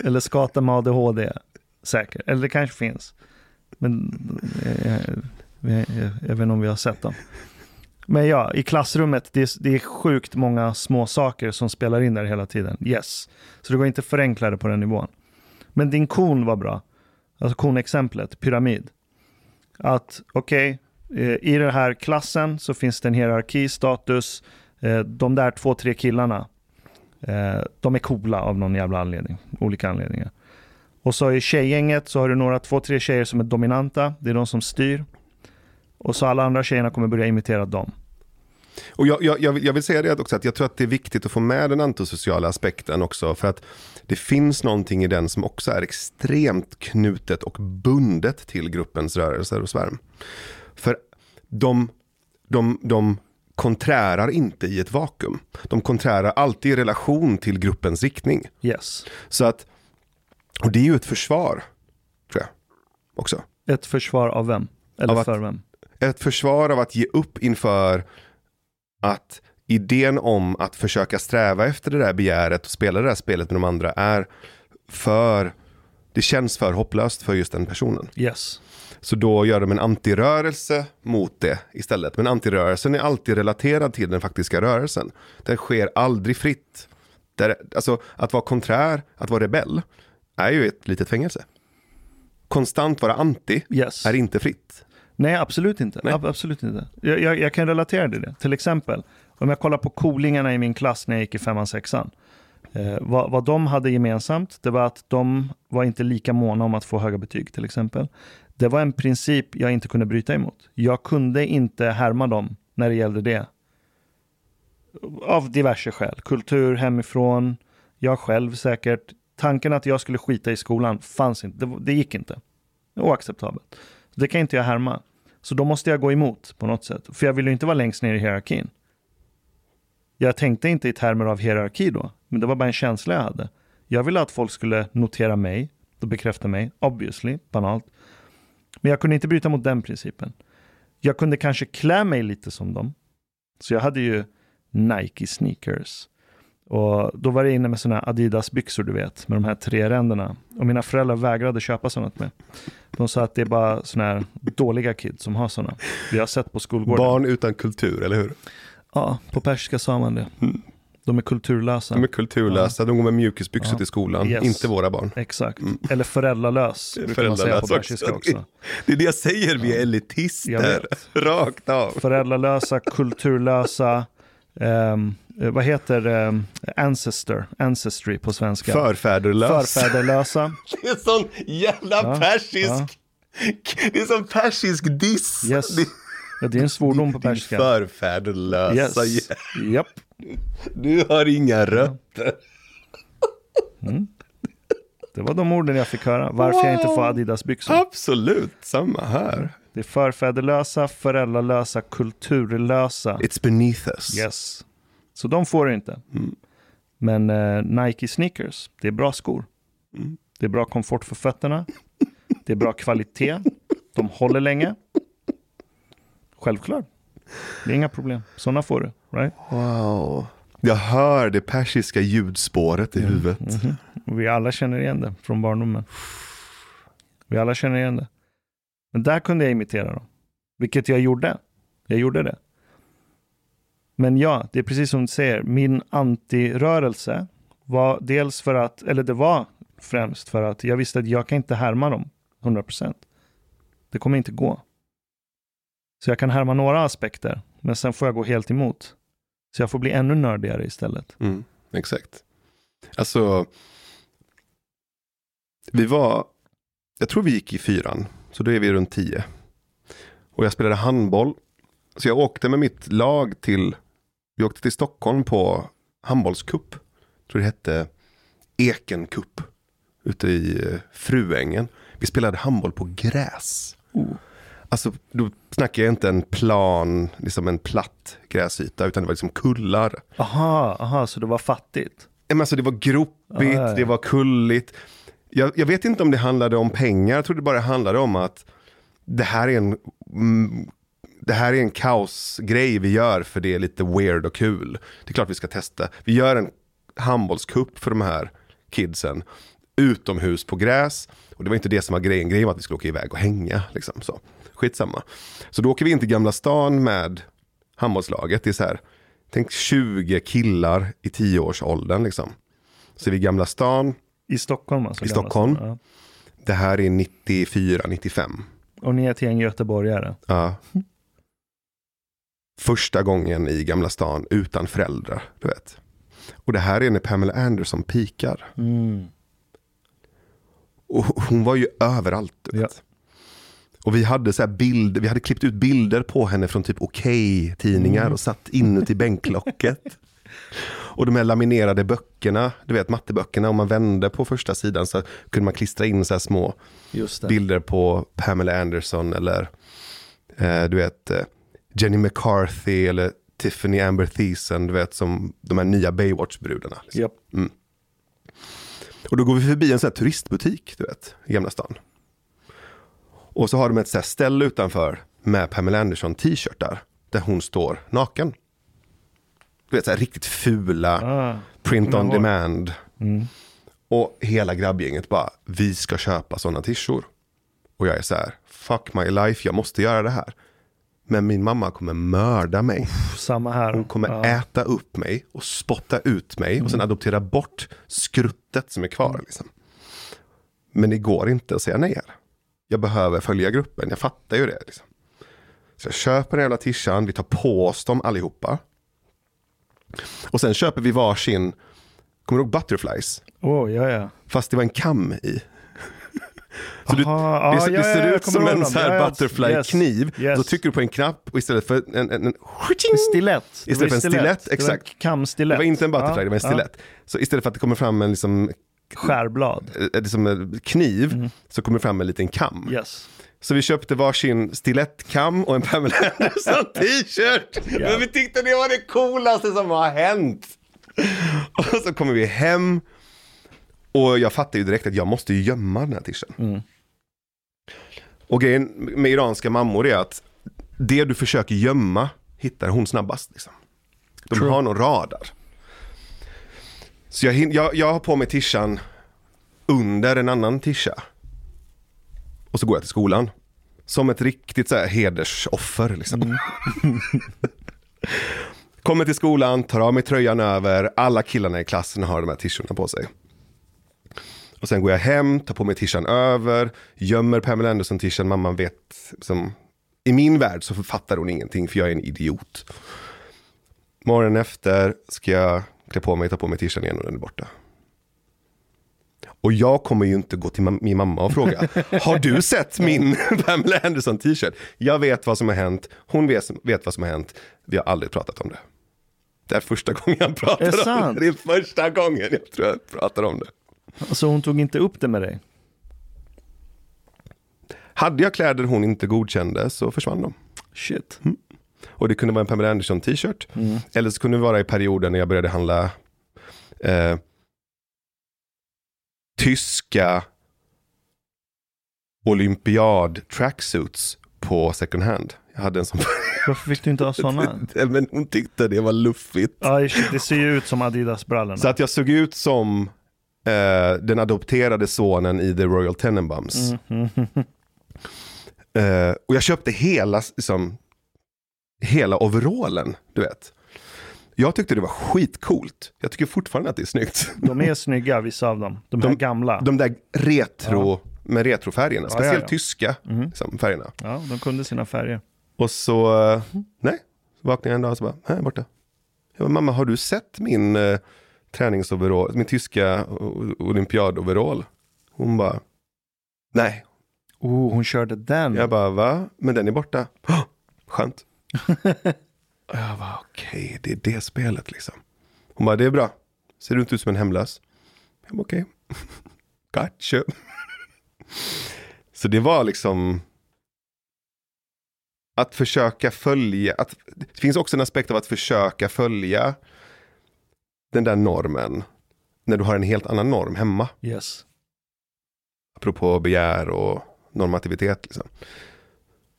[0.04, 1.32] Eller skata med ADHD.
[1.84, 2.22] Säkert.
[2.28, 3.14] Eller det kanske finns.
[3.78, 4.20] Men
[4.66, 5.02] eh, jag,
[5.60, 7.14] jag, jag, jag vet inte om vi har sett dem.
[8.06, 12.14] Men ja, i klassrummet, det är, det är sjukt många små saker som spelar in
[12.14, 12.78] där hela tiden.
[12.80, 13.30] Yes.
[13.62, 15.08] Så det går inte att förenkla det på den nivån.
[15.74, 16.82] Men din kon var bra.
[17.40, 18.90] Alltså konexemplet, pyramid.
[19.78, 20.78] Att okej, eh,
[21.16, 24.44] Eh, i den här klassen så finns det en hierarki, status.
[24.80, 26.48] Eh, de där två, tre killarna,
[27.22, 29.38] eh, de är coola av någon jävla anledning.
[29.60, 30.32] Olika anledningar.
[31.02, 34.14] Och så i tjejgänget så har du några, två, tre tjejer som är dominanta.
[34.20, 35.06] Det är de som styr.
[35.98, 37.92] Och så alla andra tjejerna kommer börja imitera dem.
[38.92, 40.84] Och jag, jag, jag, vill, jag vill säga det också, att jag tror att det
[40.84, 43.36] är viktigt att få med den antisociala aspekten också.
[43.36, 43.62] För att
[44.06, 49.62] det finns någonting i den som också är extremt knutet och bundet till gruppens rörelser
[49.62, 49.98] och svärm.
[50.76, 50.98] För
[51.48, 51.90] de,
[52.48, 53.18] de, de
[53.56, 55.40] konträrar inte i ett vakuum.
[55.64, 58.44] De konträrar alltid i relation till gruppens riktning.
[58.62, 59.06] Yes.
[59.30, 59.66] Så att,
[60.64, 61.64] och det är ju ett försvar,
[62.32, 62.50] tror jag,
[63.16, 63.42] också.
[63.70, 64.68] Ett försvar av vem?
[65.00, 65.62] Eller Av att- för vem?
[66.00, 68.04] ett försvar av att ge upp inför
[69.02, 73.52] att idén om att försöka sträva efter det där begäret och spela det där spelet
[73.52, 74.28] med de andra är
[74.90, 75.54] för,
[76.14, 78.10] det känns för hopplöst för just den personen.
[78.16, 78.62] Yes.
[79.06, 82.18] Så då gör de en antirörelse mot det istället.
[82.18, 85.12] Men antirörelsen är alltid relaterad till den faktiska rörelsen.
[85.44, 86.90] Den sker aldrig fritt.
[87.36, 89.82] Där, alltså att vara konträr, att vara rebell,
[90.36, 91.46] är ju ett litet fängelse.
[92.48, 94.06] Konstant vara anti Yes.
[94.06, 94.86] är inte fritt.
[95.16, 96.00] Nej, absolut inte.
[96.04, 96.14] Nej.
[96.14, 96.88] Ab- absolut inte.
[97.02, 98.36] Jag, jag, jag kan relatera till det.
[98.40, 101.68] Till exempel, om jag kollar på coolingarna i min klass när jag gick i femman,
[101.68, 102.12] sexan.
[102.74, 106.74] Eh, vad, vad de hade gemensamt, det var att de var inte lika måna om
[106.74, 108.08] att få höga betyg till exempel.
[108.58, 110.70] Det var en princip jag inte kunde bryta emot.
[110.74, 113.48] Jag kunde inte härma dem när det gällde det.
[115.22, 116.22] Av diverse skäl.
[116.22, 117.58] Kultur hemifrån,
[117.98, 119.14] jag själv säkert.
[119.36, 121.66] Tanken att jag skulle skita i skolan fanns inte.
[121.66, 122.40] Det, det gick inte.
[122.96, 123.76] Oacceptabelt.
[124.16, 125.02] Det kan inte jag härma.
[125.42, 127.10] Så då måste jag gå emot på något sätt.
[127.14, 128.70] För jag vill ju inte vara längst ner i hierarkin.
[130.18, 133.22] Jag tänkte inte i termer av hierarki då, men det var bara en känsla jag
[133.22, 133.50] hade.
[133.88, 135.70] Jag ville att folk skulle notera mig
[136.02, 137.86] och bekräfta mig, obviously, banalt.
[138.82, 140.34] Men jag kunde inte bryta mot den principen.
[141.00, 142.94] Jag kunde kanske klä mig lite som dem.
[143.60, 144.24] Så jag hade ju
[144.72, 146.08] Nike sneakers.
[146.70, 149.90] Och då var jag inne med sådana Adidas byxor du vet, med de här tre
[149.90, 150.36] ränderna.
[150.60, 152.32] Och mina föräldrar vägrade köpa sådana till mig.
[152.92, 155.76] De sa att det är bara sådana här dåliga kids som har sådana.
[156.12, 157.06] Vi har sett på skolgården.
[157.06, 158.34] Barn utan kultur, eller hur?
[158.94, 160.28] Ja, på persiska sa man det.
[160.42, 160.62] Mm.
[161.06, 161.94] De är kulturlösa.
[161.96, 163.78] De är kulturlösa, de går med mjukisbyxor Ja.
[163.78, 164.44] till skolan, Yes.
[164.44, 165.12] inte våra barn.
[165.16, 165.60] Exakt.
[165.90, 168.12] Eller föräldralös, brukar man säga Föräldralös också.
[168.12, 168.46] också.
[168.86, 170.86] Det är det jag säger, vi är elitister.
[171.14, 171.92] Rakt av.
[172.00, 174.06] Föräldralösa, kulturlösa,
[174.60, 174.98] eh,
[175.52, 176.46] vad heter um,
[176.78, 178.72] ancestor, ancestry på svenska?
[178.74, 179.74] Förfäderlös.
[179.74, 180.52] Förfäderlösa.
[180.82, 183.00] Det är sån jävla Ja, persisk.
[183.94, 185.44] Det är sån persisk diss.
[185.52, 185.78] Yes.
[186.40, 187.58] Det- Ja, det är en svordom på Din persiska.
[187.58, 189.06] förfäderlösa.
[189.06, 189.30] Yes.
[189.64, 189.88] Japp.
[190.76, 192.32] Du har inga rötter.
[195.16, 196.32] Det var de orden jag fick höra.
[196.32, 197.74] Varför jag inte får Adidas-byxor.
[197.74, 199.50] Absolut, samma här.
[199.74, 203.18] Det är förfäderlösa, föräldralösa, kulturlösa.
[203.18, 204.18] It's beneath us.
[204.18, 204.66] Yes.
[205.14, 206.02] Så de får du inte.
[206.14, 206.36] Mm.
[206.98, 209.46] Men eh, Nike sneakers, det är bra skor.
[209.98, 210.18] Mm.
[210.40, 211.66] Det är bra komfort för fötterna.
[212.46, 213.40] Det är bra kvalitet.
[213.96, 214.76] De håller länge.
[216.46, 216.86] Självklart.
[217.66, 218.22] Det är inga problem.
[218.36, 219.18] Sådana får du.
[219.18, 219.34] Right?
[219.50, 220.28] Wow.
[220.62, 223.64] Jag hör det persiska ljudspåret i huvudet.
[223.64, 223.76] Mhm.
[224.06, 225.84] Och Vi alla känner igen det från barndomen.
[227.28, 228.08] Vi alla känner igen det.
[228.94, 230.04] Men där kunde jag imitera dem.
[230.58, 231.38] Vilket jag gjorde.
[231.88, 232.36] Jag gjorde det.
[233.96, 235.44] Men ja, det är precis som du säger.
[235.44, 237.28] Min antirörelse
[237.64, 239.46] var dels för att, eller det var
[239.78, 242.10] främst för att jag visste att jag kan inte härma dem
[242.42, 242.94] 100%.
[243.90, 244.62] Det kommer inte gå.
[246.06, 248.96] Så jag kan härma några aspekter, men sen får jag gå helt emot.
[249.56, 251.16] Så jag får bli ännu nördigare istället.
[251.20, 252.24] Mm, exakt.
[252.98, 253.46] Alltså,
[255.72, 256.26] vi var,
[257.00, 259.24] jag tror vi gick i fyran, så då är vi runt tio.
[260.32, 261.34] Och jag spelade handboll.
[261.96, 263.76] Så jag åkte med mitt lag till,
[264.36, 265.70] vi åkte till Stockholm på
[266.02, 266.72] handbollscup.
[266.72, 267.88] Jag tror det hette
[268.58, 269.42] Ekencup.
[270.04, 271.68] Ute i eh, Fruängen.
[272.00, 273.78] Vi spelade handboll på gräs.
[274.70, 279.30] Alltså, då snackar jag inte en plan, liksom en platt gräsyta, utan det var liksom
[279.30, 279.94] kullar.
[280.18, 282.08] Aha, aha, så det var fattigt.
[282.28, 283.74] Men alltså det var gropigt, ja.
[283.74, 284.74] det var kulligt.
[285.30, 288.16] Jag, jag vet inte om det handlade om pengar, jag tror det bara handlade om
[288.16, 288.46] att
[289.06, 289.78] det här är en,
[290.14, 290.70] mm,
[291.20, 294.78] det här är en kaosgrej vi gör för det är lite weird och kul.
[295.06, 295.88] Det är klart vi ska testa.
[296.04, 296.50] Vi gör en
[296.96, 298.32] handbollscup för de här
[298.70, 299.24] kidsen
[299.76, 301.10] utomhus på gräs.
[301.36, 303.14] Och det var inte det som var grejen, grejen var att vi skulle åka iväg
[303.14, 303.64] och hänga.
[303.74, 304.20] Liksom, så.
[304.56, 305.04] Skitsamma.
[305.50, 307.22] Så då åker vi in till Gamla stan med
[307.76, 308.44] handbollslaget.
[308.44, 308.82] Det är så här,
[309.30, 312.30] tänk 20 killar i 10-årsåldern liksom.
[312.96, 313.94] Så är vi i Gamla stan,
[314.28, 315.06] I Stockholm alltså?
[315.06, 315.56] I Stockholm.
[315.56, 315.80] stan,
[316.46, 318.32] det här är 94, 95.
[318.76, 318.88] Ja.
[318.88, 320.16] Och ni är ett gäng göteborgare?
[320.28, 320.56] Ja.
[322.62, 325.78] Första gången i Gamla stan utan föräldrar, du vet.
[326.36, 328.54] Och det här är när Pamela Anderson pikar.
[328.58, 329.08] Mm.
[330.88, 332.34] Och hon var ju överallt.
[332.42, 332.84] Du vet.
[333.86, 336.82] Och vi hade så här bild, vi hade klippt ut bilder på henne från typ
[336.82, 339.98] Okej-tidningar och satt inuti bänklocket.
[340.68, 345.02] Och de här laminerade böckerna, du vet matteböckerna, om man vände på första sidan så
[345.30, 346.54] kunde man klistra in så här små
[347.30, 349.50] bilder på Pamela Anderson eller
[350.38, 351.22] eh, du vet eh,
[351.74, 356.78] Jenny McCarthy eller Tiffany Amber Thiessen, du vet som de här nya Baywatch-brudarna.
[356.84, 357.02] Liksom.
[357.02, 357.14] Japp.
[359.10, 361.76] Och då går vi förbi en sån här turistbutik, du vet, i Gamla stan.
[363.36, 367.82] Och så har de ett så ställe utanför med Pamela Anderson t-shirtar där hon står
[367.90, 368.34] naken.
[369.70, 371.40] Du vet, så här riktigt fula, Ah.
[371.64, 372.74] print on demand.
[373.00, 373.26] Mm.
[373.90, 377.06] Och hela grabbgänget bara, vi ska köpa sådana tishor.
[377.78, 380.34] Och jag är så här, fuck my life, jag måste göra det här.
[381.08, 382.88] Men min mamma kommer mörda mig.
[383.18, 383.74] Samma här.
[383.74, 384.26] Hon kommer Ja.
[384.26, 389.20] äta upp mig och spotta ut mig och sen adoptera bort skruttet som är kvar.
[389.20, 389.50] Liksom.
[390.72, 392.16] Men det går inte att säga nej här.
[392.68, 394.60] Jag behöver följa gruppen, jag fattar ju det.
[394.66, 394.86] Liksom.
[395.78, 398.58] Så jag köper den jävla tishan, vi tar på oss dem allihopa.
[400.32, 401.54] Och sen köper vi varsin,
[402.26, 403.22] kommer du ihåg butterflies?
[403.42, 404.10] Åh, ja, ja.
[404.28, 405.42] Fast det var en kam i.
[406.90, 408.96] Så du, Aha, det, ja, det ja, ser jag ut som en så här Ja,
[408.96, 409.10] ja.
[409.10, 410.12] butterfly-kniv.
[410.20, 410.38] Yes.
[410.38, 412.34] Då trycker du på en knapp och istället för en, en, en, En
[413.10, 413.44] Stilett.
[413.66, 415.06] Det Istället för en stilett, Det var exakt.
[415.06, 415.26] en.
[415.50, 416.50] Det var inte en butterfly, Ja, det var en ja.
[416.50, 416.78] stilett.
[417.06, 418.52] Så istället för att det kommer fram en liksom,
[418.94, 419.72] Skärblad.
[419.94, 422.58] eh, liksom en kniv så kommer det fram en liten kam.
[422.64, 422.74] Mm.
[422.74, 423.10] Yes.
[423.42, 427.66] Så vi köpte varsin stilettkam och en Pamela Anderson t-shirt.
[427.80, 430.48] Men vi tyckte det var det coolaste som har hänt.
[431.58, 432.82] Och så kommer vi hem
[433.92, 436.46] och jag fattar ju direkt att jag måste gömma den här t-shirten.
[436.50, 436.62] Mm.
[438.28, 440.24] Och grejen med iranska mammor är att
[440.78, 443.32] det du försöker gömma hittar hon snabbast.
[443.32, 443.54] Liksom.
[444.30, 444.50] De True.
[444.50, 445.28] har någon radar.
[447.16, 448.80] Så jag, jag, jag har på mig tishan
[449.66, 450.94] under en annan tisha.
[452.52, 453.30] Och så går jag till skolan.
[453.86, 455.96] Som ett riktigt så här hedersoffer.
[455.96, 456.22] Liksom.
[458.84, 460.90] Kommer till skolan, tar av mig tröjan över.
[460.96, 463.06] Alla killarna i klassen har de här tishorna på sig.
[464.62, 468.28] Och sen går jag hem, tar på mig tishan över, gömmer Pamela Anderson-tishan.
[468.28, 469.54] Mamman vet, som,
[470.04, 472.66] i min värld så fattar hon ingenting för jag är en idiot.
[474.06, 475.64] Morgonen efter ska jag
[475.96, 477.48] klä på mig, ta på mig tishan igen och den är borta.
[479.42, 481.58] Och jag kommer ju inte gå till ma- min mamma och fråga,
[482.02, 483.16] har du sett min
[483.46, 484.54] Pamela Anderson t-shirt?
[484.78, 487.36] Jag vet vad som har hänt, hon vet, vet vad som har hänt,
[487.66, 488.60] vi har aldrig pratat om det.
[489.48, 491.20] Det är första gången jag pratar det om det.
[491.20, 494.16] Det är första gången jag tror jag pratar om det.
[494.16, 495.40] Så hon tog inte upp det med dig?
[497.94, 500.34] Hade jag kläder hon inte godkände så försvann de.
[500.74, 501.20] Shit.
[501.90, 503.48] Och det kunde vara en Pamela Anderson t-shirt.
[503.54, 503.78] Mm.
[503.94, 505.92] Eller så kunde det vara i perioden när jag började handla
[506.80, 507.18] eh,
[509.38, 510.24] tyska
[512.26, 516.00] olympiad tracksuits på second hand Jag hade en sån.
[516.48, 517.60] Varför fick du inte ha sådana?
[517.88, 519.58] Men hon tyckte det var luffigt.
[519.60, 519.80] Ja,
[520.12, 521.58] det ser ju ut som Adidas-brallorna.
[521.58, 522.90] Så att jag såg ut som
[523.46, 526.74] eh, den adopterade sonen i The Royal Tenenbaums.
[526.88, 527.10] Mm.
[528.76, 530.78] Eh, och jag köpte hela, liksom,
[531.86, 533.54] hela overallen, du vet.
[534.36, 535.92] Jag tyckte det var skitcoolt.
[536.02, 537.32] Jag tycker fortfarande att det är snyggt.
[537.38, 538.80] De är snygga, vissa av dem.
[538.90, 539.62] De här De- gamla.
[539.62, 542.48] De där retro, med retrofärgerna, Ja, speciellt ja, ja.
[542.48, 542.96] tyska
[543.26, 543.92] liksom, färgerna.
[544.04, 545.22] Ja, de kunde sina färger.
[545.58, 546.12] Och så,
[546.80, 547.00] nej,
[547.42, 548.66] så vaknade jag en dag och så bara, här borta.
[549.38, 550.98] Jag bara, mamma har du sett min eh,
[551.52, 553.06] träningsoverall, min tyska
[553.60, 554.66] olympiadoverall?
[555.12, 555.60] Hon bara,
[556.54, 556.86] nej.
[557.40, 558.56] Oh, hon körde den.
[558.56, 559.30] Jag bara, va?
[559.38, 560.08] Men den är borta.
[560.28, 560.42] Oh,
[560.88, 561.26] skönt.
[562.68, 564.96] Och jag bara, okej, det är det spelet liksom.
[565.54, 566.14] Hon bara, det är bra.
[566.60, 567.62] Ser du inte ut som en hemlös?
[568.28, 568.66] Jag bara, okej.
[569.72, 570.24] Gotcha.
[572.14, 573.22] Så det var liksom
[575.36, 579.56] att försöka följa, att, det finns också en aspekt av att försöka följa
[580.92, 581.84] den där normen
[582.44, 583.90] när du har en helt annan norm hemma.
[584.02, 584.46] Yes.
[585.76, 587.02] Apropå begär och
[587.32, 588.06] normativitet.
[588.06, 588.28] Liksom.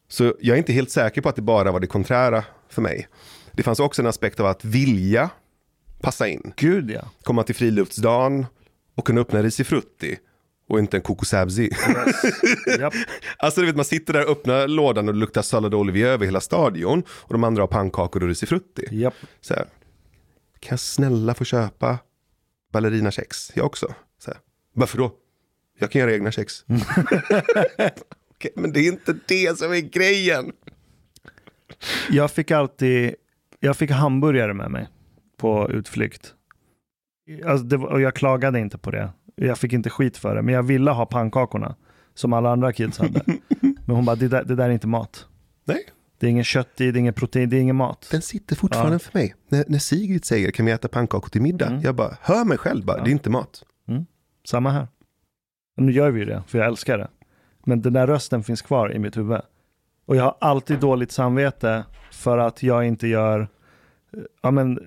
[0.09, 3.09] Så jag är inte helt säker på att det bara var det konträra för mig.
[3.53, 5.31] Det fanns också en aspekt av att vilja
[6.01, 6.53] passa in.
[6.57, 7.11] Gud ja.
[7.23, 8.47] Komma till friluftsdagen
[8.95, 10.19] och kunna öppna risifrutti
[10.69, 11.63] och inte en kokosabzi.
[11.63, 12.25] Yes.
[12.81, 12.95] Japp.
[13.39, 16.41] alltså du vet man sitter där, öppnar lådan och det luktar sallad olivier över hela
[16.41, 18.89] stadion och de andra har pannkakor och risifrutti.
[18.91, 19.15] Japp.
[19.41, 19.67] Så här,
[20.61, 21.99] kan jag snälla få köpa
[22.73, 23.53] ballerinakex?
[23.55, 23.95] Jag också.
[24.19, 24.41] Så här,
[24.75, 25.13] Varför då?
[25.79, 26.65] Jag kan göra egna kex.
[28.37, 30.53] Okej, men det är inte det som är grejen.
[32.11, 33.15] Jag fick alltid,
[33.61, 34.89] jag fick hamburgare med mig
[35.37, 36.35] på utflykt.
[37.47, 39.11] Alltså det och jag klagade inte på det.
[39.35, 41.77] Jag fick inte skit för det, men jag ville ha pannkakorna
[42.15, 43.23] som alla andra kids hade.
[43.61, 45.27] Men hon bara, det där, det där är inte mat.
[45.65, 45.85] Nej,
[46.19, 48.09] Det är ingen kött i, det är ingen protein, det är ingen mat.
[48.11, 48.99] den sitter fortfarande Ja.
[48.99, 49.35] för mig.
[49.49, 51.67] När, när Sigrid säger, kan vi äta pannkakor till middag?
[51.67, 51.81] Mm.
[51.81, 53.05] Jag bara, hör mig själv bara, Ja.
[53.05, 53.63] det är inte mat.
[54.49, 54.89] Samma här.
[55.77, 57.09] Nu gör vi det, för jag älskar det.
[57.69, 59.41] Men den där rösten finns kvar i mitt huvud.
[60.05, 64.79] Och jag har alltid dåligt samvete för att jag inte gör eh, ja, men,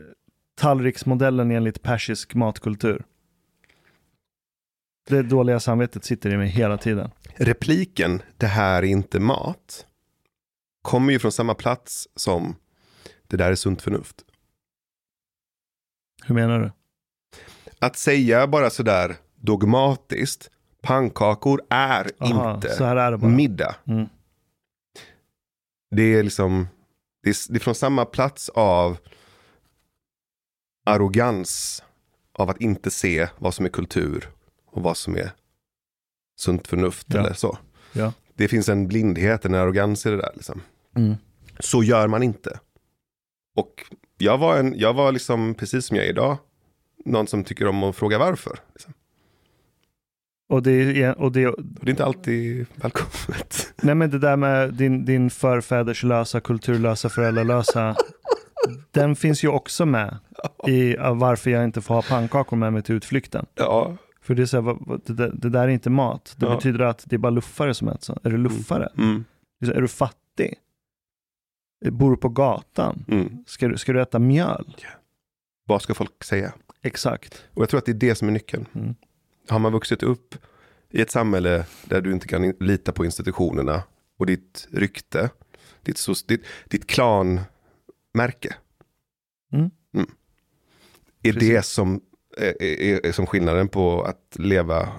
[0.56, 3.06] tallriksmodellen enligt persisk matkultur.
[5.10, 7.12] Det dåliga samvetet sitter i mig hela tiden.
[7.36, 9.86] Repliken, det här är inte mat,
[10.82, 12.56] kommer ju från samma plats som
[13.28, 14.16] det där är sunt förnuft.
[16.26, 16.72] Hur menar du?
[17.80, 20.52] Att säga bara sådär dogmatiskt,
[20.82, 23.76] pannkakor är Aha, inte är middag.
[23.88, 24.08] Mm.
[25.96, 26.68] Det är liksom,
[27.24, 28.98] det är, det är från samma plats av
[30.86, 31.84] arrogans
[32.34, 34.30] av att inte se vad som är kultur
[34.66, 35.32] och vad som är
[36.40, 37.20] sunt förnuft Ja.
[37.20, 37.58] eller så.
[37.94, 38.14] Ja.
[38.34, 40.32] Det finns en blindhet, en arrogans i det där.
[40.36, 40.62] Liksom.
[40.96, 41.16] Mm.
[41.60, 42.60] Så gör man inte.
[43.56, 43.84] Och
[44.18, 46.38] jag var, en, jag var liksom, precis som jag är idag,
[47.06, 48.60] någon som tycker om att fråga varför.
[48.74, 48.94] Liksom.
[50.50, 53.74] Och, det är, och det, Och det är inte alltid välkommet.
[53.82, 57.96] nej men det där med din, din förfäderslösa, kulturlösa, föräldralösa.
[58.92, 60.18] den finns ju också med
[60.68, 63.46] i varför jag inte får ha pannkakor med mig till utflykten.
[63.56, 66.36] Ja, För det är så här, det, där, det där är inte mat.
[66.38, 66.56] Det Ja.
[66.56, 68.20] betyder att det är bara luffare som äter så.
[68.24, 68.90] Är du luffare?
[68.98, 69.26] mm,
[69.60, 70.56] Det är, du fattig?
[71.92, 73.06] Bor du på gatan?
[73.08, 73.44] mm.
[73.48, 74.76] Ska du, ska du äta mjöl?
[75.68, 76.54] Vad ska folk säga?
[76.82, 77.44] Exakt.
[77.54, 78.66] Och jag tror att det är det som är nyckeln.
[78.76, 78.96] Mm.
[79.50, 80.36] Har man vuxit upp
[80.90, 83.84] i ett samhälle där du inte kan lita på institutionerna
[84.18, 85.30] och ditt rykte,
[85.82, 88.56] ditt, ditt, ditt klanmärke.
[89.52, 89.72] Mm.
[91.24, 91.50] Är Precis.
[91.50, 92.02] det som
[92.38, 94.90] är, är, är som skillnaden på att leva,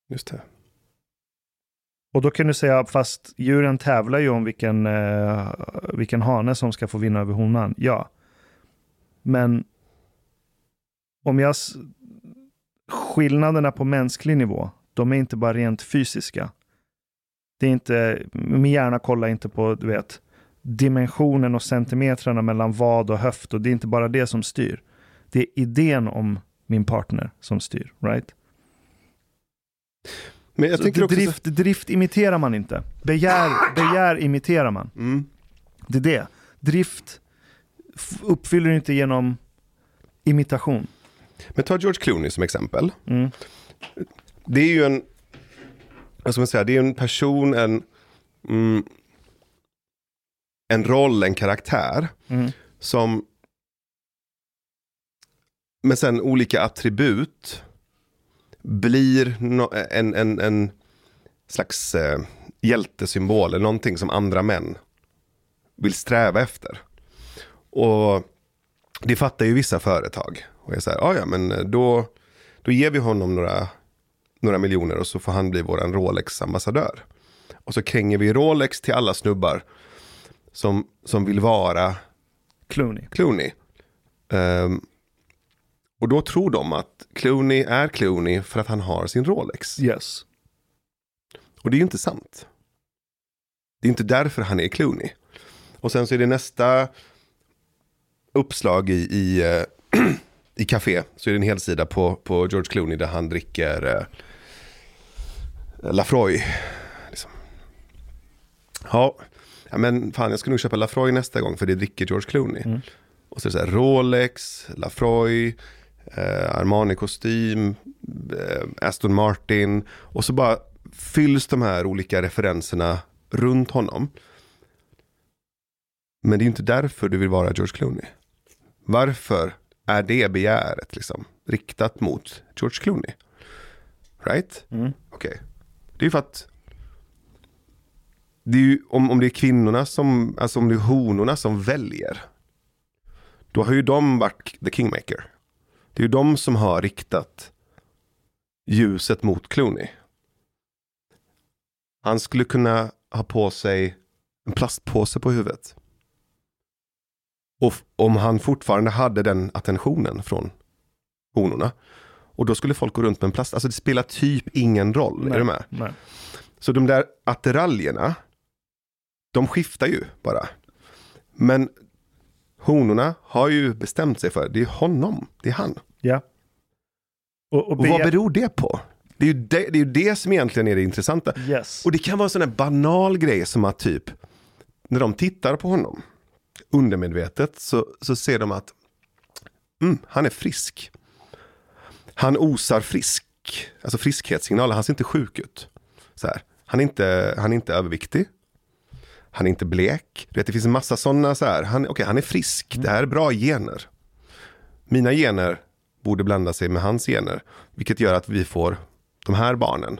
[0.09, 0.41] Just det.
[2.13, 5.53] Och då kan du säga, fast djuren tävlar ju om vilken, eh,
[5.93, 7.75] vilken hane som ska få vinna över honan.
[7.77, 8.09] Ja.
[9.21, 9.63] Men
[11.23, 11.55] om jag...
[12.91, 16.51] Skillnaderna på mänsklig nivå, de är inte bara rent fysiska.
[17.59, 20.21] Det är inte, min hjärna kollar inte på, du vet,
[20.61, 24.81] dimensionen och centimetrarna mellan vad och höft och det är inte bara det som styr.
[25.29, 28.35] Det är idén om min partner som styr, right?
[30.55, 31.15] Men jag tänker också...
[31.15, 32.83] så- drift, drift imiterar man inte.
[33.03, 34.89] Begär, begär imiterar man.
[34.95, 35.25] Mm.
[35.87, 36.27] Det är det.
[36.59, 37.21] Drift
[38.21, 39.37] uppfyller du inte genom
[40.23, 40.87] imitation.
[41.49, 42.91] Men ta George Clooney som exempel.
[43.07, 43.31] Mm.
[44.45, 45.01] Det är ju en,
[46.23, 47.83] vad ska man säga, det är en person, en,
[48.49, 48.83] mm,
[50.73, 52.51] en roll, en karaktär Mm.
[52.79, 53.25] som
[55.83, 57.63] med sen olika attribut
[58.61, 60.71] blir no, en, en, en
[61.47, 62.19] slags eh,
[62.61, 64.77] hjältesymbol, eller någonting som andra män
[65.75, 66.81] vill sträva efter.
[67.69, 68.23] Och
[69.01, 70.45] det fattar ju vissa företag.
[70.69, 72.05] Och jag säger, ja men då,
[72.61, 73.67] då ger vi honom några,
[74.41, 77.05] några miljoner och så får han bli våran Rolex-ambassadör.
[77.63, 79.63] Och så kränger vi Rolex till alla snubbar.
[80.51, 81.95] som, som vill vara
[82.67, 83.05] Clooney.
[83.11, 83.51] Clooney.
[84.31, 84.81] Ehm,
[85.99, 89.79] och då tror de att Clooney är Clooney för att han har sin Rolex.
[89.79, 90.25] Yes.
[91.61, 92.47] Och det är ju inte sant.
[93.81, 95.09] Det är inte därför han är Clooney.
[95.79, 96.87] Och sen så är det nästa
[98.33, 99.63] uppslag i, i, eh,
[100.59, 101.03] i café.
[101.15, 104.05] Så är det en helsida på, på George Clooney där han dricker eh,
[105.91, 106.43] Lafroy.
[107.09, 107.31] Liksom.
[108.91, 109.15] Ja,
[109.69, 112.63] ja, men fan jag ska nog köpa Lafroy nästa gång för det dricker George Clooney.
[112.65, 112.81] Mm.
[113.29, 115.47] Och så är det så här Rolex, Lafroy,
[116.05, 117.75] eh, Armani-kostym,
[118.31, 119.83] eh, Aston Martin.
[119.89, 120.57] Och så bara
[120.91, 122.99] fylls de här olika referenserna
[123.29, 124.11] runt honom.
[126.23, 128.05] Men det är inte därför du vill vara George Clooney.
[128.85, 129.53] Varför
[129.89, 133.11] är det begäret liksom riktat mot George Clooney?
[134.23, 134.65] Right?
[134.69, 134.93] Mm.
[135.09, 135.41] Okej.
[135.93, 136.47] Det är ju för att
[138.43, 141.61] det är ju, om, om det är kvinnorna som, alltså om det är honorna som
[141.61, 142.21] väljer.
[143.51, 145.31] Då har ju de varit the kingmaker.
[145.93, 147.51] Det är ju de som har riktat
[148.67, 149.87] ljuset mot Clooney.
[152.01, 153.97] Han skulle kunna ha på sig
[154.45, 155.75] en plastpåse på huvudet.
[157.59, 160.51] Och om han fortfarande hade den attentionen från
[161.33, 161.71] honorna.
[162.35, 163.53] Och då skulle folk gå runt med en plast.
[163.53, 165.25] Alltså det spelar typ ingen roll.
[165.25, 165.37] Är Nej.
[165.39, 165.63] du med?
[165.69, 165.91] Nej.
[166.59, 168.15] Så de där attiraljerna,
[169.33, 170.47] de skiftar ju bara.
[171.35, 171.69] Men
[172.61, 175.75] honorna har ju bestämt sig för, det är honom, det är han.
[176.01, 176.21] Ja.
[177.51, 178.79] Och, och Och vad be- beror det på?
[179.17, 181.33] Det är, ju det, det är ju det som egentligen är det intressanta.
[181.47, 181.85] Yes.
[181.85, 184.03] Och det kan vara en sån här banal grej som att typ,
[184.89, 186.01] när de tittar på honom,
[186.71, 188.73] undermedvetet, så, så ser de att
[189.81, 190.91] mm, han är frisk.
[192.13, 193.25] Han osar frisk,
[193.81, 195.69] alltså friskhetssignaler, han ser inte sjuk ut.
[196.15, 196.43] Så här.
[196.65, 198.25] Han, är inte, han är inte överviktig.
[199.31, 200.27] Han är inte blek.
[200.29, 201.63] Du vet, det finns en massa sådana så här.
[201.63, 203.89] Han, okay, han är frisk, det här är bra gener.
[204.85, 205.61] Mina gener
[206.03, 207.43] borde blanda sig med hans gener.
[207.75, 208.77] Vilket gör att vi får
[209.25, 209.99] de här barnen.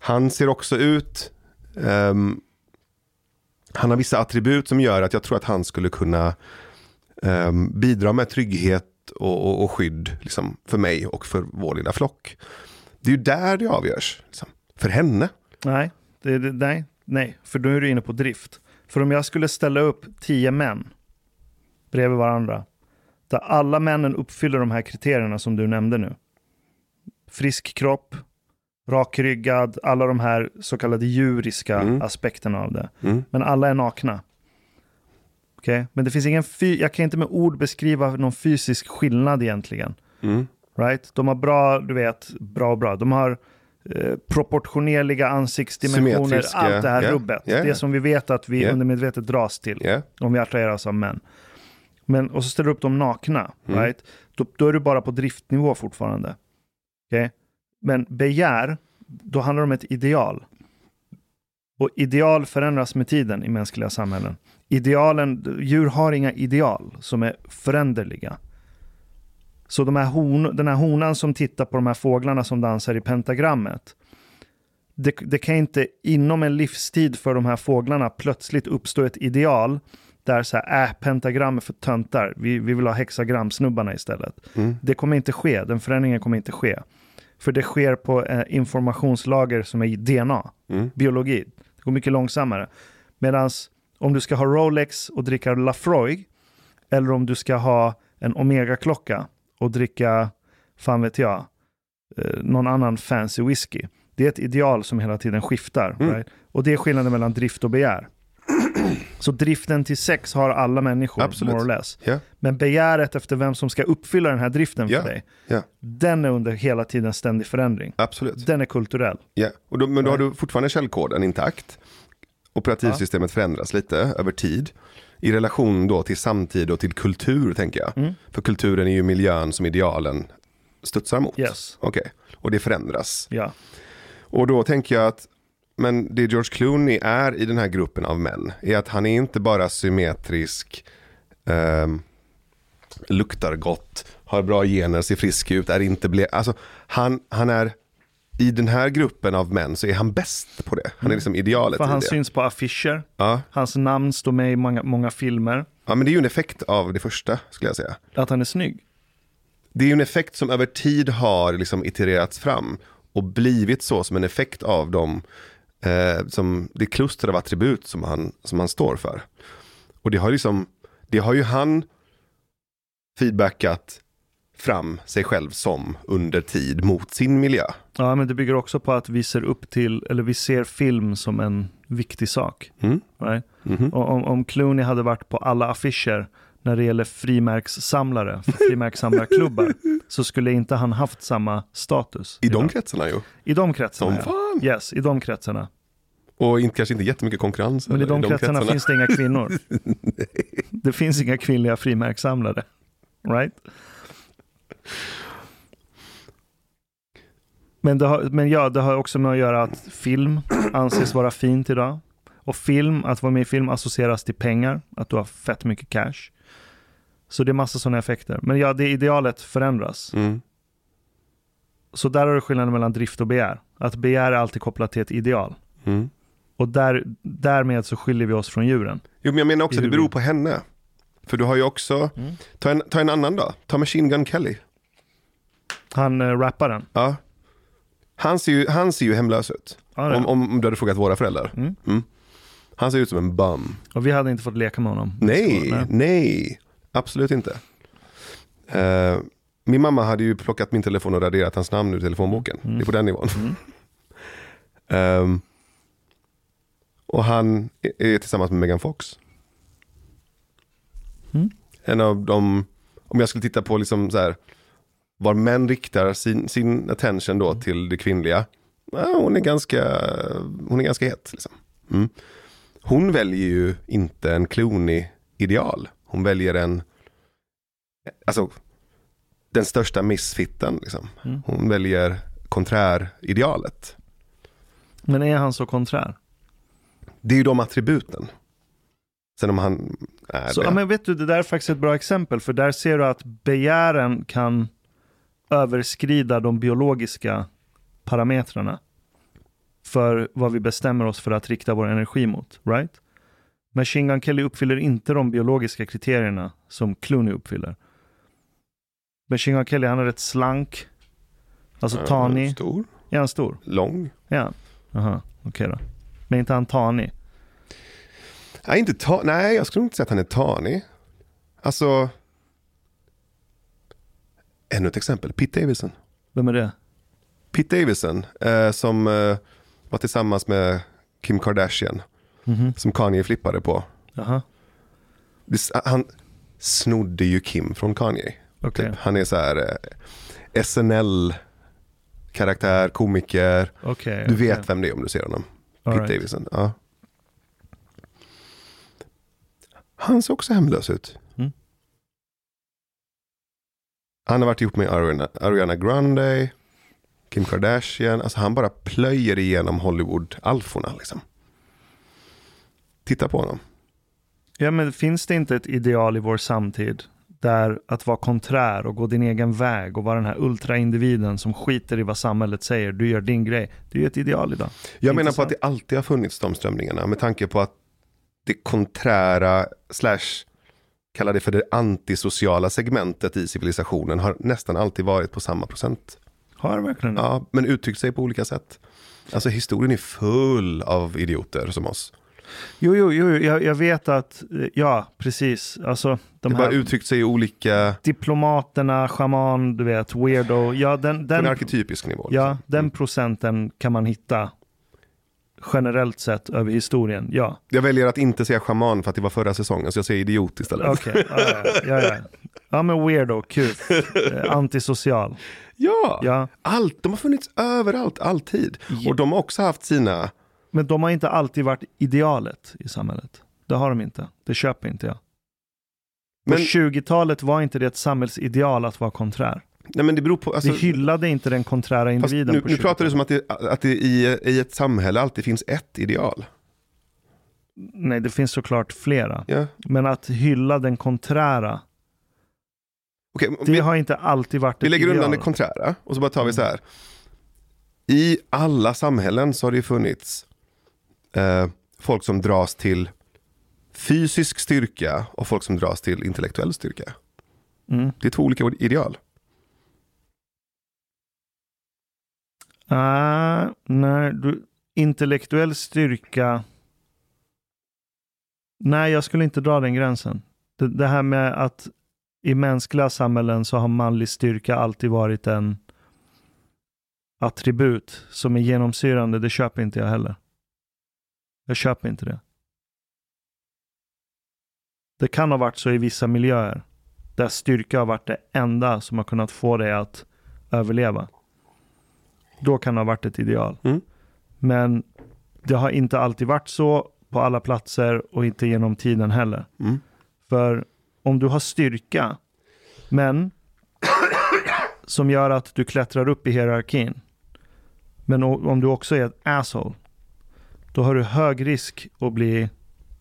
[0.00, 1.32] Han ser också ut,
[1.74, 2.40] um,
[3.76, 6.34] han har vissa attribut som gör att jag tror att han skulle kunna
[7.22, 8.84] um, bidra med trygghet
[9.16, 12.36] och, och, och skydd liksom, för mig och för vår lilla flock.
[13.00, 14.22] Det är ju där det avgörs.
[14.26, 14.48] Liksom.
[14.76, 15.28] För henne.
[15.64, 15.90] Nej,
[16.22, 18.60] det, det, nej, nej, för då är du inne på drift.
[18.88, 20.88] För om jag skulle ställa upp tio män
[21.90, 22.64] bredvid varandra,
[23.28, 26.14] där alla männen uppfyller de här kriterierna som du nämnde nu.
[27.30, 28.14] Frisk kropp,
[28.88, 32.02] rakryggad, alla de här så kallade djuriska Mm.
[32.02, 32.88] aspekterna av det.
[33.02, 33.24] Mm.
[33.30, 34.20] Men alla är nakna.
[35.58, 39.94] Okej, Men det finns ingen jag kan inte med ord beskriva någon fysisk skillnad egentligen.
[40.22, 40.46] Mm.
[40.78, 41.10] Right?
[41.14, 42.96] De har bra, du vet, bra och bra.
[42.96, 43.38] De har
[43.94, 47.42] eh, proportionerliga ansiktsdimensioner, allt det här ja, rubbet.
[47.44, 47.62] ja.
[47.62, 48.70] Det som vi vet att vi Ja.
[48.72, 50.02] undermedvetet dras till Ja.
[50.20, 51.20] om vi attraheras av män.
[52.04, 53.80] Men, och så ställer du upp dem nakna, Mm.
[53.80, 54.04] right?
[54.34, 56.34] Då, då är du bara på driftnivå fortfarande.
[57.10, 57.30] Okej?
[57.86, 58.76] Men begär,
[59.06, 60.44] då handlar det om ett ideal.
[61.78, 64.36] Och ideal förändras med tiden i mänskliga samhällen.
[64.68, 68.36] Idealen, djur har inga ideal som är föränderliga.
[69.68, 72.94] Så de här hon, den här honan som tittar på de här fåglarna som dansar
[72.94, 73.96] i pentagrammet.
[74.94, 79.80] Det, det kan inte inom en livstid för de här fåglarna plötsligt uppstå ett ideal
[80.24, 84.56] där så här, äh, pentagram är för töntar, vi, vi vill ha hexagramsnubbarna istället.
[84.56, 84.76] Mm.
[84.82, 86.78] Det kommer inte ske, den förändringen kommer inte ske.
[87.38, 90.90] För det sker på eh, informationslager som är i DNA, Mm.
[90.94, 91.44] biologi.
[91.76, 92.68] Det går mycket långsammare.
[93.18, 93.50] Medan
[93.98, 96.24] om du ska ha Rolex och dricka Lafroig,
[96.90, 99.26] eller om du ska ha en Omega-klocka
[99.60, 100.30] och dricka,
[100.76, 101.44] fan vet jag,
[102.16, 103.82] eh, någon annan fancy whisky.
[104.14, 105.96] Det är ett ideal som hela tiden skiftar.
[106.00, 106.14] Mm.
[106.14, 106.28] Right?
[106.52, 108.08] Och det är skillnaden mellan drift och begär.
[109.18, 111.54] Så driften till sex har alla människor, Absolut.
[111.54, 111.98] more or less.
[112.04, 112.18] Ja.
[112.40, 115.02] Men begäret efter vem som ska uppfylla den här driften Ja.
[115.02, 115.62] för dig, Ja.
[115.80, 117.92] den är under hela tiden ständig förändring.
[117.96, 118.46] Absolut.
[118.46, 119.16] Den är kulturell.
[119.34, 119.48] Ja.
[119.68, 121.78] Och då, men då har du fortfarande källkoden intakt.
[122.52, 124.70] Operativsystemet förändras lite över tid.
[125.20, 127.98] I relation då till samtid och till kultur tänker jag.
[127.98, 128.12] Mm.
[128.30, 130.26] För kulturen är ju miljön som idealen
[130.82, 131.38] studsar mot.
[131.38, 131.76] Yes.
[131.80, 133.26] Okej, och det förändras.
[133.30, 133.52] Ja.
[134.20, 135.26] Och då tänker jag att
[135.76, 139.16] men det George Clooney är i den här gruppen av män är att han är
[139.16, 140.84] inte bara symmetrisk,
[141.46, 142.02] ehm,
[143.08, 146.26] luktar gott, har bra gener, ser frisk ut, är inte ble...
[146.32, 146.54] Alltså,
[146.86, 147.72] han, han är,
[148.38, 150.90] i den här gruppen av män så är han bäst på det.
[150.98, 153.02] Han är liksom idealet För han syns på affischer.
[153.16, 153.40] Ja.
[153.50, 155.64] Hans namn står med i många, många filmer.
[155.86, 157.96] ja, men det är ju en effekt av det första skulle jag säga.
[158.14, 158.82] Att han är snygg.
[159.72, 162.78] Det är ju en effekt som över tid har liksom itererats fram
[163.12, 165.22] och blivit så som en effekt av de
[165.80, 169.22] Eh, som, det kluster av attribut som han, som han står för.
[170.02, 170.66] Och det har, liksom,
[171.08, 171.84] det har ju han
[173.18, 174.00] feedbackat
[174.58, 177.64] fram sig själv som under tid mot sin miljö.
[177.96, 181.16] Ja, men det bygger också på att vi ser upp till, eller vi ser film
[181.16, 182.72] som en viktig sak.
[182.80, 183.00] Mm.
[183.18, 183.44] Right?
[183.62, 183.88] Mhm.
[183.88, 186.28] Och om, om Clooney hade varit på alla affischer
[186.66, 189.74] när det gäller frimärkssamlare, frimärkssamlarklubbar,
[190.08, 192.38] så skulle inte han haft samma status.
[192.42, 192.70] I de idag.
[192.70, 193.20] kretsarna ju.
[193.44, 194.38] I de kretsarna, Som ja.
[194.54, 194.64] fan.
[194.64, 195.68] Yes, i de kretsarna.
[196.36, 197.88] Och inte, kanske inte jättemycket konkurrens.
[197.88, 199.52] Men i eller, de, kretsarna, finns det inga kvinnor.
[200.70, 202.62] det finns inga kvinnliga frimärkssamlare.
[203.28, 203.54] Right?
[207.80, 210.40] Men, det har, men ja, det har också med att göra att film
[210.72, 211.98] anses vara fint idag.
[212.34, 215.88] Och film, att vara med i film associeras till pengar, att du har fett mycket
[215.88, 216.30] cash.
[217.28, 218.38] Så det är massa sådana effekter.
[218.42, 220.14] Men ja, det idealet förändras.
[220.14, 220.40] Mm.
[221.92, 223.60] Så där har du skillnaden mellan drift och begär.
[223.78, 225.54] Att begär är alltid kopplat till ett ideal.
[225.84, 226.10] Mm.
[226.56, 229.00] Och där, därmed så skiljer vi oss från djuren.
[229.22, 230.60] Jo, men jag menar också att det beror på henne.
[231.26, 232.32] För du har ju också, Mm.
[232.58, 234.56] ta en, ta en annan då, ta Machine Gun Kelly.
[235.92, 236.86] Han äh, rapparen.
[236.92, 237.16] Ja.
[238.16, 239.78] Han ser ju, han ser ju hemlös ut.
[239.94, 240.16] Ja.
[240.16, 241.52] Om, om du hade frågat våra föräldrar.
[241.56, 242.02] Mm.
[242.76, 243.76] Han ser ut som en bum.
[243.94, 245.12] Och vi hade inte fått leka med honom.
[245.20, 246.60] Nej, nej,
[246.96, 247.58] absolut inte.
[248.68, 249.18] Eh,
[249.64, 252.58] min mamma hade ju plockat min telefon och raderat hans namn ur telefonboken.
[252.64, 252.78] Mm.
[252.78, 253.28] Det är på den nivån.
[253.36, 253.54] Mm.
[254.88, 255.40] Ehm,
[257.06, 257.68] och han
[257.98, 259.18] är- tillsammans med Megan Fox.
[261.34, 261.50] Mm.
[261.84, 262.64] En av de,
[263.08, 264.36] om jag skulle titta på liksom så här,
[265.16, 268.44] var män riktar sin, sin attention då till det kvinnliga.
[268.92, 269.82] Ja, hon är ganska,
[270.68, 271.28] hon är ganska het.
[271.32, 271.52] Liksom.
[271.90, 272.08] Mm.
[272.82, 275.88] Hon väljer ju inte en Clooney-ideal.
[276.06, 276.82] Hon väljer en,
[278.26, 278.50] alltså
[279.50, 280.78] den största missfitten.
[280.82, 281.08] Liksom.
[281.24, 281.42] Mm.
[281.46, 282.18] Hon väljer
[282.48, 283.96] konträridealet.
[285.02, 286.16] Men är han så konträr?
[287.20, 288.26] Det är ju de attributen.
[289.40, 289.96] Sen om han
[290.28, 290.66] är Så, det.
[290.66, 292.40] ja, men vet du, det där är faktiskt ett bra exempel.
[292.40, 294.68] För där ser du att begären kan
[295.50, 297.46] överskrida de biologiska
[298.04, 298.80] parametrarna.
[299.84, 302.60] För vad vi bestämmer oss för att rikta vår energi mot.
[302.64, 303.00] Right?
[303.76, 307.76] Machine Gun Kelly uppfyller inte de biologiska kriterierna som Clooney uppfyller.
[309.30, 310.86] Machine Gun Kelly, han är rätt slank.
[311.80, 312.50] Alltså Eh, tanig.
[312.52, 313.58] Stor, Är han stor?
[313.64, 314.10] lång.
[314.28, 314.52] Ja.
[314.90, 315.78] Jaha, okej då.
[316.28, 317.12] Men inte han tanig?
[318.68, 320.84] Nej, inte ta- Nej, jag skulle inte säga att han är tanig.
[321.62, 322.08] Alltså,
[324.68, 325.32] ännu ett exempel.
[325.32, 325.90] Pete Davidson.
[326.32, 326.70] Vem är det?
[327.52, 329.36] Pete Davidson eh, som eh,
[329.88, 330.80] var tillsammans med
[331.20, 332.02] Kim Kardashian.
[332.46, 332.74] Mhm.
[332.76, 333.84] Som Kanye flippade på.
[335.46, 336.04] Det- Han
[336.58, 338.34] snodde ju Kim från Kanye.
[338.60, 338.86] okej.
[338.90, 338.96] Typ.
[338.98, 339.76] Han är så här eh,
[340.62, 343.72] SNL-karaktär, komiker.
[343.82, 345.44] Okej, Du vet vem det är om du ser honom.
[345.82, 346.14] All Pete right.
[346.16, 346.46] Davidson.
[346.50, 346.72] Ja.
[349.96, 351.18] Han ser också hemlös ut.
[351.36, 351.52] Mm.
[354.28, 356.50] Han har varit ihop med Ariana, Ariana Grande,
[357.28, 358.22] Kim Kardashian.
[358.22, 361.20] Alltså han bara plöjer igenom Hollywood-alforna liksom.
[363.06, 363.58] Titta på honom.
[364.58, 367.02] Ja, men finns det inte ett ideal i vår samtid
[367.40, 371.54] där att vara konträr och gå din egen väg och vara den här ultraindividen som
[371.54, 373.70] skiter i vad samhället säger, du gör din grej.
[373.90, 374.68] Det är ju ett ideal idag.
[374.98, 377.72] Jag menar på att det alltid har funnits de strömningarna med tanke på att
[378.46, 380.44] det konträra slash
[381.14, 386.18] kalla det för det antisociala segmentet i civilisationen har nästan alltid varit på samma procent.
[386.54, 387.20] Har det verkligen det?
[387.20, 388.80] Ja, men uttryckt sig på olika sätt.
[389.32, 392.12] Alltså historien är full av idioter som oss.
[392.78, 395.78] Jo, jo, jo, jag, jag vet att, eh, ja, precis.
[395.84, 400.74] Alltså, de det bara uttryckt sig i olika, diplomaterna, shaman, du vet, weirdo.
[400.74, 402.28] Ja, den, på en den, arketypisk nivå.
[402.32, 402.62] ja, liksom.
[402.66, 404.50] den procenten kan man hitta
[405.72, 407.28] generellt sett över historien.
[407.32, 410.04] Ja, Jag väljer att inte säga shaman för att det var förra säsongen, så jag
[410.06, 410.86] säger idiot istället.
[410.88, 411.24] okej.
[411.30, 412.14] Ja, ja, ja, ja.
[412.70, 413.74] ja, men weirdo, kul.
[414.32, 415.36] Eh, Antisocial.
[415.76, 417.02] Ja, Ja, allt.
[417.02, 418.78] De har funnits överallt, alltid.
[418.88, 419.10] Ja.
[419.10, 420.30] Och de har också haft sina,
[420.70, 423.42] men de har inte alltid varit idealet i samhället.
[423.66, 424.28] Det har de inte.
[424.44, 425.14] Det köper inte jag.
[425.16, 425.20] På
[426.50, 429.62] Men- 20-talet var inte det ett samhällsideal att vara konträr.
[429.94, 432.74] nej men det beror på, alltså, Vi hyllade inte den konträra individen nu, på nu
[432.74, 432.82] 20-talet.
[432.82, 436.44] pratar du som att det, att det i, i ett samhälle alltid finns ett ideal.
[437.94, 439.44] Nej, det finns såklart flera.
[439.48, 439.66] Ja.
[439.76, 441.80] Men att hylla den konträra,
[443.34, 445.16] Okej, det vi, har inte alltid varit vi ett lägger ideal.
[445.16, 446.80] undan det konträra och så bara tar vi så här.
[448.06, 450.46] I alla samhällen så har det ju funnits
[451.36, 451.68] eh,
[451.98, 453.10] folk som dras till
[453.92, 457.12] fysisk styrka och folk som dras till intellektuell styrka.
[457.90, 458.12] Mm.
[458.20, 459.18] Det är två olika ideal.
[462.88, 466.64] Ah, nej, du, intellektuell styrka.
[468.78, 470.42] Nej, jag skulle inte dra den gränsen.
[470.78, 471.88] Det, det här med att
[472.42, 475.78] i mänskliga samhällen så har manlig styrka alltid varit en
[477.40, 479.38] attribut som är genomsyrande.
[479.38, 480.34] Det köper inte jag heller.
[481.66, 482.40] Jag köper inte det.
[485.18, 486.82] Det kan ha varit så i vissa miljöer
[487.34, 490.24] där styrka har varit det enda som har kunnat få dig att
[490.70, 491.28] överleva.
[492.60, 493.78] Då kan det ha varit ett ideal.
[493.82, 494.00] Mm.
[494.58, 495.02] Men
[495.62, 499.66] det har inte alltid varit så på alla platser och inte genom tiden heller.
[499.80, 500.00] Mm.
[500.48, 500.84] För
[501.22, 502.36] om du har styrka,
[503.08, 503.50] men
[505.04, 507.20] som gör att du klättrar upp i hierarkin,
[508.24, 509.94] men om du också är ett asshole,
[510.96, 512.68] då har du hög risk att bli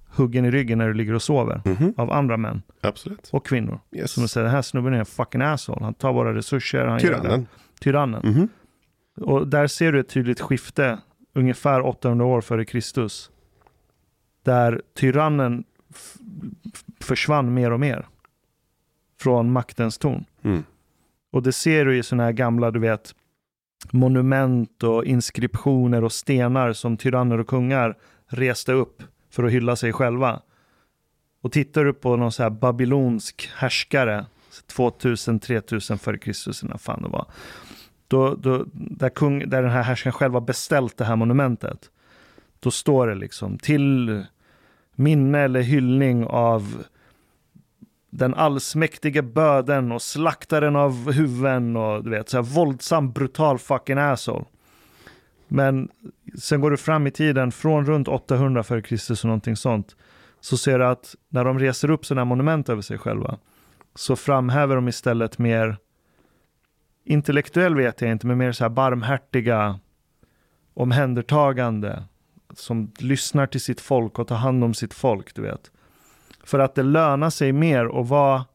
[0.08, 1.94] huggen i ryggen när du ligger och sover Mhm.
[1.98, 3.30] av andra män Absolut.
[3.34, 3.80] och kvinnor.
[3.92, 4.12] Yes.
[4.12, 5.84] Som säger, den här snubben är en fucking asshole.
[5.84, 6.86] Han tar våra resurser.
[6.86, 7.48] Han gör det." Tyrannen.
[7.80, 8.22] Tyrannen.
[8.24, 8.48] Mhm.
[9.26, 10.98] Och där ser du ett tydligt skifte,
[11.34, 13.32] ungefär 800 år före Kristus.
[14.44, 15.64] Där tyrannen
[17.00, 18.06] försvann mer och mer
[19.22, 20.26] från maktens torn.
[20.44, 20.64] Mm.
[21.32, 23.16] Och det ser du i sådana här gamla, du vet,
[23.94, 27.98] monument och inskriptioner och stenar som tyranner och kungar
[28.28, 30.42] reste upp för att hylla sig själva.
[31.42, 34.26] Och tittar du på någon så här babylonsk härskare,
[34.76, 37.26] 2000-3000 före Kristus, när fan det var.
[38.08, 41.90] Då, då, där, kung, där den här härskaren själv har beställt det här monumentet.
[42.60, 44.24] Då står det liksom till
[44.96, 46.84] minne eller hyllning av
[48.18, 53.98] den allsmäktige böden och slaktaren av huvuden och du vet så här våldsam brutal fucking
[53.98, 54.46] asshole.
[55.48, 55.90] Men
[56.40, 59.96] sen går du fram i tiden från runt 800 före Kristus och någonting sånt.
[60.40, 63.38] Så ser du att när de reser upp sådana här monument över sig själva
[63.96, 65.78] så framhäver de istället mer
[67.06, 69.80] intellektuell vet jag inte, men mer så här barmhärtiga
[70.74, 72.04] omhändertagande
[72.54, 75.72] som lyssnar till sitt folk och tar hand om sitt folk, du vet.
[76.46, 78.46] För att det lönar sig mer att vara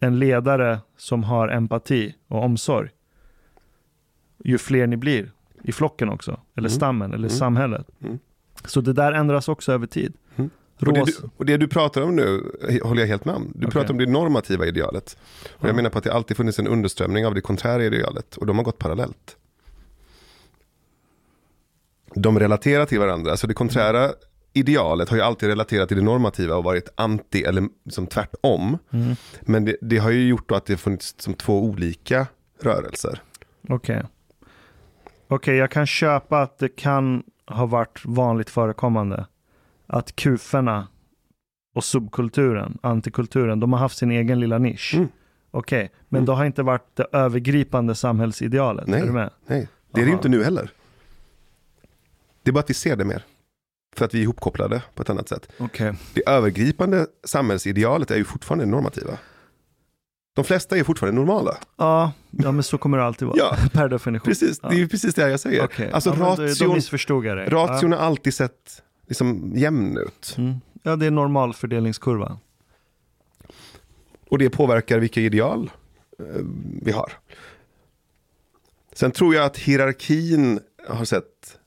[0.00, 2.90] en ledare som har empati och omsorg.
[4.44, 5.32] Ju fler ni blir
[5.62, 6.76] i flocken också, eller Mm.
[6.76, 7.30] stammen, eller Mm.
[7.30, 7.86] samhället.
[8.04, 8.18] Mm.
[8.64, 10.12] Så det där ändras också över tid.
[10.36, 10.50] Mm.
[10.80, 13.52] Och det, du, och det du pratar om nu håller jag helt med om.
[13.54, 13.70] Du Okej.
[13.70, 15.16] pratar om det normativa idealet.
[15.56, 15.74] Och jag Ja.
[15.76, 18.36] menar på att det alltid funnits en underströmning av det konträra idealet.
[18.36, 19.36] Och de har gått parallellt.
[22.14, 23.36] De relaterar till varandra.
[23.36, 24.10] Så det konträra
[24.52, 28.78] idealet har ju alltid relaterat till det normativa och varit anti eller som tvärtom.
[28.90, 29.16] Mm.
[29.40, 32.26] Men det, det har ju gjort då att det funnits som två olika
[32.60, 33.22] rörelser.
[33.68, 34.02] Okej.
[35.28, 39.26] Okej, jag kan köpa att det kan ha varit vanligt förekommande.
[39.86, 40.88] Att kuferna
[41.74, 44.94] och subkulturen, antikulturen, de har haft sin egen lilla nisch.
[44.96, 45.08] Mm.
[45.50, 46.26] Okej, men Mm.
[46.26, 48.86] det har inte varit det övergripande samhällsidealet.
[48.86, 49.00] Nej.
[49.00, 49.30] Är du med?
[49.46, 50.18] Nej, det är det ju Aha.
[50.18, 50.70] inte nu heller.
[52.42, 53.24] Det är bara att vi ser det mer.
[53.96, 55.48] För att vi är ihopkopplade på ett annat sätt.
[55.58, 55.94] Okej.
[56.14, 59.18] Det övergripande samhällsidealet är ju fortfarande normativa.
[60.34, 61.58] De flesta är fortfarande normala.
[61.76, 63.38] Ja, ja, men så kommer det alltid vara.
[63.38, 63.56] Ja.
[63.72, 64.24] Per definition.
[64.24, 65.64] Precis, det är ju precis det jag säger.
[65.64, 65.90] Okej.
[65.92, 70.34] Alltså ja, men då, då ration, ration har alltid sett liksom jämn ut.
[70.36, 70.42] Ja.
[70.42, 70.60] Mm.
[70.82, 72.38] ja, det är normal fördelningskurva.
[74.28, 75.70] Och det påverkar vilka ideal
[76.18, 76.24] eh,
[76.82, 77.12] vi har.
[78.92, 81.58] Sen tror jag att hierarkin har sett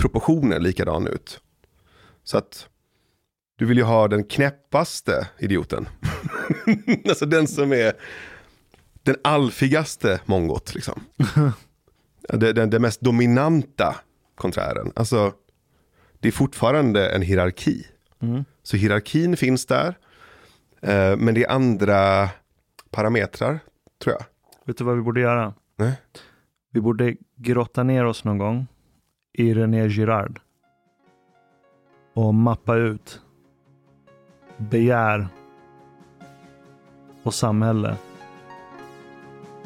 [0.00, 1.40] proportioner likadan ut.
[2.24, 2.68] Så att
[3.56, 5.88] du vill ju ha den knäppaste idioten.
[7.08, 7.92] alltså den som är
[9.02, 10.74] den alfigaste mongot.
[10.74, 11.00] Liksom.
[12.28, 13.96] den, den, den mest dominanta
[14.34, 14.92] konträren.
[14.96, 15.32] Alltså
[16.20, 17.86] det är fortfarande en hierarki.
[18.22, 18.44] Mm.
[18.62, 19.98] Så hierarkin finns där.
[20.80, 22.28] Eh, men det är andra
[22.90, 23.60] parametrar,
[24.02, 24.24] tror jag.
[24.64, 25.54] Vet du vad vi borde göra?
[25.76, 25.92] Nej.
[26.72, 28.66] Vi borde grotta ner oss någon gång
[29.40, 30.40] i René Girard.
[32.14, 33.22] Och mappa ut
[34.56, 35.28] begär
[37.22, 37.96] och samhälle.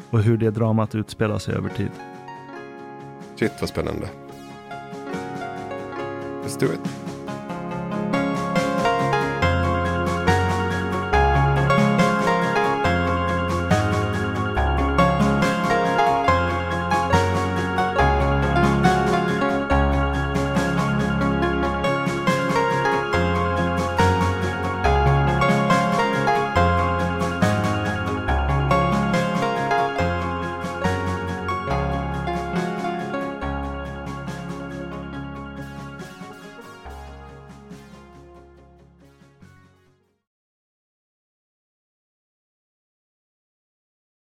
[0.09, 1.91] Och hur det dramat utspelar sig över tid.
[3.35, 4.09] Shit vad spännande.
[6.43, 7.04] Let's do it.